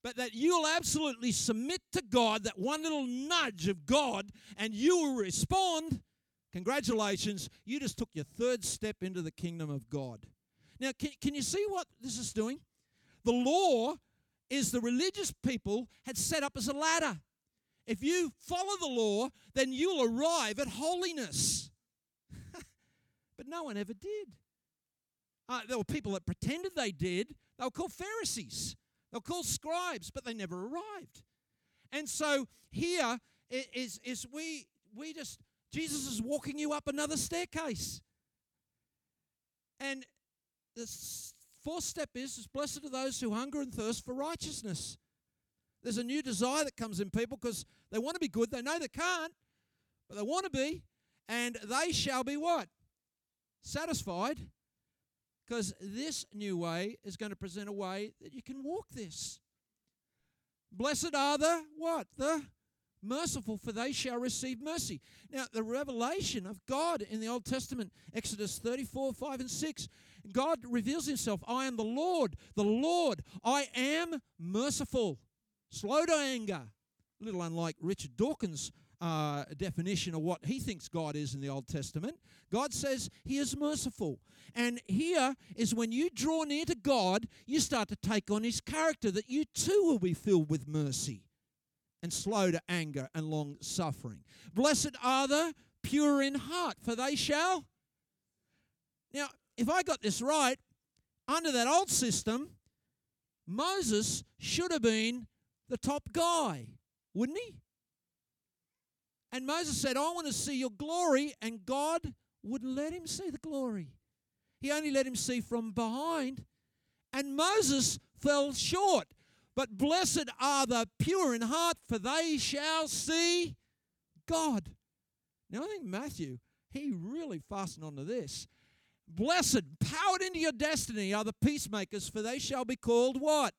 but 0.02 0.16
that 0.16 0.34
you'll 0.34 0.66
absolutely 0.66 1.32
submit 1.32 1.80
to 1.92 2.02
God, 2.02 2.44
that 2.44 2.58
one 2.58 2.82
little 2.82 3.06
nudge 3.06 3.68
of 3.68 3.84
God, 3.84 4.30
and 4.56 4.72
you 4.72 4.96
will 4.96 5.16
respond. 5.16 6.00
Congratulations, 6.52 7.50
you 7.64 7.78
just 7.78 7.98
took 7.98 8.08
your 8.14 8.24
third 8.24 8.64
step 8.64 8.96
into 9.02 9.22
the 9.22 9.30
kingdom 9.30 9.70
of 9.70 9.88
God. 9.90 10.20
Now, 10.80 10.92
can, 10.98 11.10
can 11.20 11.34
you 11.34 11.42
see 11.42 11.64
what 11.68 11.86
this 12.00 12.18
is 12.18 12.32
doing? 12.32 12.60
The 13.24 13.32
law 13.32 13.96
is 14.48 14.70
the 14.70 14.80
religious 14.80 15.32
people 15.44 15.88
had 16.06 16.16
set 16.16 16.42
up 16.42 16.52
as 16.56 16.68
a 16.68 16.72
ladder. 16.72 17.18
If 17.88 18.02
you 18.04 18.30
follow 18.38 18.76
the 18.78 18.86
law, 18.86 19.28
then 19.54 19.72
you'll 19.72 20.04
arrive 20.04 20.58
at 20.58 20.68
holiness. 20.68 21.70
but 22.52 23.48
no 23.48 23.62
one 23.62 23.78
ever 23.78 23.94
did. 23.94 24.28
Uh, 25.48 25.60
there 25.66 25.78
were 25.78 25.84
people 25.84 26.12
that 26.12 26.26
pretended 26.26 26.72
they 26.76 26.92
did. 26.92 27.34
They 27.58 27.64
were 27.64 27.70
called 27.70 27.94
Pharisees. 27.94 28.76
They 29.10 29.16
were 29.16 29.22
called 29.22 29.46
scribes, 29.46 30.10
but 30.10 30.26
they 30.26 30.34
never 30.34 30.66
arrived. 30.66 31.22
And 31.90 32.06
so 32.06 32.46
here 32.70 33.18
is, 33.50 33.98
is 34.04 34.26
we, 34.30 34.66
we 34.94 35.14
just, 35.14 35.40
Jesus 35.72 36.06
is 36.12 36.20
walking 36.20 36.58
you 36.58 36.72
up 36.72 36.88
another 36.88 37.16
staircase. 37.16 38.02
And 39.80 40.04
the 40.76 40.86
fourth 41.64 41.84
step 41.84 42.10
is, 42.14 42.36
is 42.36 42.46
blessed 42.46 42.84
are 42.84 42.90
those 42.90 43.18
who 43.18 43.32
hunger 43.32 43.62
and 43.62 43.72
thirst 43.72 44.04
for 44.04 44.12
righteousness. 44.12 44.98
There's 45.82 45.98
a 45.98 46.04
new 46.04 46.22
desire 46.22 46.64
that 46.64 46.76
comes 46.76 47.00
in 47.00 47.10
people 47.10 47.38
because 47.40 47.64
they 47.90 47.98
want 47.98 48.14
to 48.14 48.20
be 48.20 48.28
good. 48.28 48.50
They 48.50 48.62
know 48.62 48.78
they 48.78 48.88
can't, 48.88 49.32
but 50.08 50.16
they 50.16 50.22
want 50.22 50.44
to 50.44 50.50
be. 50.50 50.82
And 51.28 51.58
they 51.64 51.92
shall 51.92 52.24
be 52.24 52.36
what? 52.36 52.68
Satisfied. 53.62 54.38
Because 55.46 55.72
this 55.80 56.26
new 56.32 56.58
way 56.58 56.98
is 57.04 57.16
going 57.16 57.30
to 57.30 57.36
present 57.36 57.68
a 57.68 57.72
way 57.72 58.12
that 58.20 58.34
you 58.34 58.42
can 58.42 58.62
walk 58.62 58.86
this. 58.90 59.40
Blessed 60.70 61.14
are 61.14 61.38
the 61.38 61.62
what? 61.76 62.06
The 62.16 62.42
merciful, 63.02 63.56
for 63.56 63.72
they 63.72 63.92
shall 63.92 64.18
receive 64.18 64.60
mercy. 64.60 65.00
Now, 65.30 65.46
the 65.52 65.62
revelation 65.62 66.46
of 66.46 66.64
God 66.66 67.02
in 67.02 67.20
the 67.20 67.28
Old 67.28 67.44
Testament, 67.44 67.92
Exodus 68.14 68.58
34, 68.58 69.12
5 69.12 69.40
and 69.40 69.50
6, 69.50 69.88
God 70.32 70.58
reveals 70.68 71.06
himself 71.06 71.40
I 71.46 71.66
am 71.66 71.76
the 71.76 71.84
Lord, 71.84 72.36
the 72.54 72.64
Lord, 72.64 73.22
I 73.44 73.68
am 73.74 74.20
merciful 74.38 75.18
slow 75.70 76.04
to 76.04 76.14
anger. 76.14 76.62
A 77.20 77.24
little 77.24 77.42
unlike 77.42 77.76
Richard 77.80 78.16
Dawkins' 78.16 78.70
uh, 79.00 79.44
definition 79.56 80.14
of 80.14 80.20
what 80.22 80.44
he 80.44 80.58
thinks 80.60 80.88
God 80.88 81.16
is 81.16 81.34
in 81.34 81.40
the 81.40 81.48
Old 81.48 81.68
Testament. 81.68 82.16
God 82.50 82.72
says 82.72 83.10
he 83.24 83.38
is 83.38 83.56
merciful. 83.56 84.20
And 84.54 84.80
here 84.86 85.34
is 85.56 85.74
when 85.74 85.92
you 85.92 86.10
draw 86.10 86.44
near 86.44 86.64
to 86.64 86.74
God, 86.74 87.26
you 87.46 87.60
start 87.60 87.88
to 87.88 87.96
take 87.96 88.30
on 88.30 88.42
his 88.42 88.60
character, 88.60 89.10
that 89.10 89.28
you 89.28 89.44
too 89.54 89.82
will 89.84 89.98
be 89.98 90.14
filled 90.14 90.50
with 90.50 90.66
mercy 90.66 91.22
and 92.02 92.12
slow 92.12 92.50
to 92.50 92.60
anger 92.68 93.08
and 93.14 93.26
long 93.26 93.56
suffering. 93.60 94.20
Blessed 94.54 94.96
are 95.02 95.28
the 95.28 95.54
pure 95.82 96.22
in 96.22 96.34
heart, 96.34 96.76
for 96.82 96.94
they 96.94 97.16
shall. 97.16 97.64
Now, 99.12 99.28
if 99.56 99.68
I 99.68 99.82
got 99.82 100.02
this 100.02 100.22
right, 100.22 100.58
under 101.26 101.52
that 101.52 101.66
old 101.66 101.90
system, 101.90 102.50
Moses 103.46 104.24
should 104.38 104.72
have 104.72 104.82
been 104.82 105.26
the 105.68 105.78
top 105.78 106.12
guy, 106.12 106.66
wouldn't 107.14 107.38
he? 107.38 107.54
And 109.32 109.46
Moses 109.46 109.80
said, 109.80 109.96
I 109.96 110.00
want 110.12 110.26
to 110.26 110.32
see 110.32 110.58
your 110.58 110.70
glory, 110.70 111.34
and 111.42 111.64
God 111.66 112.14
wouldn't 112.42 112.74
let 112.74 112.92
him 112.92 113.06
see 113.06 113.30
the 113.30 113.38
glory. 113.38 113.88
He 114.60 114.72
only 114.72 114.90
let 114.90 115.06
him 115.06 115.16
see 115.16 115.40
from 115.40 115.72
behind, 115.72 116.44
and 117.12 117.36
Moses 117.36 117.98
fell 118.20 118.52
short. 118.52 119.06
But 119.54 119.76
blessed 119.76 120.30
are 120.40 120.66
the 120.66 120.88
pure 120.98 121.34
in 121.34 121.42
heart, 121.42 121.76
for 121.88 121.98
they 121.98 122.38
shall 122.38 122.86
see 122.88 123.56
God. 124.26 124.70
Now, 125.50 125.64
I 125.64 125.66
think 125.66 125.84
Matthew, 125.84 126.38
he 126.70 126.92
really 126.94 127.40
fastened 127.48 127.84
onto 127.84 128.04
this. 128.04 128.46
Blessed, 129.08 129.62
powered 129.80 130.22
into 130.22 130.38
your 130.38 130.52
destiny 130.52 131.12
are 131.14 131.24
the 131.24 131.32
peacemakers, 131.32 132.08
for 132.08 132.22
they 132.22 132.38
shall 132.38 132.64
be 132.64 132.76
called 132.76 133.20
what? 133.20 133.54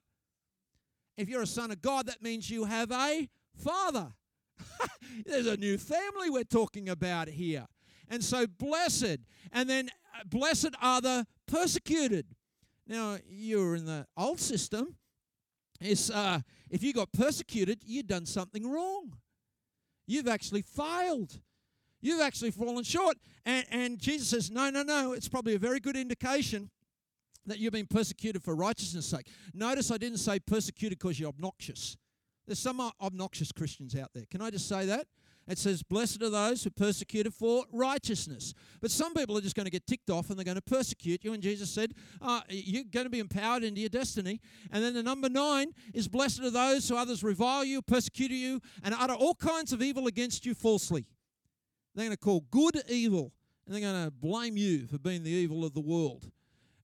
If 1.20 1.28
you're 1.28 1.42
a 1.42 1.48
son 1.48 1.70
of 1.70 1.82
God, 1.82 2.06
that 2.06 2.24
means 2.24 2.50
you 2.50 2.64
have 2.64 2.94
a 2.94 3.28
father. 3.54 4.14
There's 5.26 5.48
a 5.48 5.58
new 5.58 5.78
family 5.78 6.30
we're 6.30 6.46
talking 6.46 6.88
about 6.88 7.28
here. 7.28 7.66
And 8.08 8.24
so, 8.24 8.48
blessed. 8.48 9.18
And 9.52 9.70
then, 9.70 9.90
uh, 10.16 10.24
blessed 10.26 10.70
are 10.82 11.02
the 11.02 11.28
persecuted. 11.46 12.26
Now, 12.88 13.18
you 13.28 13.60
were 13.60 13.76
in 13.76 13.84
the 13.84 14.08
old 14.16 14.40
system. 14.40 14.96
Is 15.82 16.10
uh, 16.10 16.40
if 16.70 16.84
you 16.84 16.94
got 16.94 17.12
persecuted, 17.12 17.82
you'd 17.86 18.08
done 18.08 18.26
something 18.26 18.72
wrong. 18.72 19.18
You've 20.08 20.30
actually 20.30 20.62
failed. 20.62 21.42
You've 22.00 22.22
actually 22.22 22.52
fallen 22.52 22.86
short. 22.86 23.18
And, 23.46 23.66
and 23.70 24.00
Jesus 24.00 24.30
says, 24.30 24.52
No, 24.52 24.70
no, 24.70 24.84
no. 24.84 25.12
It's 25.12 25.28
probably 25.28 25.56
a 25.56 25.60
very 25.60 25.82
good 25.82 25.98
indication 25.98 26.70
that 27.46 27.60
you've 27.60 27.74
been 27.74 27.88
persecuted 27.88 28.44
for 28.44 28.56
righteousness' 28.56 29.06
sake. 29.06 29.28
Notice 29.54 29.92
I 29.92 29.98
didn't 29.98 30.20
say 30.20 30.40
persecuted 30.40 31.00
because 31.00 31.20
you're 31.20 31.30
obnoxious. 31.30 31.98
There's 32.46 32.60
some 32.60 32.82
obnoxious 33.02 33.52
Christians 33.52 33.96
out 33.96 34.10
there. 34.14 34.26
Can 34.30 34.42
I 34.42 34.50
just 34.50 34.68
say 34.68 34.86
that? 34.88 35.06
It 35.50 35.58
says, 35.58 35.82
Blessed 35.82 36.22
are 36.22 36.30
those 36.30 36.64
who 36.64 36.70
persecuted 36.70 37.34
for 37.34 37.66
righteousness. 37.72 38.54
But 38.82 38.92
some 38.92 39.16
people 39.16 39.36
are 39.36 39.42
just 39.42 39.56
going 39.56 39.66
to 39.66 39.72
get 39.72 39.88
ticked 39.88 40.12
off 40.12 40.30
and 40.30 40.38
they're 40.38 40.46
going 40.46 40.56
to 40.56 40.62
persecute 40.62 41.24
you. 41.24 41.34
And 41.34 41.42
Jesus 41.42 41.72
said, 41.72 41.94
uh, 42.22 42.42
You're 42.50 42.84
going 42.84 43.06
to 43.06 43.10
be 43.10 43.20
empowered 43.20 43.64
into 43.64 43.82
your 43.82 43.90
destiny. 43.90 44.40
And 44.72 44.84
then 44.84 44.94
the 44.94 45.02
number 45.02 45.28
nine 45.28 45.74
is, 45.94 46.08
Blessed 46.08 46.42
are 46.42 46.52
those 46.52 46.88
who 46.88 46.96
others 46.96 47.24
revile 47.24 47.64
you, 47.64 47.82
persecute 47.82 48.32
you, 48.32 48.62
and 48.84 48.94
utter 48.94 49.14
all 49.14 49.34
kinds 49.34 49.74
of 49.74 49.82
evil 49.82 50.06
against 50.06 50.46
you 50.46 50.54
falsely. 50.54 51.08
They're 51.96 52.06
going 52.06 52.16
to 52.16 52.24
call 52.24 52.46
good 52.52 52.84
evil, 52.88 53.34
and 53.66 53.74
they're 53.74 53.82
going 53.82 54.06
to 54.06 54.12
blame 54.12 54.56
you 54.56 54.86
for 54.86 55.00
being 55.00 55.24
the 55.24 55.32
evil 55.32 55.66
of 55.66 55.74
the 55.74 55.82
world. 55.82 56.32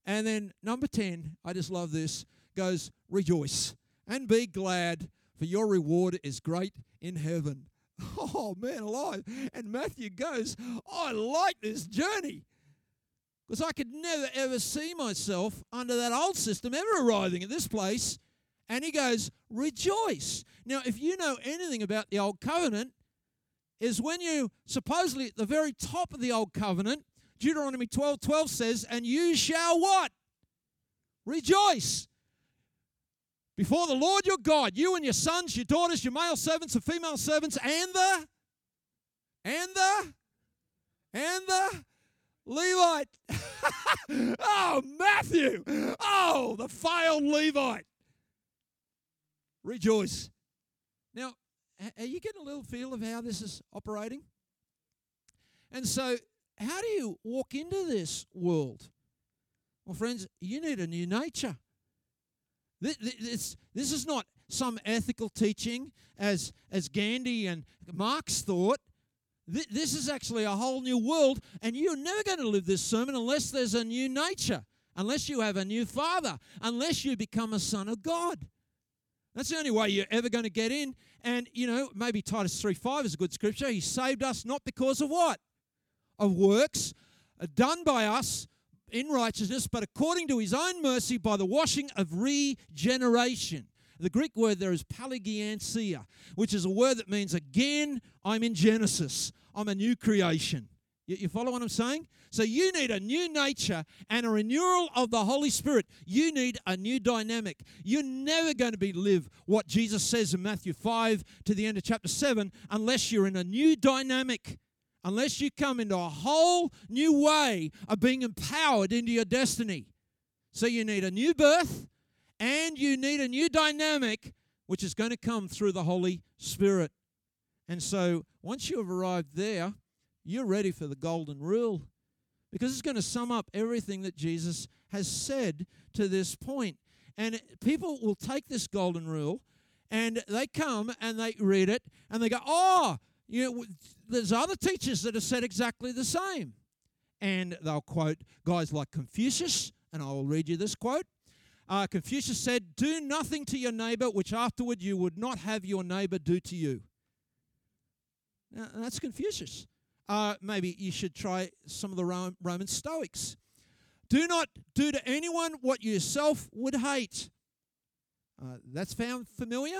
And 0.06 0.26
then 0.26 0.52
number 0.62 0.86
10, 0.86 1.36
I 1.44 1.52
just 1.52 1.70
love 1.70 1.90
this, 1.90 2.24
goes, 2.56 2.90
Rejoice 3.10 3.74
and 4.08 4.28
be 4.28 4.46
glad, 4.46 5.08
for 5.36 5.44
your 5.44 5.66
reward 5.66 6.18
is 6.22 6.40
great 6.40 6.74
in 7.00 7.16
heaven. 7.16 7.66
Oh, 8.18 8.54
man 8.60 8.80
alive. 8.80 9.24
And 9.54 9.72
Matthew 9.72 10.10
goes, 10.10 10.56
I 10.92 11.12
like 11.12 11.56
this 11.62 11.86
journey. 11.86 12.44
Because 13.46 13.62
I 13.62 13.72
could 13.72 13.92
never, 13.92 14.28
ever 14.34 14.58
see 14.58 14.94
myself 14.94 15.64
under 15.72 15.96
that 15.96 16.12
old 16.12 16.36
system 16.36 16.74
ever 16.74 16.86
arriving 17.00 17.42
at 17.42 17.48
this 17.48 17.66
place. 17.66 18.18
And 18.68 18.84
he 18.84 18.92
goes, 18.92 19.30
Rejoice. 19.48 20.44
Now, 20.66 20.82
if 20.84 21.00
you 21.00 21.16
know 21.16 21.38
anything 21.44 21.82
about 21.82 22.10
the 22.10 22.18
old 22.18 22.40
covenant, 22.40 22.92
is 23.80 24.00
when 24.00 24.20
you 24.20 24.50
supposedly 24.66 25.26
at 25.26 25.36
the 25.36 25.46
very 25.46 25.72
top 25.72 26.12
of 26.12 26.20
the 26.20 26.32
old 26.32 26.52
covenant, 26.52 27.04
Deuteronomy 27.38 27.86
12 27.86 28.20
12 28.20 28.50
says, 28.50 28.86
And 28.88 29.06
you 29.06 29.34
shall 29.36 29.80
what? 29.80 30.12
Rejoice 31.24 32.08
before 33.56 33.86
the 33.86 33.94
Lord 33.94 34.26
your 34.26 34.38
God, 34.38 34.72
you 34.76 34.96
and 34.96 35.04
your 35.04 35.14
sons, 35.14 35.56
your 35.56 35.64
daughters, 35.64 36.04
your 36.04 36.12
male 36.12 36.36
servants 36.36 36.74
and 36.74 36.84
female 36.84 37.16
servants, 37.16 37.56
and 37.62 37.92
the, 37.92 38.26
and 39.44 39.70
the, 39.74 40.14
and 41.14 41.44
the 41.46 41.84
Levite. 42.44 43.08
oh, 44.40 44.82
Matthew. 44.98 45.64
Oh, 46.00 46.54
the 46.58 46.68
failed 46.68 47.24
Levite. 47.24 47.86
Rejoice. 49.64 50.30
Now, 51.14 51.32
are 51.98 52.04
you 52.04 52.20
getting 52.20 52.42
a 52.42 52.44
little 52.44 52.62
feel 52.62 52.92
of 52.92 53.02
how 53.02 53.20
this 53.20 53.40
is 53.40 53.62
operating? 53.72 54.22
And 55.72 55.86
so, 55.86 56.16
how 56.58 56.80
do 56.80 56.86
you 56.86 57.18
walk 57.24 57.54
into 57.54 57.86
this 57.86 58.26
world? 58.34 58.88
Well, 59.84 59.94
friends, 59.94 60.26
you 60.40 60.60
need 60.60 60.80
a 60.80 60.86
new 60.86 61.06
nature. 61.06 61.56
This, 62.80 63.56
this 63.74 63.92
is 63.92 64.06
not 64.06 64.26
some 64.48 64.78
ethical 64.84 65.28
teaching 65.28 65.92
as, 66.18 66.52
as 66.70 66.88
Gandhi 66.88 67.46
and 67.46 67.64
Marx 67.92 68.42
thought. 68.42 68.78
This 69.48 69.94
is 69.94 70.08
actually 70.08 70.42
a 70.42 70.50
whole 70.50 70.80
new 70.80 70.98
world, 70.98 71.38
and 71.62 71.76
you're 71.76 71.96
never 71.96 72.24
going 72.24 72.38
to 72.38 72.48
live 72.48 72.66
this 72.66 72.82
sermon 72.82 73.14
unless 73.14 73.52
there's 73.52 73.74
a 73.74 73.84
new 73.84 74.08
nature, 74.08 74.64
unless 74.96 75.28
you 75.28 75.40
have 75.40 75.56
a 75.56 75.64
new 75.64 75.86
father, 75.86 76.36
unless 76.60 77.04
you 77.04 77.16
become 77.16 77.52
a 77.52 77.60
son 77.60 77.88
of 77.88 78.02
God. 78.02 78.48
That's 79.36 79.50
the 79.50 79.58
only 79.58 79.70
way 79.70 79.90
you're 79.90 80.06
ever 80.10 80.28
going 80.28 80.44
to 80.44 80.50
get 80.50 80.72
in. 80.72 80.96
And, 81.22 81.48
you 81.52 81.68
know, 81.68 81.90
maybe 81.94 82.22
Titus 82.22 82.60
3 82.60 82.74
5 82.74 83.04
is 83.04 83.14
a 83.14 83.16
good 83.16 83.32
scripture. 83.32 83.68
He 83.68 83.80
saved 83.80 84.24
us 84.24 84.44
not 84.44 84.62
because 84.64 85.00
of 85.00 85.10
what? 85.10 85.38
Of 86.18 86.32
works 86.32 86.94
uh, 87.40 87.46
done 87.54 87.84
by 87.84 88.06
us, 88.06 88.48
in 88.90 89.08
righteousness, 89.08 89.66
but 89.66 89.82
according 89.82 90.28
to 90.28 90.38
his 90.38 90.54
own 90.54 90.82
mercy 90.82 91.18
by 91.18 91.36
the 91.36 91.44
washing 91.44 91.90
of 91.96 92.08
regeneration. 92.12 93.66
The 93.98 94.10
Greek 94.10 94.36
word 94.36 94.58
there 94.58 94.72
is 94.72 94.84
palingenesia, 94.84 96.04
which 96.34 96.52
is 96.52 96.64
a 96.64 96.70
word 96.70 96.98
that 96.98 97.08
means 97.08 97.34
again, 97.34 98.00
I'm 98.24 98.42
in 98.42 98.54
Genesis. 98.54 99.32
I'm 99.54 99.68
a 99.68 99.74
new 99.74 99.96
creation. 99.96 100.68
You, 101.06 101.28
follow 101.28 101.52
what 101.52 101.62
I'm 101.62 101.68
saying? 101.68 102.06
So 102.30 102.42
you 102.42 102.72
need 102.72 102.90
a 102.90 103.00
new 103.00 103.32
nature 103.32 103.84
and 104.10 104.26
a 104.26 104.28
renewal 104.28 104.88
of 104.94 105.10
the 105.10 105.24
Holy 105.24 105.50
Spirit. 105.50 105.86
You 106.04 106.32
need 106.32 106.58
a 106.66 106.76
new 106.76 107.00
dynamic. 107.00 107.60
You're 107.84 108.02
never 108.02 108.52
going 108.52 108.72
to 108.72 108.78
be 108.78 108.92
live 108.92 109.30
what 109.46 109.66
Jesus 109.66 110.02
says 110.02 110.34
in 110.34 110.42
Matthew 110.42 110.72
5 110.72 111.24
to 111.44 111.54
the 111.54 111.64
end 111.64 111.78
of 111.78 111.84
chapter 111.84 112.08
7 112.08 112.52
unless 112.70 113.12
you're 113.12 113.26
in 113.26 113.36
a 113.36 113.44
new 113.44 113.76
dynamic 113.76 114.58
unless 115.04 115.40
you 115.40 115.50
come 115.50 115.80
into 115.80 115.96
a 115.96 116.08
whole 116.08 116.72
new 116.88 117.24
way 117.24 117.70
of 117.88 118.00
being 118.00 118.22
empowered 118.22 118.92
into 118.92 119.12
your 119.12 119.24
destiny. 119.24 119.86
So 120.52 120.66
you 120.66 120.84
need 120.84 121.04
a 121.04 121.10
new 121.10 121.34
birth 121.34 121.86
and 122.40 122.78
you 122.78 122.96
need 122.96 123.20
a 123.20 123.28
new 123.28 123.48
dynamic, 123.48 124.32
which 124.66 124.82
is 124.82 124.94
going 124.94 125.10
to 125.10 125.16
come 125.16 125.48
through 125.48 125.72
the 125.72 125.84
Holy 125.84 126.22
Spirit. 126.38 126.90
And 127.68 127.82
so 127.82 128.24
once 128.42 128.70
you 128.70 128.78
have 128.78 128.90
arrived 128.90 129.34
there, 129.34 129.74
you're 130.24 130.46
ready 130.46 130.72
for 130.72 130.86
the 130.86 130.96
golden 130.96 131.40
rule 131.40 131.82
because 132.52 132.72
it's 132.72 132.82
going 132.82 132.96
to 132.96 133.02
sum 133.02 133.30
up 133.30 133.50
everything 133.54 134.02
that 134.02 134.16
Jesus 134.16 134.68
has 134.88 135.08
said 135.08 135.66
to 135.94 136.08
this 136.08 136.34
point. 136.34 136.76
And 137.18 137.40
people 137.60 137.98
will 138.02 138.14
take 138.14 138.48
this 138.48 138.66
golden 138.66 139.06
rule 139.06 139.40
and 139.90 140.22
they 140.28 140.46
come 140.46 140.92
and 141.00 141.18
they 141.18 141.34
read 141.38 141.68
it 141.68 141.82
and 142.10 142.22
they 142.22 142.28
go, 142.28 142.38
oh, 142.46 142.98
you 143.28 143.44
know, 143.44 143.64
there's 144.08 144.32
other 144.32 144.56
teachers 144.56 145.02
that 145.02 145.14
have 145.14 145.24
said 145.24 145.44
exactly 145.44 145.92
the 145.92 146.04
same. 146.04 146.54
And 147.20 147.56
they'll 147.62 147.80
quote 147.80 148.18
guys 148.44 148.72
like 148.72 148.90
Confucius, 148.90 149.72
and 149.92 150.02
I 150.02 150.06
will 150.06 150.26
read 150.26 150.48
you 150.48 150.56
this 150.56 150.74
quote. 150.74 151.06
Uh, 151.68 151.86
Confucius 151.86 152.38
said, 152.38 152.76
Do 152.76 153.00
nothing 153.00 153.44
to 153.46 153.58
your 153.58 153.72
neighbor 153.72 154.06
which 154.06 154.32
afterward 154.32 154.82
you 154.82 154.96
would 154.96 155.18
not 155.18 155.38
have 155.38 155.64
your 155.64 155.82
neighbor 155.82 156.18
do 156.18 156.38
to 156.40 156.54
you. 156.54 156.82
Now, 158.52 158.68
that's 158.74 159.00
Confucius. 159.00 159.66
Uh, 160.08 160.34
maybe 160.40 160.76
you 160.78 160.92
should 160.92 161.14
try 161.14 161.50
some 161.66 161.90
of 161.90 161.96
the 161.96 162.04
Roman 162.04 162.66
Stoics. 162.66 163.36
Do 164.08 164.26
not 164.28 164.48
do 164.74 164.92
to 164.92 165.08
anyone 165.08 165.54
what 165.62 165.82
yourself 165.82 166.48
would 166.52 166.76
hate. 166.76 167.28
Uh, 168.40 168.58
that's 168.72 168.94
found 168.94 169.26
familiar? 169.26 169.78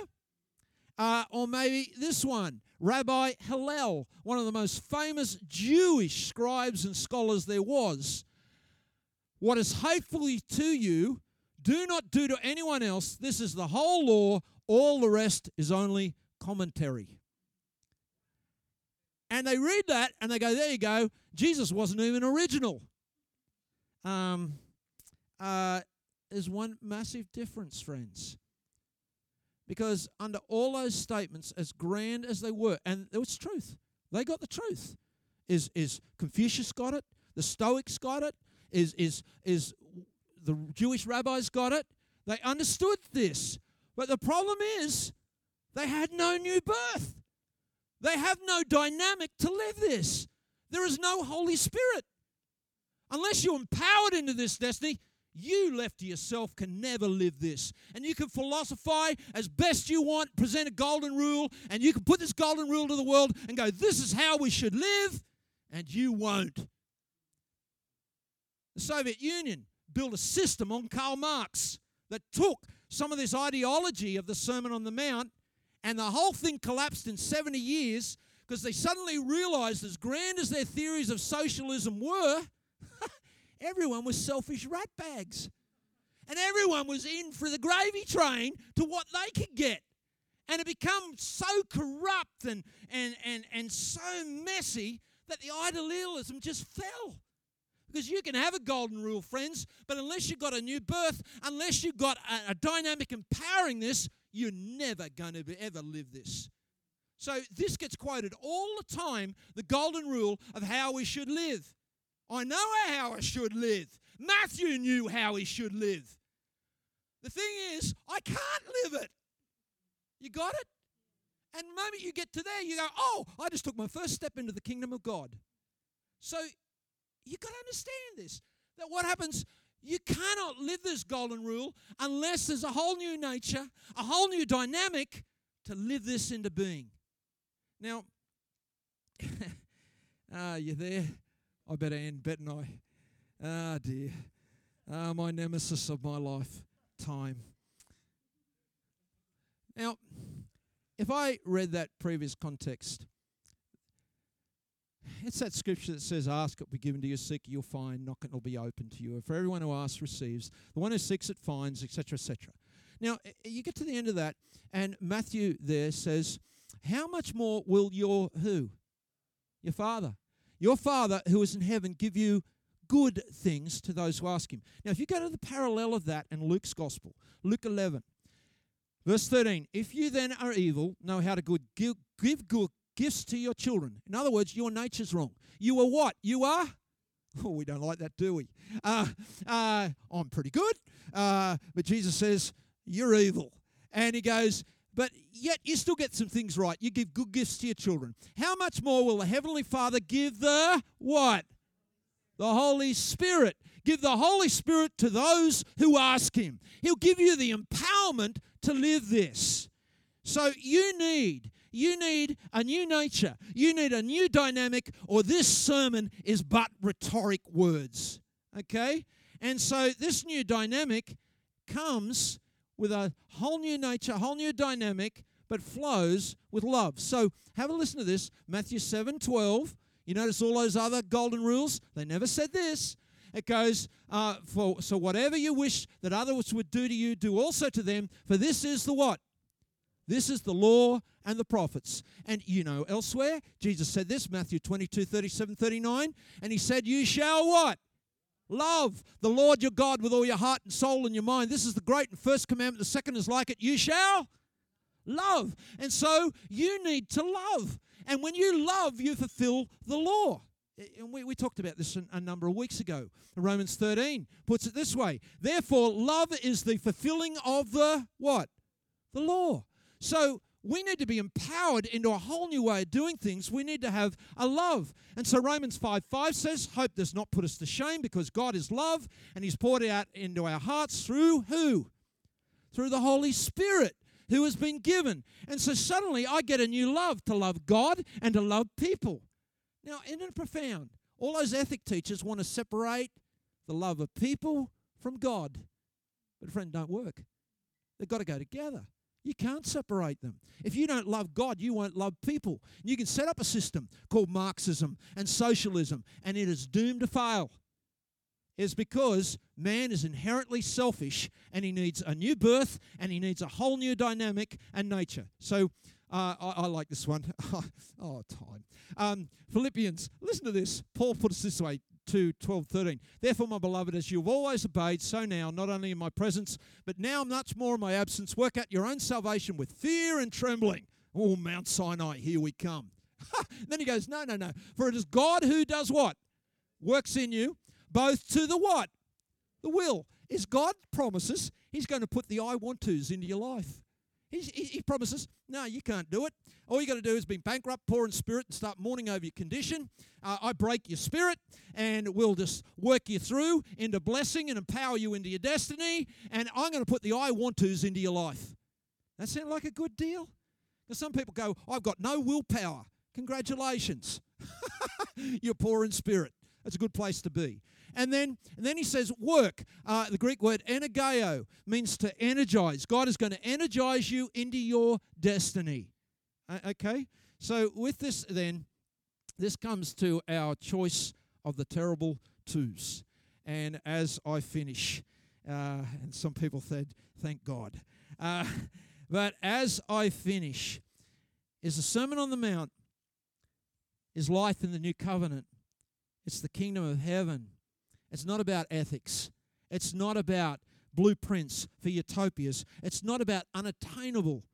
Uh, 0.99 1.25
or 1.31 1.47
maybe 1.47 1.93
this 1.99 2.25
one 2.25 2.61
Rabbi 2.81 3.33
Hillel, 3.41 4.07
one 4.23 4.39
of 4.39 4.45
the 4.45 4.53
most 4.53 4.89
famous 4.91 5.37
Jewish 5.49 6.27
scribes 6.27 6.85
and 6.85 6.97
scholars 6.97 7.47
there 7.47 7.63
was. 7.63 8.25
What 9.39 9.59
is 9.59 9.81
hateful 9.83 10.29
to 10.53 10.65
you, 10.65 11.21
do 11.63 11.87
not 11.87 12.11
do 12.11 12.29
to 12.29 12.37
anyone 12.43 12.83
else. 12.83 13.17
This 13.17 13.41
is 13.41 13.55
the 13.55 13.67
whole 13.67 14.07
law. 14.07 14.41
All 14.67 15.01
the 15.01 15.09
rest 15.09 15.51
is 15.57 15.71
only 15.71 16.15
commentary. 16.41 17.09
And 19.31 19.47
they 19.47 19.59
read 19.59 19.85
that 19.89 20.13
and 20.21 20.31
they 20.31 20.39
go, 20.39 20.55
there 20.55 20.71
you 20.71 20.79
go. 20.79 21.11
Jesus 21.35 21.73
wasn't 21.73 22.01
even 22.01 22.23
original. 22.25 22.83
Um, 24.05 24.55
uh, 25.41 25.81
there's 26.31 26.49
one 26.49 26.79
massive 26.83 27.31
difference, 27.33 27.81
friends. 27.81 28.37
Because 29.69 30.09
under 30.21 30.39
all 30.49 30.73
those 30.73 30.95
statements, 30.95 31.53
as 31.57 31.73
grand 31.73 32.25
as 32.25 32.41
they 32.41 32.53
were, 32.53 32.79
and 32.87 33.07
it 33.13 33.19
was 33.19 33.37
truth, 33.37 33.77
they 34.13 34.25
got 34.25 34.41
the 34.41 34.47
truth. 34.47 34.97
Is 35.49 35.71
is 35.75 36.01
Confucius 36.19 36.73
got 36.73 36.95
it? 36.95 37.05
The 37.35 37.43
Stoics 37.43 37.99
got 37.99 38.23
it? 38.23 38.35
Is 38.71 38.95
is 38.95 39.23
is 39.45 39.75
the 40.45 40.57
Jewish 40.73 41.07
rabbis 41.07 41.51
got 41.51 41.73
it? 41.73 41.87
They 42.27 42.39
understood 42.45 42.99
this. 43.13 43.59
But 43.97 44.09
the 44.09 44.19
problem 44.19 44.59
is 44.81 45.13
they 45.75 45.87
had 45.87 46.13
no 46.13 46.37
new 46.37 46.61
birth. 46.61 47.15
They 48.01 48.17
have 48.17 48.39
no 48.45 48.63
dynamic 48.69 49.31
to 49.41 49.51
live 49.51 49.77
this. 49.81 50.29
There 50.71 50.87
is 50.87 50.99
no 50.99 51.23
Holy 51.23 51.57
Spirit. 51.57 52.05
Unless 53.11 53.45
you're 53.45 53.57
empowered 53.57 54.15
into 54.15 54.33
this 54.33 54.59
destiny, 54.59 54.99
you 55.39 55.77
left 55.77 55.99
to 55.99 56.07
yourself 56.07 56.55
can 56.57 56.81
never 56.81 57.07
live 57.07 57.39
this. 57.39 57.73
And 57.95 58.05
you 58.05 58.15
can 58.15 58.29
philosophize 58.29 59.17
as 59.35 59.49
best 59.49 59.91
you 59.91 60.03
want, 60.03 60.35
present 60.37 60.69
a 60.69 60.73
golden 60.73 61.17
rule, 61.17 61.51
and 61.71 61.83
you 61.83 61.93
can 61.93 62.05
put 62.05 62.21
this 62.21 62.33
golden 62.33 62.69
rule 62.69 62.89
to 62.89 62.97
the 62.97 63.03
world 63.03 63.33
and 63.49 63.57
go, 63.57 63.71
this 63.71 64.03
is 64.03 64.13
how 64.13 64.37
we 64.37 64.51
should 64.51 64.75
live, 64.75 65.25
and 65.71 65.93
you 65.93 66.13
won't. 66.13 66.67
The 68.75 68.83
Soviet 68.83 69.21
Union 69.21 69.65
built 69.93 70.13
a 70.13 70.19
system 70.19 70.71
on 70.71 70.89
Karl 70.89 71.17
Marx 71.17 71.79
that 72.11 72.23
took 72.33 72.59
some 72.89 73.13
of 73.13 73.19
this 73.19 73.35
ideology 73.35 74.17
of 74.17 74.27
the 74.27 74.35
Sermon 74.35 74.73
on 74.73 74.85
the 74.85 74.91
Mount, 74.91 75.31
and 75.83 75.99
the 75.99 76.05
whole 76.05 76.33
thing 76.33 76.59
collapsed 76.59 77.07
in 77.07 77.17
70 77.17 77.59
years 77.59 78.19
because 78.47 78.63
they 78.63 78.73
suddenly 78.73 79.19
realized, 79.19 79.83
as 79.83 79.97
grand 79.97 80.39
as 80.39 80.51
their 80.51 80.65
theories 80.65 81.11
of 81.11 81.21
socialism 81.21 82.01
were, 82.01 82.43
everyone 83.61 84.05
was 84.05 84.17
selfish 84.17 84.67
rat 84.67 84.89
bags. 84.97 85.49
And 86.29 86.39
everyone 86.39 86.89
was 86.89 87.07
in 87.07 87.33
for 87.33 87.49
the 87.49 87.59
gravy 87.59 88.05
train 88.05 88.53
to 88.75 88.85
what 88.85 89.07
they 89.13 89.41
could 89.41 89.55
get. 89.55 89.81
And 90.49 90.61
it 90.61 90.67
became 90.67 91.17
so 91.17 91.47
corrupt 91.71 92.45
and, 92.49 92.65
and, 92.91 93.17
and, 93.25 93.45
and 93.53 93.71
so 93.71 94.01
messy 94.45 95.01
that 95.29 95.41
the 95.41 95.51
idealism 95.65 96.41
just 96.41 96.67
fell. 96.67 97.17
Because 97.87 98.11
you 98.11 98.23
can 98.23 98.35
have 98.35 98.55
a 98.55 98.61
golden 98.61 99.03
rule, 99.03 99.23
friends, 99.23 99.67
but 99.87 99.97
unless 99.97 100.29
you've 100.29 100.41
got 100.41 100.53
a 100.53 100.61
new 100.61 100.81
birth, 100.81 101.23
unless 101.45 101.85
you've 101.85 101.97
got 101.97 102.19
a, 102.19 102.51
a 102.51 102.55
dynamic 102.55 103.13
empowering 103.13 103.79
this, 103.79 104.09
You're 104.37 104.51
never 104.53 105.09
going 105.17 105.33
to 105.33 105.57
ever 105.63 105.81
live 105.81 106.13
this. 106.13 106.51
So 107.19 107.39
this 107.51 107.79
gets 107.79 107.97
quoted 107.97 108.35
all 108.43 108.69
the 108.77 108.97
time 108.97 109.35
the 109.55 109.63
golden 109.63 110.07
rule 110.07 110.39
of 110.55 110.63
how 110.63 110.93
we 110.93 111.07
should 111.07 111.31
live. 111.31 111.73
I 112.31 112.45
know 112.45 112.65
how 112.89 113.13
I 113.15 113.21
should 113.21 113.55
live. 113.55 113.87
Matthew 114.19 114.79
knew 114.79 115.09
how 115.09 115.35
he 115.35 115.45
should 115.45 115.75
live. 115.75 116.09
The 117.23 117.31
thing 117.31 117.53
is, 117.75 117.95
I 118.09 118.21
can't 118.21 118.41
live 118.85 119.03
it. 119.03 119.11
You 120.21 120.31
got 120.31 120.55
it? 120.55 120.67
And 121.57 121.67
the 121.67 121.75
moment 121.75 122.03
you 122.03 122.13
get 122.13 122.33
to 122.33 122.43
there, 122.43 122.63
you 122.63 122.77
go, 122.77 122.87
oh, 122.99 123.25
I 123.41 123.49
just 123.49 123.65
took 123.65 123.77
my 123.77 123.87
first 123.87 124.15
step 124.15 124.37
into 124.37 124.53
the 124.53 124.61
kingdom 124.61 124.93
of 124.93 125.03
God. 125.03 125.35
So 126.21 126.39
you've 127.25 127.41
got 127.41 127.51
to 127.51 127.59
understand 127.61 128.19
this 128.19 128.43
that 128.79 128.87
what 128.91 129.05
happens, 129.05 129.45
you 129.83 129.99
cannot 130.05 130.59
live 130.59 130.83
this 130.83 131.03
golden 131.03 131.45
rule 131.45 131.75
unless 131.99 132.47
there's 132.49 132.65
a 132.65 132.69
whole 132.69 132.97
new 132.97 133.19
nature, 133.19 133.67
a 133.97 134.03
whole 134.03 134.29
new 134.29 134.45
dynamic 134.45 135.25
to 135.65 135.75
live 135.75 136.05
this 136.05 136.31
into 136.31 136.51
being. 136.51 136.89
Now, 137.81 138.05
ah, 140.35 140.57
you 140.57 140.75
there? 140.75 141.07
I 141.69 141.75
better 141.77 141.97
end, 141.97 142.23
better 142.23 142.43
I? 142.49 142.69
Ah, 143.45 143.79
dear. 143.83 144.11
Ah, 144.91 145.13
my 145.13 145.33
nemesis 145.33 145.89
of 145.89 146.05
my 146.05 146.17
life, 146.17 146.63
time. 146.99 147.37
Now, 149.77 149.97
if 150.97 151.11
I 151.11 151.41
read 151.45 151.73
that 151.73 151.91
previous 151.99 152.35
context, 152.37 153.05
it's 155.25 155.41
that 155.41 155.53
scripture 155.53 155.93
that 155.93 156.03
says, 156.03 156.29
Ask, 156.29 156.61
it 156.61 156.69
will 156.69 156.73
be 156.73 156.79
given 156.79 157.03
to 157.03 157.09
you, 157.09 157.17
seek, 157.17 157.43
you'll 157.47 157.63
find, 157.63 158.07
knock, 158.07 158.19
it 158.25 158.33
will 158.33 158.41
be 158.41 158.57
open 158.57 158.89
to 158.91 159.03
you. 159.03 159.21
For 159.27 159.35
everyone 159.35 159.61
who 159.61 159.75
asks 159.75 160.01
receives, 160.01 160.51
the 160.73 160.81
one 160.81 160.93
who 160.93 160.99
seeks 160.99 161.31
it 161.31 161.39
finds, 161.39 161.83
etc., 161.83 162.15
etc. 162.15 162.53
Now, 163.01 163.19
you 163.45 163.63
get 163.63 163.75
to 163.77 163.85
the 163.85 163.97
end 163.97 164.09
of 164.09 164.15
that, 164.15 164.37
and 164.73 164.97
Matthew 165.01 165.57
there 165.61 165.91
says, 165.91 166.39
How 166.89 167.09
much 167.09 167.35
more 167.35 167.65
will 167.67 167.91
your 167.93 168.31
who? 168.41 168.71
Your 169.63 169.73
Father. 169.73 170.15
Your 170.59 170.77
Father 170.77 171.23
who 171.29 171.43
is 171.43 171.55
in 171.55 171.61
heaven 171.61 171.95
give 171.99 172.17
you 172.17 172.43
good 172.89 173.23
things 173.33 173.81
to 173.83 173.93
those 173.93 174.19
who 174.19 174.29
ask 174.29 174.53
him. 174.53 174.63
Now, 174.85 174.93
if 174.93 174.99
you 174.99 175.07
go 175.07 175.21
to 175.21 175.29
the 175.29 175.39
parallel 175.39 175.95
of 175.95 176.05
that 176.07 176.27
in 176.31 176.47
Luke's 176.47 176.73
Gospel, 176.73 177.15
Luke 177.43 177.65
11, 177.65 178.03
verse 179.05 179.29
13, 179.29 179.67
if 179.73 179.95
you 179.95 180.11
then 180.11 180.33
are 180.41 180.53
evil, 180.53 180.97
know 181.03 181.21
how 181.21 181.35
to 181.35 181.43
good, 181.43 181.63
give, 181.75 181.95
give 182.21 182.47
good 182.49 182.71
gifts 182.97 183.25
to 183.27 183.37
your 183.37 183.55
children. 183.55 184.01
In 184.09 184.15
other 184.15 184.31
words, 184.31 184.57
your 184.57 184.71
nature's 184.71 185.13
wrong. 185.13 185.33
You 185.59 185.81
are 185.81 185.87
what? 185.87 186.17
You 186.23 186.45
are? 186.45 186.67
Oh, 187.45 187.51
we 187.51 187.65
don't 187.65 187.83
like 187.83 187.99
that, 187.99 188.17
do 188.17 188.35
we? 188.35 188.49
Uh, 188.83 189.07
uh, 189.47 189.91
I'm 190.11 190.29
pretty 190.31 190.51
good. 190.51 190.75
Uh, 191.13 191.59
but 191.75 191.85
Jesus 191.85 192.15
says, 192.15 192.53
You're 192.87 193.15
evil. 193.15 193.53
And 193.93 194.15
he 194.15 194.23
goes, 194.23 194.65
But 194.97 195.11
yet 195.33 195.59
you 195.63 195.77
still 195.77 195.95
get 195.95 196.15
some 196.15 196.29
things 196.29 196.57
right. 196.57 196.79
You 196.81 196.91
give 196.91 197.13
good 197.13 197.31
gifts 197.31 197.59
to 197.59 197.67
your 197.67 197.75
children. 197.75 198.15
How 198.39 198.57
much 198.57 198.83
more 198.83 199.05
will 199.05 199.19
the 199.19 199.27
Heavenly 199.27 199.63
Father 199.63 200.01
give 200.01 200.41
the 200.41 200.83
what? 200.99 201.45
The 202.39 202.53
Holy 202.53 202.95
Spirit. 202.95 203.57
Give 203.85 204.01
the 204.01 204.17
Holy 204.17 204.49
Spirit 204.49 204.93
to 204.99 205.11
those 205.11 205.65
who 205.79 205.99
ask 205.99 206.35
Him. 206.35 206.59
He'll 206.83 206.97
give 206.97 207.21
you 207.21 207.37
the 207.37 207.53
empowerment 207.53 208.39
to 208.63 208.73
live 208.73 209.09
this. 209.11 209.69
So 210.25 210.51
you 210.59 210.99
need 210.99 211.53
you 211.71 211.99
need 211.99 212.39
a 212.55 212.65
new 212.65 212.87
nature. 212.87 213.37
You 213.55 213.75
need 213.75 213.93
a 213.93 214.01
new 214.01 214.31
dynamic, 214.31 214.95
or 215.07 215.23
this 215.23 215.47
sermon 215.47 216.11
is 216.25 216.43
but 216.43 216.71
rhetoric 216.81 217.43
words. 217.53 218.19
Okay? 218.59 219.05
And 219.43 219.61
so 219.61 219.91
this 219.91 220.25
new 220.25 220.43
dynamic 220.43 221.17
comes 221.67 222.41
with 222.79 222.93
a 222.93 223.13
whole 223.33 223.59
new 223.59 223.79
nature, 223.79 224.13
a 224.13 224.19
whole 224.19 224.37
new 224.37 224.53
dynamic, 224.53 225.23
but 225.49 225.63
flows 225.63 226.37
with 226.51 226.65
love. 226.65 226.99
So 226.99 227.33
have 227.55 227.71
a 227.71 227.73
listen 227.73 227.99
to 227.99 228.05
this 228.05 228.31
Matthew 228.49 228.79
7 228.79 229.19
12. 229.19 229.77
You 230.05 230.15
notice 230.15 230.41
all 230.41 230.55
those 230.55 230.77
other 230.77 231.03
golden 231.03 231.45
rules? 231.45 231.81
They 231.95 232.05
never 232.05 232.27
said 232.27 232.53
this. 232.53 232.97
It 233.33 233.45
goes, 233.45 233.89
uh, 234.09 234.37
for 234.47 234.81
so 234.81 234.97
whatever 234.97 235.37
you 235.37 235.53
wish 235.53 235.87
that 236.03 236.13
others 236.13 236.55
would 236.55 236.71
do 236.71 236.89
to 236.89 236.95
you, 236.95 237.17
do 237.17 237.39
also 237.39 237.69
to 237.69 237.83
them, 237.83 238.09
for 238.27 238.37
this 238.37 238.65
is 238.65 238.85
the 238.85 238.95
what? 238.95 239.21
This 240.09 240.31
is 240.31 240.43
the 240.43 240.55
law 240.55 241.01
and 241.25 241.39
the 241.39 241.45
prophets. 241.45 242.03
And 242.27 242.41
you 242.47 242.63
know, 242.63 242.85
elsewhere, 242.89 243.41
Jesus 243.61 243.89
said 243.89 244.09
this, 244.09 244.31
Matthew 244.31 244.59
22, 244.59 245.05
37, 245.05 245.57
39, 245.57 246.15
and 246.43 246.53
he 246.53 246.59
said, 246.59 246.87
You 246.87 247.05
shall 247.05 247.47
what? 247.47 247.79
Love 248.49 249.03
the 249.21 249.29
Lord 249.29 249.63
your 249.63 249.73
God 249.73 250.01
with 250.01 250.13
all 250.13 250.25
your 250.25 250.37
heart 250.37 250.61
and 250.65 250.73
soul 250.73 251.07
and 251.07 251.15
your 251.15 251.25
mind. 251.25 251.51
This 251.51 251.65
is 251.65 251.75
the 251.75 251.81
great 251.81 252.11
and 252.11 252.19
first 252.19 252.49
commandment. 252.49 252.79
The 252.79 252.85
second 252.85 253.17
is 253.17 253.29
like 253.29 253.51
it. 253.51 253.57
You 253.61 253.77
shall 253.77 254.29
love. 255.05 255.55
And 255.79 255.93
so 255.93 256.31
you 256.49 256.83
need 256.85 257.09
to 257.11 257.23
love. 257.23 257.79
And 258.07 258.23
when 258.23 258.35
you 258.35 258.65
love, 258.65 259.01
you 259.01 259.17
fulfill 259.17 259.67
the 259.87 259.97
law. 259.97 260.43
And 260.99 261.13
we, 261.13 261.25
we 261.25 261.35
talked 261.35 261.59
about 261.59 261.79
this 261.79 261.97
a 262.13 262.21
number 262.21 262.47
of 262.47 262.55
weeks 262.55 262.81
ago. 262.81 263.09
Romans 263.35 263.77
13 263.77 264.27
puts 264.47 264.67
it 264.67 264.75
this 264.75 264.95
way 264.95 265.21
Therefore, 265.41 265.91
love 265.91 266.29
is 266.43 266.65
the 266.65 266.77
fulfilling 266.77 267.37
of 267.45 267.73
the 267.73 268.07
what? 268.19 268.49
The 269.13 269.21
law. 269.21 269.65
So 270.01 270.41
we 270.67 270.83
need 270.83 270.99
to 270.99 271.07
be 271.07 271.19
empowered 271.19 271.87
into 271.87 272.11
a 272.11 272.19
whole 272.19 272.49
new 272.49 272.63
way 272.63 272.83
of 272.83 272.91
doing 272.91 273.17
things. 273.17 273.51
We 273.51 273.65
need 273.65 273.83
to 273.83 273.91
have 273.91 274.17
a 274.37 274.47
love. 274.47 274.93
And 275.17 275.27
so 275.27 275.41
Romans 275.41 275.77
5 275.77 276.05
5 276.11 276.35
says, 276.35 276.69
Hope 276.75 276.95
does 276.95 277.15
not 277.15 277.31
put 277.31 277.45
us 277.45 277.59
to 277.59 277.67
shame 277.67 278.03
because 278.03 278.31
God 278.31 278.55
is 278.55 278.71
love 278.71 279.09
and 279.35 279.45
He's 279.45 279.57
poured 279.57 279.85
out 279.85 280.07
into 280.15 280.47
our 280.47 280.61
hearts 280.61 281.05
through 281.05 281.43
who? 281.43 281.87
Through 282.75 282.91
the 282.91 283.01
Holy 283.01 283.33
Spirit 283.33 283.97
who 284.29 284.45
has 284.45 284.57
been 284.57 284.81
given. 284.81 285.25
And 285.49 285.61
so 285.61 285.75
suddenly 285.75 286.27
I 286.27 286.43
get 286.43 286.61
a 286.61 286.67
new 286.67 286.93
love 286.93 287.25
to 287.27 287.35
love 287.35 287.67
God 287.67 288.03
and 288.21 288.35
to 288.35 288.41
love 288.41 288.69
people. 288.77 289.23
Now, 289.85 290.01
isn't 290.07 290.21
it 290.21 290.35
profound? 290.35 290.91
All 291.19 291.35
those 291.35 291.55
ethic 291.55 291.85
teachers 291.85 292.25
want 292.25 292.41
to 292.41 292.45
separate 292.45 293.13
the 293.67 293.75
love 293.75 294.01
of 294.01 294.15
people 294.15 294.71
from 295.01 295.17
God. 295.17 295.59
But, 296.41 296.51
friend, 296.51 296.73
don't 296.73 296.91
work. 296.91 297.23
They've 297.99 298.09
got 298.09 298.19
to 298.19 298.25
go 298.25 298.39
together. 298.39 298.85
You 299.27 299.35
can't 299.35 299.67
separate 299.67 300.21
them. 300.21 300.37
If 300.65 300.77
you 300.77 300.87
don't 300.87 301.09
love 301.09 301.35
God, 301.35 301.61
you 301.61 301.75
won't 301.75 301.97
love 301.97 302.15
people. 302.25 302.63
You 302.85 302.97
can 302.97 303.07
set 303.07 303.27
up 303.27 303.41
a 303.41 303.45
system 303.45 303.89
called 304.09 304.31
Marxism 304.31 304.97
and 305.17 305.29
socialism, 305.29 306.05
and 306.25 306.37
it 306.37 306.49
is 306.49 306.67
doomed 306.67 307.01
to 307.01 307.09
fail. 307.09 307.51
It's 308.57 308.73
because 308.73 309.37
man 309.57 309.91
is 309.91 310.05
inherently 310.05 310.61
selfish 310.61 311.29
and 311.53 311.65
he 311.65 311.73
needs 311.73 312.03
a 312.07 312.15
new 312.15 312.37
birth 312.37 312.79
and 313.01 313.11
he 313.11 313.19
needs 313.19 313.43
a 313.43 313.49
whole 313.49 313.77
new 313.77 313.97
dynamic 313.97 314.59
and 314.73 314.89
nature. 314.89 315.27
So 315.41 315.71
uh, 316.11 316.37
I, 316.41 316.55
I, 316.59 316.67
like 316.67 316.89
this 316.89 317.07
one. 317.07 317.35
oh, 318.01 318.23
time. 318.29 318.65
Um, 318.97 319.29
Philippians, 319.53 320.09
listen 320.23 320.47
to 320.47 320.53
this. 320.53 320.83
Paul 320.95 321.17
puts 321.17 321.41
it 321.41 321.43
this 321.43 321.61
way 321.61 321.81
2 322.07 322.33
12 322.35 322.67
13. 322.67 323.01
Therefore, 323.21 323.49
my 323.49 323.59
beloved, 323.59 323.95
as 323.95 324.11
you've 324.11 324.29
always 324.29 324.65
obeyed, 324.65 325.03
so 325.03 325.25
now, 325.25 325.51
not 325.51 325.69
only 325.69 325.91
in 325.91 325.99
my 325.99 326.11
presence, 326.11 326.59
but 326.85 326.99
now 326.99 327.25
much 327.25 327.57
more 327.57 327.75
in 327.75 327.81
my 327.81 327.95
absence, 327.95 328.37
work 328.37 328.57
out 328.57 328.71
your 328.71 328.87
own 328.87 328.99
salvation 328.99 329.57
with 329.57 329.73
fear 329.73 330.21
and 330.21 330.33
trembling. 330.33 330.87
Oh, 331.15 331.37
Mount 331.37 331.69
Sinai, 331.69 332.19
here 332.19 332.41
we 332.41 332.53
come. 332.53 332.91
then 333.69 333.81
he 333.81 333.87
goes, 333.87 334.09
No, 334.09 334.25
no, 334.25 334.37
no. 334.37 334.53
For 334.77 334.89
it 334.89 334.95
is 334.95 335.05
God 335.05 335.43
who 335.43 335.65
does 335.65 335.91
what? 335.91 336.17
Works 336.81 337.17
in 337.17 337.33
you, 337.33 337.57
both 337.91 338.27
to 338.29 338.47
the 338.47 338.59
what? 338.59 338.91
The 339.63 339.71
will. 339.71 340.07
Is 340.29 340.45
God 340.45 340.75
promises 340.93 341.53
He's 341.77 341.87
going 341.87 342.01
to 342.01 342.07
put 342.07 342.29
the 342.29 342.41
I 342.41 342.55
want 342.55 342.81
tos 342.81 343.11
into 343.11 343.27
your 343.27 343.39
life. 343.39 343.83
He, 344.41 344.65
he 344.65 344.83
promises, 344.83 345.29
no, 345.49 345.65
you 345.65 345.83
can't 345.83 346.11
do 346.11 346.27
it. 346.27 346.33
All 346.69 346.81
you 346.81 346.87
got 346.87 346.95
to 346.95 347.03
do 347.03 347.15
is 347.15 347.25
be 347.25 347.37
bankrupt, 347.37 347.83
poor 347.87 348.05
in 348.05 348.13
spirit, 348.13 348.47
and 348.49 348.55
start 348.55 348.79
mourning 348.79 349.09
over 349.09 349.25
your 349.25 349.33
condition. 349.37 349.89
Uh, 350.23 350.39
I 350.43 350.53
break 350.53 350.89
your 350.89 350.97
spirit, 350.97 351.39
and 351.75 352.09
we'll 352.09 352.35
just 352.35 352.65
work 352.77 353.09
you 353.09 353.19
through 353.19 353.63
into 353.79 354.01
blessing 354.01 354.49
and 354.49 354.59
empower 354.59 354.97
you 354.97 355.15
into 355.15 355.29
your 355.29 355.39
destiny. 355.39 356.07
And 356.31 356.49
I'm 356.55 356.73
going 356.73 356.85
to 356.85 356.91
put 356.91 357.03
the 357.03 357.13
I 357.13 357.31
want 357.31 357.57
tos 357.57 357.85
into 357.85 358.01
your 358.01 358.13
life. 358.13 358.57
That 359.19 359.29
sound 359.29 359.49
like 359.49 359.65
a 359.65 359.71
good 359.71 359.97
deal? 359.97 360.29
Because 360.87 360.99
some 360.99 361.13
people 361.13 361.33
go, 361.33 361.57
I've 361.69 361.83
got 361.83 362.01
no 362.01 362.21
willpower. 362.21 362.85
Congratulations. 363.15 364.21
You're 365.17 365.55
poor 365.55 365.85
in 365.85 365.93
spirit. 365.93 366.33
That's 366.63 366.77
a 366.77 366.79
good 366.79 366.93
place 366.93 367.23
to 367.23 367.31
be. 367.31 367.63
And 367.97 368.13
then, 368.13 368.37
and 368.57 368.65
then 368.65 368.77
he 368.77 368.85
says, 368.85 369.11
work. 369.19 369.65
Uh, 369.87 370.05
the 370.11 370.19
Greek 370.19 370.43
word 370.43 370.63
energeo 370.69 371.47
means 371.67 371.97
to 371.99 372.23
energize. 372.23 372.85
God 372.85 373.09
is 373.09 373.17
going 373.17 373.33
to 373.33 373.43
energize 373.43 374.11
you 374.11 374.29
into 374.35 374.59
your 374.59 374.99
destiny. 375.19 375.89
Uh, 376.49 376.59
okay? 376.69 377.07
So, 377.39 377.73
with 377.75 377.99
this, 377.99 378.27
then, 378.29 378.67
this 379.39 379.57
comes 379.57 379.95
to 379.95 380.21
our 380.29 380.55
choice 380.55 381.15
of 381.45 381.57
the 381.57 381.65
terrible 381.65 382.19
twos. 382.45 383.03
And 383.47 383.81
as 383.87 384.21
I 384.27 384.41
finish, 384.41 385.03
uh, 385.49 385.83
and 386.03 386.15
some 386.15 386.35
people 386.35 386.61
said, 386.61 386.89
thank 387.23 387.45
God. 387.45 387.81
Uh, 388.21 388.45
but 389.11 389.35
as 389.43 389.81
I 389.89 390.11
finish, 390.11 390.81
is 391.63 391.77
the 391.77 391.83
Sermon 391.83 392.19
on 392.19 392.29
the 392.29 392.37
Mount, 392.37 392.71
is 394.15 394.29
life 394.29 394.63
in 394.63 394.73
the 394.73 394.79
new 394.79 394.95
covenant. 394.95 395.47
It's 396.27 396.41
the 396.41 396.49
kingdom 396.49 396.85
of 396.85 396.99
heaven. 396.99 397.49
It's 398.11 398.25
not 398.25 398.41
about 398.41 398.67
ethics. 398.71 399.31
It's 399.71 399.93
not 399.93 400.17
about 400.17 400.61
blueprints 400.95 401.69
for 401.83 401.89
utopias. 401.89 402.65
It's 402.83 403.03
not 403.03 403.21
about 403.21 403.45
unattainable 403.55 404.45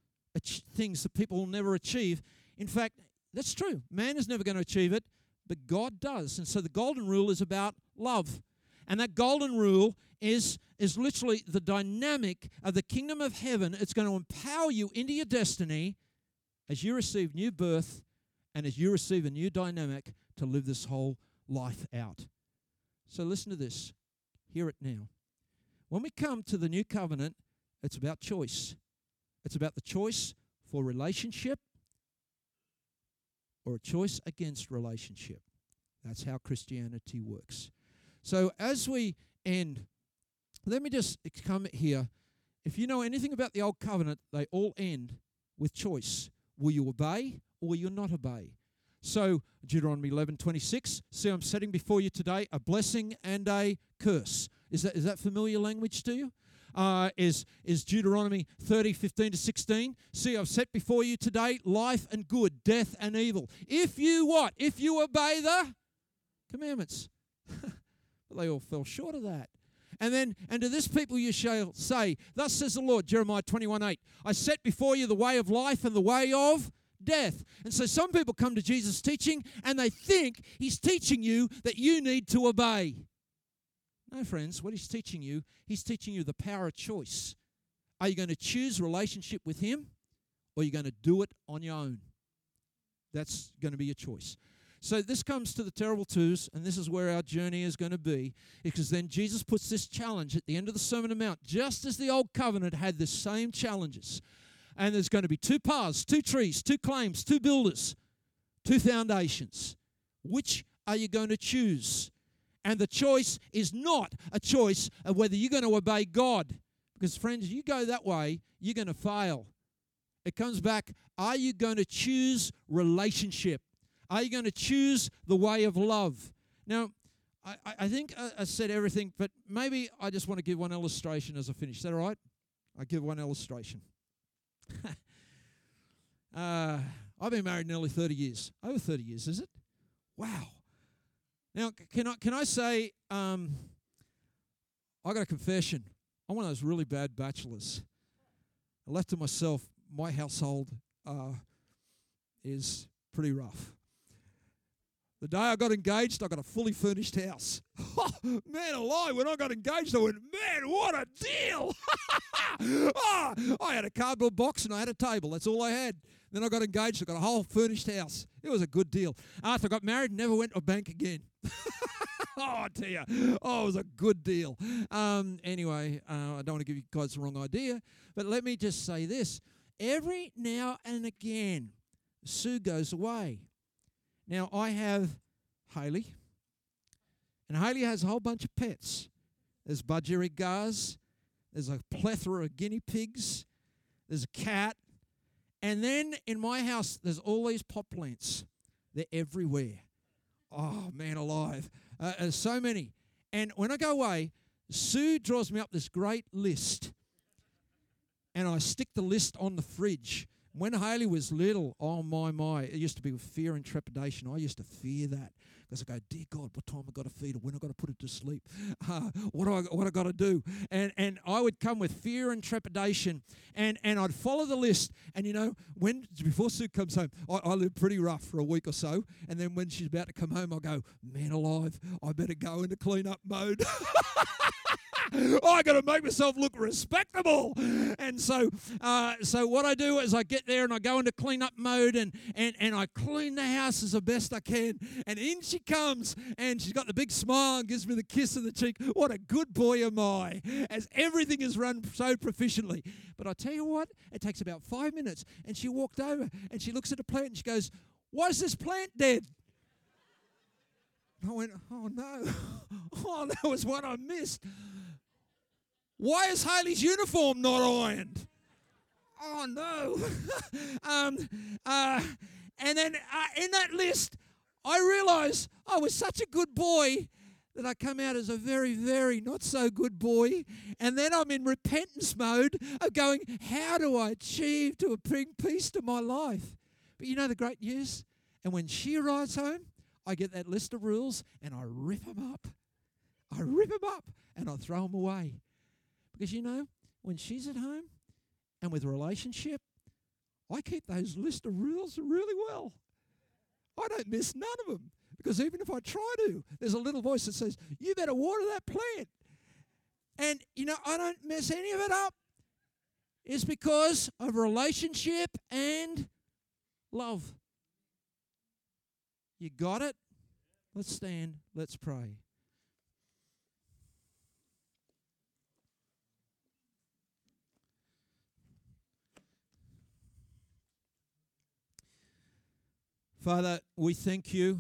things 0.75 1.03
that 1.03 1.15
people 1.15 1.39
will 1.39 1.47
never 1.47 1.75
achieve. 1.75 2.23
In 2.59 2.67
fact, 2.67 2.99
that's 3.35 3.55
true. 3.55 3.83
Man 3.91 4.17
is 4.17 4.29
never 4.29 4.45
going 4.45 4.57
to 4.57 4.63
achieve 4.63 4.93
it, 4.93 5.05
but 5.47 5.67
God 5.67 6.01
does. 6.01 6.39
And 6.39 6.47
so 6.47 6.61
the 6.61 6.69
golden 6.69 7.07
rule 7.07 7.31
is 7.31 7.41
about 7.41 7.75
love. 7.97 8.43
And 8.89 9.01
that 9.01 9.15
golden 9.15 9.57
rule 9.57 9.97
is, 10.21 10.59
is 10.79 10.99
literally 10.99 11.43
the 11.47 11.61
dynamic 11.61 12.49
of 12.63 12.75
the 12.75 12.83
kingdom 12.83 13.21
of 13.21 13.39
heaven. 13.39 13.75
It's 13.79 13.93
going 13.93 14.09
to 14.09 14.15
empower 14.15 14.71
you 14.71 14.91
into 14.95 15.13
your 15.13 15.25
destiny 15.25 15.97
as 16.69 16.83
you 16.83 16.95
receive 16.95 17.35
new 17.35 17.51
birth 17.51 18.03
and 18.55 18.67
as 18.67 18.79
you 18.79 18.91
receive 18.91 19.25
a 19.25 19.31
new 19.31 19.51
dynamic 19.51 20.15
to 20.37 20.47
live 20.47 20.65
this 20.65 20.87
whole 20.87 21.19
life 21.49 21.87
out. 21.95 22.27
So 23.13 23.25
listen 23.25 23.51
to 23.51 23.57
this. 23.57 23.93
Hear 24.49 24.71
it 24.71 24.77
now. 24.81 25.09
When 25.91 26.01
we 26.01 26.09
come 26.09 26.43
to 26.45 26.57
the 26.57 26.69
new 26.69 26.83
covenant, 26.83 27.37
it's 27.83 27.99
about 27.99 28.21
choice. 28.21 28.75
It's 29.45 29.55
about 29.55 29.75
the 29.75 29.83
choice 29.83 30.35
for 30.71 30.83
relationship 30.83 31.59
or 33.67 33.75
a 33.75 33.79
choice 33.79 34.19
against 34.25 34.71
relationship. 34.71 35.43
That's 36.03 36.25
how 36.25 36.39
Christianity 36.39 37.21
works. 37.21 37.71
So 38.23 38.51
as 38.59 38.89
we 38.89 39.15
end, 39.45 39.85
let 40.65 40.81
me 40.83 40.89
just 40.89 41.19
come 41.45 41.67
here. 41.71 42.09
If 42.65 42.79
you 42.79 42.87
know 42.87 43.03
anything 43.03 43.35
about 43.35 43.53
the 43.53 43.61
old 43.61 43.79
covenant, 43.79 44.21
they 44.33 44.47
all 44.51 44.73
end 44.79 45.19
with 45.59 45.75
choice. 45.75 46.31
Will 46.59 46.71
you 46.71 46.89
obey 46.89 47.41
or 47.61 47.69
will 47.69 47.77
you 47.77 47.91
not 47.91 48.11
obey? 48.11 48.53
So 49.03 49.43
Deuteronomy 49.67 50.11
11, 50.11 50.37
26, 50.37 51.03
see 51.11 51.29
I'm 51.29 51.43
setting 51.43 51.73
before 51.73 52.01
you 52.01 52.09
today 52.09 52.47
a 52.53 52.61
blessing 52.61 53.15
and 53.25 53.47
a 53.49 53.77
curse. 53.99 54.49
Is 54.71 54.83
that, 54.83 54.95
is 54.95 55.05
that 55.05 55.19
familiar 55.19 55.59
language 55.59 56.05
to 56.05 56.15
you? 56.15 56.33
Uh, 56.75 57.11
is, 57.17 57.45
is 57.65 57.85
Deuteronomy 57.85 58.47
30, 58.63 58.93
15 58.95 59.33
to 59.33 59.37
16. 59.37 59.97
See, 60.13 60.37
I've 60.37 60.49
set 60.49 60.73
before 60.73 61.05
you 61.05 61.17
today 61.17 61.59
life 61.65 62.07
and 62.11 62.27
good, 62.27 62.65
death 62.65 62.95
and 62.99 63.17
evil. 63.17 63.51
If 63.67 63.99
you 63.99 64.25
what? 64.25 64.55
If 64.57 64.81
you 64.81 65.03
obey 65.03 65.41
the 65.43 65.75
commandments. 66.51 67.11
but 67.49 68.39
they 68.39 68.49
all 68.49 68.61
fell 68.61 68.85
short 68.85 69.17
of 69.17 69.25
that. 69.25 69.51
And 70.01 70.15
then, 70.15 70.35
and 70.49 70.63
to 70.63 70.69
this 70.69 70.89
people 70.89 71.19
you 71.19 71.33
shall 71.33 71.75
say, 71.75 72.17
Thus 72.35 72.53
says 72.53 72.75
the 72.75 72.81
Lord, 72.81 73.07
Jeremiah 73.07 73.43
21 73.43 73.83
8, 73.83 74.01
I 74.25 74.33
set 74.33 74.63
before 74.63 74.97
you 74.97 75.07
the 75.07 75.15
way 75.15 75.39
of 75.39 75.51
life 75.51 75.85
and 75.85 75.95
the 75.95 76.01
way 76.01 76.33
of 76.33 76.71
death. 77.05 77.45
And 77.65 77.73
so 77.73 77.87
some 77.87 78.13
people 78.13 78.35
come 78.35 78.55
to 78.55 78.63
Jesus' 78.63 79.01
teaching 79.01 79.45
and 79.65 79.79
they 79.79 79.91
think 79.91 80.43
he's 80.59 80.79
teaching 80.79 81.23
you 81.23 81.49
that 81.65 81.77
you 81.77 82.01
need 82.01 82.29
to 82.29 82.47
obey. 82.47 82.97
No, 84.11 84.25
friends, 84.25 84.63
what 84.63 84.73
he's 84.73 84.89
teaching 84.89 85.23
you, 85.23 85.43
he's 85.67 85.83
teaching 85.83 86.15
you 86.15 86.25
the 86.25 86.35
power 86.35 86.67
of 86.67 86.77
choice. 86.77 87.35
Are 88.01 88.09
you 88.09 88.15
going 88.15 88.29
to 88.29 88.37
choose 88.37 88.81
relationship 88.81 89.43
with 89.45 89.61
him 89.61 89.87
or 90.55 90.63
are 90.63 90.65
you 90.65 90.73
going 90.73 90.85
to 90.85 90.95
do 91.03 91.23
it 91.23 91.31
on 91.49 91.63
your 91.63 91.77
own? 91.77 91.99
That's 93.15 93.53
going 93.61 93.73
to 93.73 93.79
be 93.79 93.87
your 93.87 93.95
choice. 93.95 94.37
So 94.81 95.01
this 95.01 95.23
comes 95.23 95.55
to 95.55 95.63
the 95.63 95.71
terrible 95.71 96.05
twos, 96.05 96.51
and 96.53 96.65
this 96.67 96.77
is 96.77 96.91
where 96.91 97.11
our 97.11 97.23
journey 97.23 97.63
is 97.63 97.77
going 97.77 97.93
to 97.93 97.99
be, 97.99 98.35
because 98.65 98.91
then 98.91 99.07
Jesus 99.07 99.45
puts 99.45 99.71
this 99.71 99.87
challenge 99.87 100.35
at 100.37 100.45
the 100.47 100.57
end 100.57 100.67
of 100.67 100.75
the 100.75 100.81
Sermon 100.81 101.13
on 101.13 101.19
Mount, 101.19 101.41
just 101.45 101.85
as 101.85 101.97
the 101.97 102.11
old 102.11 102.33
covenant 102.33 102.75
had 102.75 102.99
the 102.99 103.07
same 103.07 103.53
challenges. 103.53 104.23
And 104.77 104.95
there's 104.95 105.09
going 105.09 105.23
to 105.23 105.29
be 105.29 105.37
two 105.37 105.59
paths, 105.59 106.05
two 106.05 106.23
trees, 106.23 106.63
two 106.63 106.79
claims, 106.79 107.25
two 107.25 107.41
builders, 107.41 107.95
two 108.65 108.79
foundations. 108.79 109.77
Which 110.25 110.65
are 110.87 110.97
you 110.97 111.09
going 111.09 111.29
to 111.29 111.37
choose? 111.37 112.11
And 112.65 112.79
the 112.79 112.87
choice 112.87 113.39
is 113.53 113.75
not 113.75 114.13
a 114.33 114.41
choice 114.41 114.89
of 115.05 115.17
whether 115.17 115.35
you're 115.35 115.51
going 115.51 115.65
to 115.65 115.77
obey 115.77 116.05
God. 116.05 116.59
Because, 116.95 117.17
friends, 117.17 117.49
you 117.49 117.63
go 117.63 117.85
that 117.85 118.07
way, 118.07 118.41
you're 118.61 118.75
going 118.75 118.87
to 118.87 118.95
fail. 118.95 119.47
It 120.25 120.37
comes 120.37 120.61
back 120.61 120.93
are 121.19 121.37
you 121.37 121.53
going 121.53 121.77
to 121.77 121.85
choose 121.85 122.53
relationship? 122.69 123.61
Are 124.09 124.23
you 124.23 124.31
going 124.31 124.45
to 124.45 124.53
choose 124.53 125.11
the 125.27 125.37
way 125.37 125.65
of 125.65 125.77
love? 125.77 126.33
Now, 126.67 126.91
I, 127.45 127.57
I 127.81 127.89
think 127.89 128.15
I 128.39 128.45
said 128.45 128.71
everything, 128.71 129.13
but 129.19 129.31
maybe 129.49 129.89
I 130.01 130.11
just 130.11 130.29
want 130.29 130.39
to 130.39 130.43
give 130.43 130.59
one 130.59 130.73
illustration 130.73 131.37
as 131.37 131.51
I 131.51 131.53
finish. 131.53 131.79
Is 131.79 131.83
that 131.83 131.93
all 131.93 131.99
right? 131.99 132.19
I 132.79 132.85
give 132.85 133.03
one 133.03 133.19
illustration. 133.19 133.81
uh, 136.37 136.79
I've 137.21 137.31
been 137.31 137.45
married 137.45 137.67
nearly 137.67 137.89
30 137.89 138.15
years. 138.15 138.53
Over 138.65 138.79
30 138.79 139.03
years, 139.03 139.29
is 139.29 139.41
it? 139.41 139.49
Wow. 140.17 140.49
Now, 141.55 141.71
can 141.93 142.07
I, 142.07 142.15
can 142.15 142.35
I 142.35 142.45
say, 142.45 142.93
um, 143.11 143.55
I 145.05 145.13
got 145.13 145.23
a 145.23 145.27
confession. 145.27 145.85
I'm 146.29 146.37
one 146.37 146.45
of 146.45 146.51
those 146.51 146.63
really 146.63 146.85
bad 146.85 147.15
bachelors. 147.15 147.83
Left 148.87 149.11
to 149.11 149.17
myself, 149.17 149.63
my 149.95 150.11
household 150.11 150.69
uh, 151.07 151.33
is 152.45 152.89
pretty 153.15 153.33
rough. 153.33 153.73
The 155.23 155.29
day 155.29 155.39
I 155.39 155.55
got 155.55 155.71
engaged, 155.71 156.21
I 156.25 156.27
got 156.27 156.41
a 156.41 156.43
fully 156.43 156.73
furnished 156.73 157.15
house. 157.15 157.63
Oh, 157.97 158.11
man 158.51 158.75
alive, 158.75 159.15
when 159.17 159.29
I 159.29 159.37
got 159.37 159.53
engaged, 159.53 159.95
I 159.95 159.99
went, 159.99 160.17
man, 160.33 160.69
what 160.69 160.95
a 160.95 161.07
deal! 161.21 161.75
oh, 162.61 163.57
I 163.61 163.75
had 163.75 163.85
a 163.85 163.91
cardboard 163.91 164.35
box 164.35 164.65
and 164.65 164.75
I 164.75 164.79
had 164.81 164.89
a 164.89 164.95
table. 164.95 165.31
That's 165.31 165.47
all 165.47 165.63
I 165.63 165.71
had. 165.71 165.97
Then 166.33 166.43
I 166.43 166.49
got 166.49 166.63
engaged, 166.63 167.03
I 167.03 167.05
got 167.05 167.17
a 167.17 167.21
whole 167.21 167.45
furnished 167.45 167.89
house. 167.91 168.27
It 168.43 168.51
was 168.51 168.63
a 168.63 168.67
good 168.67 168.91
deal. 168.91 169.17
After 169.45 169.67
I 169.67 169.69
got 169.69 169.85
married, 169.85 170.13
never 170.13 170.35
went 170.35 170.53
to 170.53 170.59
a 170.59 170.61
bank 170.61 170.89
again. 170.89 171.21
oh 172.39 172.67
dear. 172.75 173.05
Oh, 173.43 173.63
it 173.63 173.67
was 173.67 173.77
a 173.77 173.85
good 173.85 174.25
deal. 174.25 174.57
Um, 174.91 175.39
anyway, 175.45 176.01
uh, 176.09 176.39
I 176.39 176.43
don't 176.43 176.55
want 176.55 176.61
to 176.61 176.65
give 176.65 176.77
you 176.77 176.83
guys 176.91 177.15
the 177.15 177.21
wrong 177.21 177.37
idea, 177.37 177.81
but 178.17 178.27
let 178.27 178.43
me 178.43 178.57
just 178.57 178.87
say 178.87 179.07
this. 179.07 179.41
Every 179.79 180.33
now 180.37 180.79
and 180.85 181.05
again, 181.05 181.71
Sue 182.25 182.59
goes 182.59 182.93
away. 182.93 183.41
Now, 184.27 184.49
I 184.53 184.71
have 184.71 185.11
Haley, 185.75 186.07
and 187.49 187.59
Haley 187.59 187.83
has 187.83 188.03
a 188.03 188.07
whole 188.07 188.21
bunch 188.21 188.45
of 188.45 188.55
pets. 188.57 189.09
There's 189.67 189.83
budgerigars, 189.83 190.97
there's 191.53 191.69
a 191.69 191.81
plethora 191.91 192.45
of 192.45 192.57
guinea 192.57 192.81
pigs, 192.81 193.45
there's 194.09 194.25
a 194.25 194.29
cat, 194.29 194.77
and 195.63 195.83
then 195.83 196.15
in 196.27 196.41
my 196.41 196.63
house, 196.63 196.99
there's 197.03 197.21
all 197.21 197.47
these 197.47 197.63
pot 197.63 197.87
plants. 197.89 198.45
They're 198.95 199.05
everywhere. 199.13 199.79
Oh, 200.51 200.91
man 200.95 201.17
alive. 201.17 201.71
Uh, 202.01 202.13
there's 202.19 202.35
so 202.35 202.61
many. 202.61 202.93
And 203.33 203.53
when 203.55 203.71
I 203.71 203.77
go 203.77 203.93
away, 203.93 204.33
Sue 204.71 205.19
draws 205.19 205.53
me 205.53 205.61
up 205.61 205.71
this 205.71 205.89
great 205.89 206.27
list. 206.33 206.93
And 208.35 208.49
I 208.49 208.59
stick 208.59 208.89
the 208.95 209.03
list 209.03 209.37
on 209.39 209.57
the 209.57 209.63
fridge. 209.63 210.27
When 210.55 210.75
Haley 210.75 211.07
was 211.07 211.33
little, 211.33 211.77
oh 211.81 212.03
my, 212.03 212.31
my, 212.31 212.65
it 212.65 212.75
used 212.75 212.97
to 212.97 213.03
be 213.03 213.11
with 213.11 213.23
fear 213.23 213.55
and 213.55 213.65
trepidation. 213.65 214.29
I 214.29 214.37
used 214.37 214.59
to 214.59 214.65
fear 214.65 215.09
that 215.09 215.33
because 215.73 215.85
I 215.89 215.95
go, 215.95 215.99
dear 216.11 216.25
God, 216.29 216.51
what 216.53 216.67
time 216.67 216.85
I 216.87 216.91
got 216.93 217.05
to 217.05 217.11
feed 217.11 217.35
her? 217.35 217.39
When 217.39 217.55
I 217.55 217.59
got 217.59 217.69
to 217.69 217.75
put 217.75 217.89
her 217.89 217.97
to 217.99 218.09
sleep? 218.09 218.43
Uh, 218.87 219.01
what 219.33 219.47
do 219.47 219.55
I 219.55 219.63
what 219.75 219.87
I 219.87 219.91
got 219.91 220.03
to 220.03 220.13
do? 220.13 220.43
And 220.71 220.93
and 220.99 221.19
I 221.27 221.41
would 221.41 221.59
come 221.61 221.79
with 221.79 221.93
fear 221.93 222.31
and 222.31 222.43
trepidation, 222.43 223.23
and 223.55 223.79
and 223.83 223.99
I'd 223.99 224.15
follow 224.15 224.45
the 224.45 224.57
list. 224.57 224.93
And 225.15 225.27
you 225.27 225.33
know, 225.33 225.55
when 225.79 226.07
before 226.23 226.51
Sue 226.51 226.69
comes 226.69 226.97
home, 226.97 227.11
I, 227.31 227.41
I 227.45 227.55
live 227.55 227.75
pretty 227.75 227.99
rough 227.99 228.23
for 228.23 228.39
a 228.39 228.45
week 228.45 228.69
or 228.69 228.73
so, 228.73 229.05
and 229.31 229.41
then 229.41 229.55
when 229.55 229.71
she's 229.71 229.87
about 229.87 230.09
to 230.09 230.13
come 230.13 230.31
home, 230.31 230.53
I 230.53 230.59
go, 230.59 230.83
man 231.03 231.33
alive, 231.33 231.81
I 232.03 232.13
better 232.13 232.35
go 232.35 232.63
into 232.63 232.77
clean 232.77 233.07
up 233.07 233.21
mode. 233.27 233.65
I 235.13 235.63
got 235.63 235.73
to 235.73 235.83
make 235.85 236.03
myself 236.03 236.37
look 236.37 236.53
respectable. 236.57 237.55
And 237.99 238.21
so, 238.21 238.51
uh, 238.81 239.15
so 239.23 239.47
what 239.47 239.65
I 239.65 239.75
do 239.75 239.99
is 239.99 240.15
I 240.15 240.23
get 240.23 240.47
there 240.47 240.65
and 240.65 240.73
I 240.73 240.79
go 240.79 240.99
into 240.99 241.13
clean 241.13 241.43
up 241.43 241.53
mode 241.57 241.97
and, 241.97 242.13
and, 242.35 242.55
and 242.59 242.75
I 242.75 242.87
clean 242.87 243.35
the 243.35 243.47
house 243.47 243.83
as 243.83 243.93
the 243.93 244.01
best 244.01 244.33
I 244.33 244.41
can. 244.41 244.79
And 245.07 245.19
in 245.19 245.43
she 245.43 245.59
comes 245.59 246.17
and 246.39 246.61
she's 246.61 246.73
got 246.73 246.87
the 246.87 246.95
big 246.95 247.11
smile 247.11 247.61
and 247.61 247.69
gives 247.69 247.87
me 247.87 247.95
the 247.95 248.03
kiss 248.03 248.37
of 248.37 248.45
the 248.45 248.53
cheek. 248.53 248.77
What 248.95 249.11
a 249.11 249.19
good 249.19 249.53
boy 249.53 249.85
am 249.85 249.99
I, 249.99 250.41
as 250.71 250.89
everything 250.93 251.43
is 251.43 251.59
run 251.59 251.83
so 251.93 252.17
proficiently. 252.17 252.83
But 253.17 253.27
I 253.27 253.33
tell 253.35 253.53
you 253.53 253.65
what, 253.65 253.89
it 254.11 254.21
takes 254.21 254.41
about 254.41 254.63
five 254.63 254.95
minutes. 254.95 255.25
And 255.45 255.57
she 255.57 255.69
walked 255.69 256.01
over 256.01 256.29
and 256.51 256.63
she 256.63 256.73
looks 256.73 256.93
at 256.93 256.99
the 256.99 257.05
plant 257.05 257.27
and 257.29 257.37
she 257.37 257.43
goes, 257.43 257.71
Why 258.11 258.29
is 258.29 258.41
this 258.41 258.55
plant 258.55 258.91
dead? 258.97 259.25
I 261.27 261.33
went, 261.33 261.53
Oh 261.71 261.89
no. 261.93 262.25
Oh, 263.05 263.27
that 263.27 263.49
was 263.49 263.65
what 263.65 263.85
I 263.87 263.97
missed. 263.97 264.45
Why 266.03 266.31
is 266.31 266.43
Haley's 266.43 266.83
uniform 266.83 267.43
not 267.43 267.63
ironed? 267.63 268.27
Oh 269.23 269.47
no. 269.49 270.01
um, 270.91 271.17
uh, 271.65 272.03
and 272.59 272.77
then 272.77 272.97
uh, 272.97 273.41
in 273.41 273.53
that 273.53 273.73
list, 273.73 274.17
I 274.65 274.81
realized 274.81 275.49
I 275.65 275.77
was 275.77 275.95
such 275.95 276.21
a 276.21 276.27
good 276.27 276.57
boy 276.57 277.07
that 277.55 277.65
I 277.65 277.75
come 277.75 278.01
out 278.01 278.17
as 278.17 278.29
a 278.29 278.37
very, 278.37 278.75
very 278.75 279.21
not 279.21 279.45
so 279.45 279.71
good 279.71 280.01
boy. 280.01 280.45
And 280.81 280.99
then 280.99 281.15
I'm 281.15 281.31
in 281.31 281.45
repentance 281.45 282.17
mode 282.17 282.59
of 282.81 282.93
going, 282.95 283.21
how 283.49 283.79
do 283.79 283.97
I 283.97 284.11
achieve 284.11 284.79
to 284.79 284.97
bring 285.05 285.27
peace 285.41 285.71
to 285.71 285.83
my 285.83 286.01
life? 286.01 286.57
But 286.99 287.07
you 287.07 287.15
know 287.15 287.29
the 287.29 287.37
great 287.37 287.63
news? 287.63 288.05
And 288.43 288.53
when 288.53 288.67
she 288.67 288.97
arrives 288.97 289.37
home, 289.37 289.67
I 290.05 290.17
get 290.17 290.33
that 290.33 290.49
list 290.49 290.75
of 290.75 290.83
rules 290.83 291.23
and 291.41 291.55
I 291.55 291.63
rip 291.65 292.05
them 292.05 292.33
up. 292.33 292.49
I 293.33 293.43
rip 293.43 293.69
them 293.69 293.89
up 293.89 294.07
and 294.35 294.51
I 294.51 294.57
throw 294.57 294.83
them 294.83 294.95
away 294.95 295.35
Because 296.23 296.33
you 296.33 296.43
know, 296.43 296.69
when 297.03 297.17
she's 297.17 297.49
at 297.49 297.57
home 297.57 297.83
and 298.63 298.71
with 298.71 298.85
relationship, 298.85 299.61
I 300.49 300.61
keep 300.61 300.85
those 300.87 301.17
list 301.17 301.47
of 301.47 301.59
rules 301.59 301.99
really 301.99 302.41
well. 302.47 302.73
I 303.77 303.89
don't 303.89 304.07
miss 304.07 304.37
none 304.37 304.49
of 304.61 304.67
them 304.69 304.93
because 305.17 305.41
even 305.41 305.61
if 305.61 305.69
I 305.69 305.81
try 305.81 306.15
to, 306.19 306.45
there's 306.61 306.75
a 306.75 306.79
little 306.79 307.03
voice 307.03 307.27
that 307.27 307.35
says, 307.35 307.57
You 307.81 307.93
better 307.97 308.15
water 308.15 308.45
that 308.51 308.65
plant. 308.67 309.09
And, 310.17 310.41
you 310.55 310.65
know, 310.65 310.77
I 310.87 310.97
don't 310.97 311.19
mess 311.27 311.51
any 311.51 311.73
of 311.73 311.81
it 311.81 311.91
up. 311.91 312.15
It's 313.25 313.45
because 313.45 314.09
of 314.21 314.37
relationship 314.37 315.31
and 315.51 316.07
love. 316.93 317.35
You 319.41 319.51
got 319.51 319.83
it? 319.83 319.97
Let's 320.73 320.95
stand. 320.95 321.39
Let's 321.53 321.75
pray. 321.75 322.22
Father, 333.23 333.61
we 333.77 333.95
thank 333.95 334.35
you 334.35 334.51